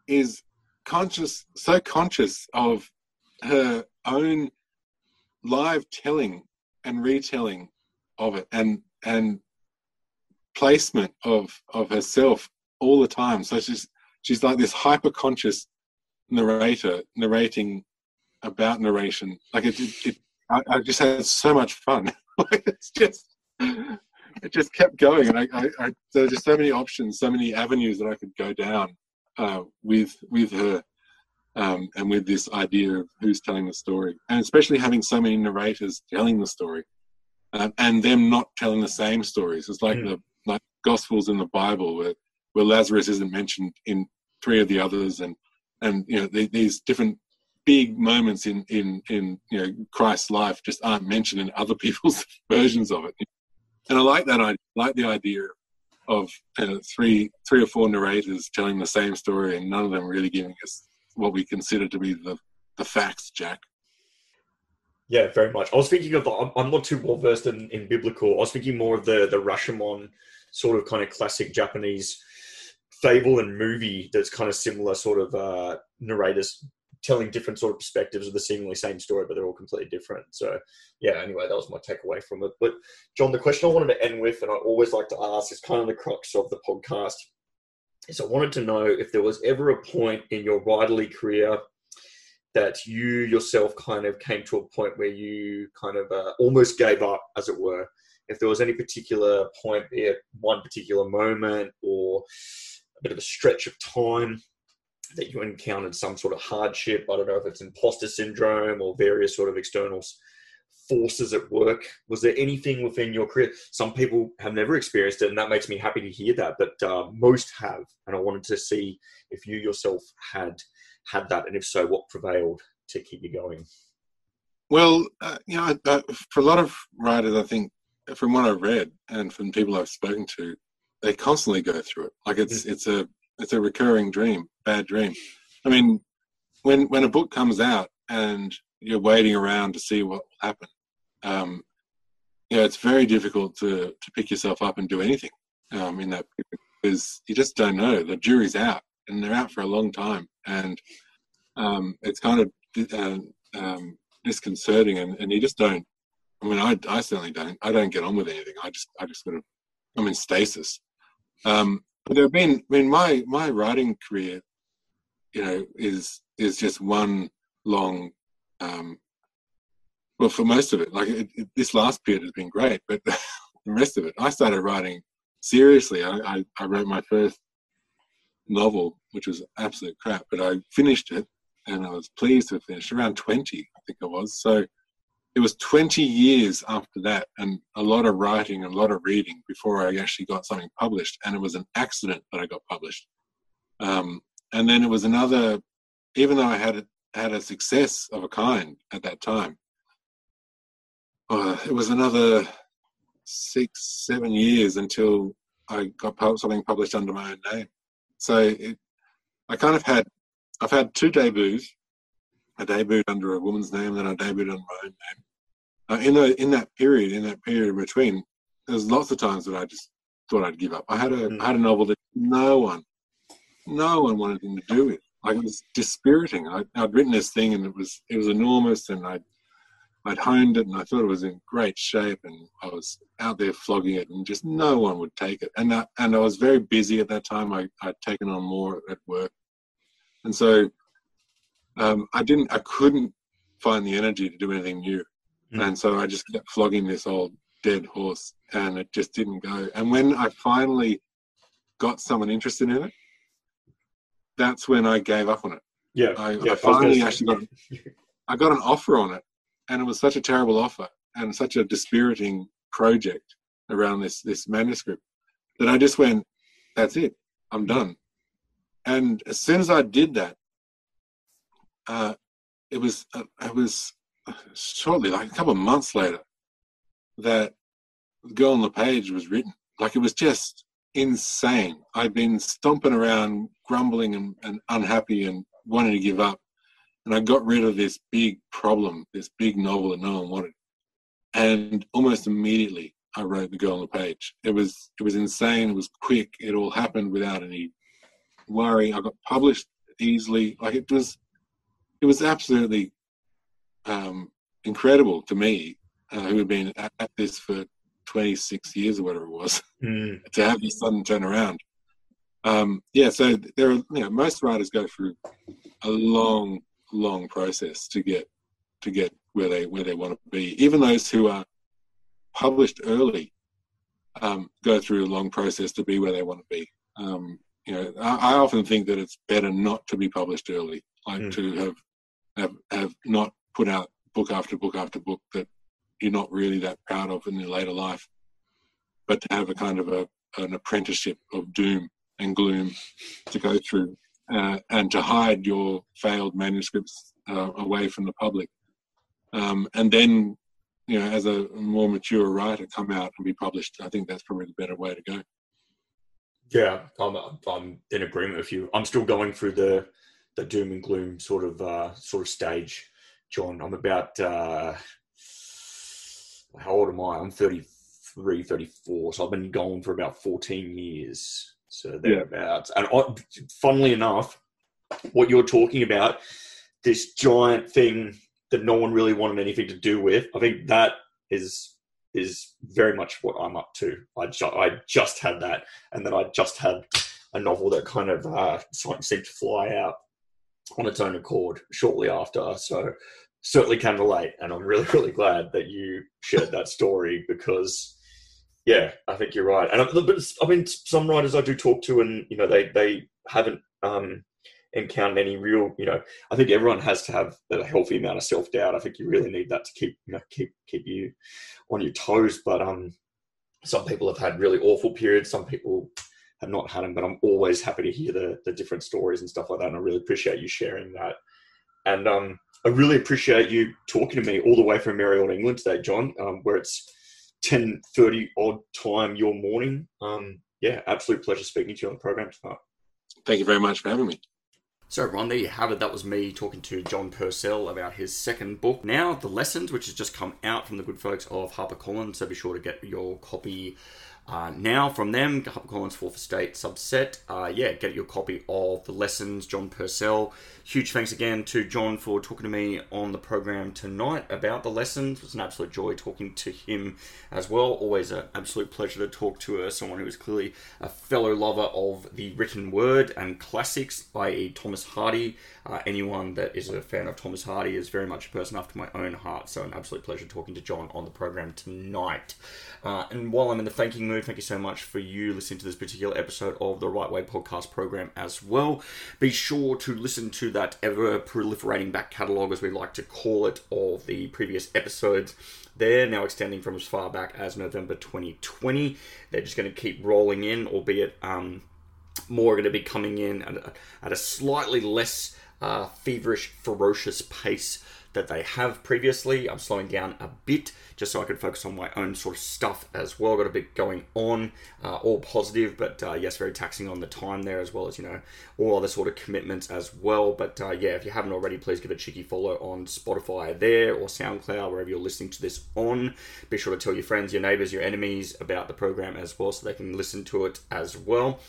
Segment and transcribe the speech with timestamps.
[0.07, 0.43] is
[0.85, 2.91] conscious, so conscious of
[3.43, 4.51] her own
[5.43, 6.43] live telling
[6.85, 7.69] and retelling
[8.19, 9.41] of it, and and
[10.57, 12.49] placement of of herself
[12.81, 13.45] all the time.
[13.45, 13.89] So she's
[14.23, 15.67] she's like this hyper conscious
[16.31, 17.85] narrator narrating
[18.43, 19.39] about narration.
[19.53, 20.17] Like it, it, it
[20.51, 22.12] I, I just had so much fun.
[22.53, 23.37] it's just
[24.43, 27.30] it just kept going, and I, I, I there were just so many options, so
[27.30, 28.97] many avenues that I could go down
[29.39, 30.82] uh, with with her,
[31.57, 35.37] um, and with this idea of who's telling the story, and especially having so many
[35.37, 36.82] narrators telling the story,
[37.53, 39.68] uh, and them not telling the same stories.
[39.68, 40.11] It's like Mm.
[40.11, 42.14] the like Gospels in the Bible, where
[42.53, 44.07] where Lazarus isn't mentioned in
[44.43, 45.37] three of the others, and
[45.82, 47.18] and you know the, these different
[47.65, 52.25] big moments in in in you know Christ's life just aren't mentioned in other people's
[52.51, 53.15] versions of it.
[53.89, 54.41] And I like that.
[54.41, 55.43] I like the idea
[56.09, 60.07] of uh, three three or four narrators telling the same story, and none of them
[60.07, 62.37] really giving us what we consider to be the
[62.77, 63.31] the facts.
[63.31, 63.61] Jack.
[65.09, 65.69] Yeah, very much.
[65.73, 66.31] I was thinking of the.
[66.31, 68.35] I'm, I'm not too well versed in, in biblical.
[68.35, 70.09] I was thinking more of the the Rashomon
[70.51, 72.23] sort of kind of classic Japanese
[73.03, 76.65] fable and movie that's kind of similar sort of uh, narrators
[77.05, 80.24] telling different sort of perspectives of the seemingly same story, but they're all completely different.
[80.30, 80.59] So
[81.00, 81.22] yeah.
[81.22, 82.52] Anyway, that was my takeaway from it.
[82.61, 82.74] But
[83.16, 85.61] John, the question I wanted to end with, and I always like to ask, is
[85.61, 87.14] kind of the crux of the podcast.
[88.09, 91.59] Is I wanted to know if there was ever a point in your writerly career
[92.55, 96.78] that you yourself kind of came to a point where you kind of uh, almost
[96.78, 97.86] gave up, as it were.
[98.28, 102.22] If there was any particular point, be it one particular moment or
[102.98, 104.40] a bit of a stretch of time
[105.17, 108.97] that you encountered some sort of hardship, I don't know if it's imposter syndrome or
[108.97, 110.03] various sort of external
[110.89, 111.85] forces at work.
[112.09, 113.53] Was there anything within your career?
[113.71, 116.57] Some people have never experienced it, and that makes me happy to hear that.
[116.59, 118.99] But uh, most have, and I wanted to see
[119.31, 120.03] if you yourself
[120.33, 120.61] had
[121.07, 123.65] had that, and if so, what prevailed to keep you going?
[124.71, 127.71] Well, uh, you know, uh, for a lot of writers, I think
[128.15, 130.57] from what I've read and from people I've spoken to,
[131.03, 132.12] they constantly go through it.
[132.27, 133.09] Like it's it's a
[133.39, 135.14] it's a recurring dream, bad dream.
[135.64, 136.01] I mean,
[136.62, 140.68] when when a book comes out and you're waiting around to see what will happen,
[141.22, 141.62] um,
[142.51, 145.30] you know, it's very difficult to to pick yourself up and do anything
[145.72, 146.26] um, in that
[146.82, 148.03] because you just don't know.
[148.03, 150.80] The jury's out, and they're out for a long time, and
[151.57, 152.53] um, it's kind of
[152.93, 153.18] uh,
[153.59, 155.85] um, disconcerting, and, and you just don't.
[156.43, 157.57] I mean, I, I certainly don't.
[157.62, 158.55] I don't get on with anything.
[158.62, 159.43] I just I just sort of
[159.97, 160.80] I'm in stasis.
[161.45, 162.62] Um, but there have been.
[162.70, 164.40] I mean, my my writing career,
[165.34, 167.30] you know, is is just one
[167.64, 168.11] long.
[168.61, 168.98] Um,
[170.18, 173.00] well, for most of it, like it, it, this last period has been great, but
[173.05, 173.16] the
[173.66, 175.00] rest of it, I started writing
[175.40, 176.05] seriously.
[176.05, 177.38] I, I, I wrote my first
[178.48, 181.26] novel, which was absolute crap, but I finished it
[181.66, 184.40] and I was pleased to finish around 20, I think I was.
[184.40, 184.64] So
[185.35, 189.01] it was 20 years after that and a lot of writing and a lot of
[189.03, 191.18] reading before I actually got something published.
[191.24, 193.09] And it was an accident that I got published.
[193.80, 194.20] Um,
[194.53, 195.59] and then it was another,
[196.14, 199.59] even though I had had a success of a kind at that time,
[201.30, 202.47] uh, it was another
[203.24, 205.35] six, seven years until
[205.68, 207.66] I got something published under my own name.
[208.18, 208.78] So it,
[209.49, 210.07] I kind of had,
[210.61, 211.74] I've had two debuts.
[212.59, 215.24] I debuted under a woman's name, then I debuted under my own name.
[215.88, 218.22] Uh, in the, in that period, in that period in between,
[218.66, 219.90] there's lots of times that I just
[220.30, 220.84] thought I'd give up.
[220.88, 221.40] I had a Mm.
[221.40, 222.84] I had a novel that no one,
[223.66, 225.00] no one wanted anything to do with.
[225.24, 226.48] Like it was dispiriting.
[226.48, 229.24] I, I'd written this thing and it was it was enormous, and I'd
[230.07, 233.38] I'd honed it and I thought it was in great shape, and I was out
[233.38, 235.50] there flogging it, and just no one would take it.
[235.57, 237.52] And I, and I was very busy at that time.
[237.52, 239.32] I I'd taken on more at work,
[240.24, 240.70] and so
[241.77, 243.12] um, I didn't I couldn't
[243.61, 245.03] find the energy to do anything new,
[245.53, 245.68] Mm.
[245.68, 249.68] and so I just kept flogging this old dead horse, and it just didn't go.
[249.75, 251.01] And when I finally
[251.79, 252.93] got someone interested in it,
[254.37, 255.62] that's when I gave up on it.
[255.95, 257.43] Yeah, I, yeah, I finally say- actually got
[258.27, 259.22] I got an offer on it,
[259.68, 263.37] and it was such a terrible offer and such a dispiriting project
[263.70, 265.03] around this this manuscript
[265.59, 266.27] that I just went,
[266.75, 267.14] "That's it,
[267.53, 267.97] I'm done."
[268.87, 270.37] And as soon as I did that,
[271.89, 272.14] uh,
[272.70, 273.93] it was uh, it was
[274.55, 276.20] shortly, like a couple of months later,
[277.18, 277.53] that
[278.22, 279.53] the girl on the page was written.
[279.78, 280.64] Like it was just
[280.95, 281.76] insane.
[281.95, 286.41] I'd been stomping around, grumbling and, and unhappy and wanting to give up.
[287.07, 290.53] And I got rid of this big problem, this big novel that no one wanted.
[291.35, 294.35] And almost immediately I wrote the girl on the page.
[294.45, 297.72] It was it was insane, it was quick, it all happened without any
[298.49, 298.93] worry.
[298.93, 299.66] I got published
[300.01, 300.57] easily.
[300.61, 301.18] Like it was
[302.05, 302.92] it was absolutely
[303.86, 304.30] um,
[304.64, 305.78] incredible to me,
[306.12, 307.64] uh, who had been at, at, this for
[308.05, 310.22] 26 years or whatever it was, mm.
[310.32, 311.59] to have this sudden turn around.
[312.44, 315.14] Um, yeah, so there are, you know, most writers go through
[315.82, 316.61] a long,
[316.92, 318.28] long process to get
[318.82, 320.62] to get where they where they want to be.
[320.62, 321.46] Even those who are
[322.34, 323.32] published early
[324.20, 326.68] um, go through a long process to be where they want to be.
[326.98, 330.84] Um, you know, I, I, often think that it's better not to be published early,
[331.07, 331.32] like mm.
[331.32, 331.74] to have
[332.37, 335.49] have have not put out book after book after book that
[336.01, 338.07] you're not really that proud of in your later life,
[339.07, 340.09] but to have a kind of a
[340.39, 342.72] an apprenticeship of doom and gloom
[343.26, 343.97] to go through,
[344.32, 348.49] uh, and to hide your failed manuscripts uh, away from the public,
[349.32, 350.37] um, and then
[350.87, 353.76] you know as a more mature writer come out and be published.
[353.80, 355.22] I think that's probably the better way to go.
[356.51, 357.16] Yeah, I'm
[357.47, 358.68] I'm in agreement with you.
[358.74, 359.87] I'm still going through the
[360.37, 362.91] the doom and gloom sort of uh, sort of stage,
[363.30, 363.61] John.
[363.61, 364.74] I'm about uh,
[366.59, 367.18] how old am I?
[367.18, 369.12] I'm 33, 34.
[369.12, 371.55] So I've been going for about 14 years.
[371.68, 372.70] So thereabouts.
[372.74, 372.82] Yeah.
[372.82, 373.14] And I,
[373.61, 374.41] funnily enough,
[375.12, 376.18] what you're talking about,
[376.85, 378.16] this giant thing
[378.51, 380.93] that no one really wanted anything to do with, I think that
[381.30, 381.70] is
[382.14, 383.97] is very much what I'm up to.
[384.16, 386.87] I, ju- I just had that, and then I just had
[387.32, 389.97] a novel that kind of uh, seemed to fly out
[390.79, 392.55] on its own accord shortly after.
[392.57, 392.93] So
[393.43, 397.97] certainly can relate, and I'm really really glad that you shared that story because
[398.67, 399.69] yeah, I think you're right.
[399.71, 402.71] And I, but I mean, some writers I do talk to, and you know, they
[402.75, 404.25] they haven't um,
[404.73, 405.75] encountered any real.
[405.79, 406.01] You know,
[406.31, 408.75] I think everyone has to have a healthy amount of self doubt.
[408.75, 411.12] I think you really need that to keep you know keep keep you
[411.71, 412.41] on your toes.
[412.45, 412.95] But um,
[413.65, 415.31] some people have had really awful periods.
[415.31, 415.91] Some people
[416.45, 416.95] have not had them.
[416.95, 419.68] But I'm always happy to hear the the different stories and stuff like that.
[419.68, 421.16] And I really appreciate you sharing that.
[421.86, 425.30] And um, I really appreciate you talking to me all the way from Merry Old
[425.30, 426.90] England today, John, um, where it's
[427.42, 429.86] ten thirty odd time your morning.
[430.01, 432.59] Um, yeah, absolute pleasure speaking to you on the program tonight.
[433.26, 434.20] Thank you very much for having me.
[434.88, 435.80] So, everyone, there you have it.
[435.80, 438.84] That was me talking to John Purcell about his second book.
[438.84, 442.16] Now, The Lessons, which has just come out from the good folks of HarperCollins.
[442.16, 443.76] So, be sure to get your copy
[444.27, 447.18] uh, now from them, HarperCollins Fourth Estate subset.
[447.29, 450.33] Uh, yeah, get your copy of The Lessons, John Purcell.
[450.66, 454.70] Huge thanks again to John for talking to me on the program tonight about the
[454.70, 455.18] lessons.
[455.18, 456.97] It was an absolute joy talking to him
[457.31, 457.72] as well.
[457.72, 461.68] Always an absolute pleasure to talk to uh, someone who is clearly a fellow lover
[461.75, 465.37] of the written word and classics, i.e., Thomas Hardy.
[465.66, 468.79] Uh, anyone that is a fan of Thomas Hardy is very much a person after
[468.79, 469.51] my own heart.
[469.51, 472.37] So, an absolute pleasure talking to John on the program tonight.
[472.83, 475.59] Uh, and while I'm in the thanking mood, thank you so much for you listening
[475.59, 478.83] to this particular episode of the Right Way podcast program as well.
[479.19, 483.47] Be sure to listen to that ever proliferating back catalogue, as we like to call
[483.47, 485.35] it, of the previous episodes.
[485.77, 488.97] They're now extending from as far back as November 2020.
[489.31, 491.62] They're just going to keep rolling in, albeit um,
[492.29, 497.23] more going to be coming in at a, at a slightly less uh, feverish, ferocious
[497.23, 497.83] pace
[498.15, 499.49] that they have previously.
[499.49, 502.41] I'm slowing down a bit just so I can focus on my own sort of
[502.41, 503.37] stuff as well.
[503.37, 504.53] Got a bit going on,
[504.83, 507.99] uh, all positive, but uh, yes, very taxing on the time there as well as
[507.99, 508.21] you know
[508.57, 510.33] all other sort of commitments as well.
[510.33, 513.95] But uh, yeah, if you haven't already, please give a cheeky follow on Spotify there
[513.95, 516.15] or SoundCloud wherever you're listening to this on.
[516.49, 519.53] Be sure to tell your friends, your neighbors, your enemies about the program as well,
[519.53, 521.41] so they can listen to it as well.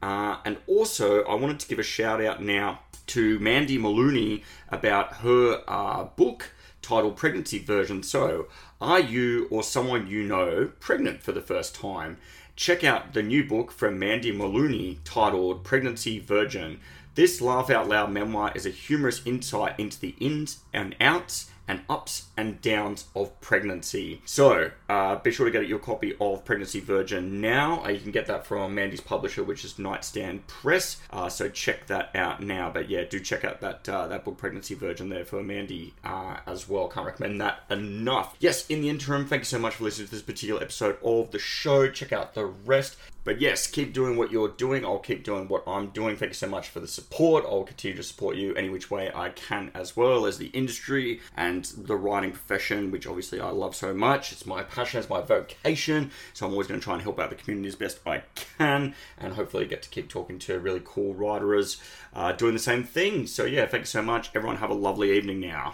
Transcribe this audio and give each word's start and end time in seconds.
Uh, 0.00 0.36
and 0.44 0.58
also, 0.66 1.24
I 1.24 1.34
wanted 1.34 1.58
to 1.60 1.68
give 1.68 1.78
a 1.78 1.82
shout 1.82 2.22
out 2.22 2.42
now 2.42 2.80
to 3.08 3.38
Mandy 3.38 3.78
Maloney 3.78 4.42
about 4.70 5.16
her 5.18 5.62
uh, 5.68 6.04
book 6.04 6.52
titled 6.82 7.16
Pregnancy 7.16 7.58
Virgin. 7.58 8.02
So, 8.02 8.48
are 8.80 9.00
you 9.00 9.48
or 9.50 9.62
someone 9.62 10.06
you 10.06 10.22
know 10.22 10.70
pregnant 10.80 11.22
for 11.22 11.32
the 11.32 11.40
first 11.40 11.74
time? 11.74 12.18
Check 12.56 12.84
out 12.84 13.14
the 13.14 13.22
new 13.22 13.44
book 13.44 13.72
from 13.72 13.98
Mandy 13.98 14.30
Maloney 14.30 15.00
titled 15.04 15.64
Pregnancy 15.64 16.18
Virgin. 16.18 16.80
This 17.14 17.40
laugh 17.40 17.70
out 17.70 17.88
loud 17.88 18.12
memoir 18.12 18.52
is 18.54 18.66
a 18.66 18.70
humorous 18.70 19.22
insight 19.24 19.78
into 19.78 19.98
the 19.98 20.14
ins 20.20 20.60
and 20.72 20.94
outs 21.00 21.50
and 21.66 21.82
ups 21.88 22.26
and 22.36 22.60
downs 22.60 23.06
of 23.14 23.40
pregnancy. 23.40 24.20
So 24.24 24.70
uh, 24.88 25.16
be 25.16 25.30
sure 25.30 25.46
to 25.46 25.52
get 25.52 25.68
your 25.68 25.78
copy 25.78 26.14
of 26.20 26.44
Pregnancy 26.44 26.80
Virgin 26.80 27.40
now. 27.40 27.84
Uh, 27.84 27.88
you 27.88 28.00
can 28.00 28.10
get 28.10 28.26
that 28.26 28.46
from 28.46 28.74
Mandy's 28.74 29.00
publisher, 29.00 29.42
which 29.42 29.64
is 29.64 29.78
Nightstand 29.78 30.46
Press. 30.46 31.00
Uh, 31.10 31.28
so 31.28 31.48
check 31.48 31.86
that 31.86 32.14
out 32.14 32.42
now. 32.42 32.70
But 32.70 32.88
yeah, 32.88 33.04
do 33.04 33.20
check 33.20 33.44
out 33.44 33.60
that 33.60 33.88
uh, 33.88 34.06
that 34.08 34.24
book, 34.24 34.36
Pregnancy 34.36 34.74
Virgin, 34.74 35.08
there 35.08 35.24
for 35.24 35.42
Mandy 35.42 35.94
uh, 36.04 36.38
as 36.46 36.68
well. 36.68 36.88
Can't 36.88 37.06
recommend 37.06 37.40
that 37.40 37.64
enough. 37.70 38.36
Yes, 38.40 38.66
in 38.68 38.82
the 38.82 38.88
interim, 38.88 39.26
thank 39.26 39.40
you 39.40 39.46
so 39.46 39.58
much 39.58 39.74
for 39.74 39.84
listening 39.84 40.08
to 40.08 40.14
this 40.14 40.22
particular 40.22 40.62
episode 40.62 40.98
of 41.02 41.30
the 41.30 41.38
show. 41.38 41.88
Check 41.90 42.12
out 42.12 42.34
the 42.34 42.46
rest. 42.46 42.96
But 43.24 43.40
yes, 43.40 43.66
keep 43.66 43.94
doing 43.94 44.16
what 44.16 44.30
you're 44.30 44.48
doing. 44.48 44.84
I'll 44.84 44.98
keep 44.98 45.24
doing 45.24 45.48
what 45.48 45.64
I'm 45.66 45.88
doing. 45.88 46.14
Thank 46.16 46.30
you 46.30 46.34
so 46.34 46.46
much 46.46 46.68
for 46.68 46.80
the 46.80 46.86
support. 46.86 47.44
I'll 47.46 47.64
continue 47.64 47.96
to 47.96 48.02
support 48.02 48.36
you 48.36 48.54
any 48.54 48.68
which 48.68 48.90
way 48.90 49.10
I 49.14 49.30
can, 49.30 49.70
as 49.74 49.96
well 49.96 50.26
as 50.26 50.36
the 50.36 50.48
industry 50.48 51.20
and 51.34 51.64
the 51.64 51.96
writing 51.96 52.32
profession, 52.32 52.90
which 52.90 53.06
obviously 53.06 53.40
I 53.40 53.48
love 53.48 53.74
so 53.74 53.94
much. 53.94 54.30
It's 54.30 54.44
my 54.44 54.62
passion, 54.62 55.00
it's 55.00 55.08
my 55.08 55.22
vocation. 55.22 56.10
So 56.34 56.44
I'm 56.46 56.52
always 56.52 56.66
going 56.66 56.80
to 56.80 56.84
try 56.84 56.94
and 56.94 57.02
help 57.02 57.18
out 57.18 57.30
the 57.30 57.36
community 57.36 57.68
as 57.68 57.76
best 57.76 58.00
I 58.06 58.24
can, 58.58 58.94
and 59.16 59.32
hopefully 59.32 59.64
get 59.64 59.82
to 59.82 59.88
keep 59.88 60.10
talking 60.10 60.38
to 60.40 60.60
really 60.60 60.82
cool 60.84 61.14
writers 61.14 61.80
uh, 62.12 62.32
doing 62.32 62.52
the 62.52 62.58
same 62.58 62.84
thing. 62.84 63.26
So 63.26 63.46
yeah, 63.46 63.64
thank 63.64 63.82
you 63.82 63.86
so 63.86 64.02
much. 64.02 64.30
Everyone 64.34 64.58
have 64.58 64.70
a 64.70 64.74
lovely 64.74 65.16
evening 65.16 65.40
now. 65.40 65.72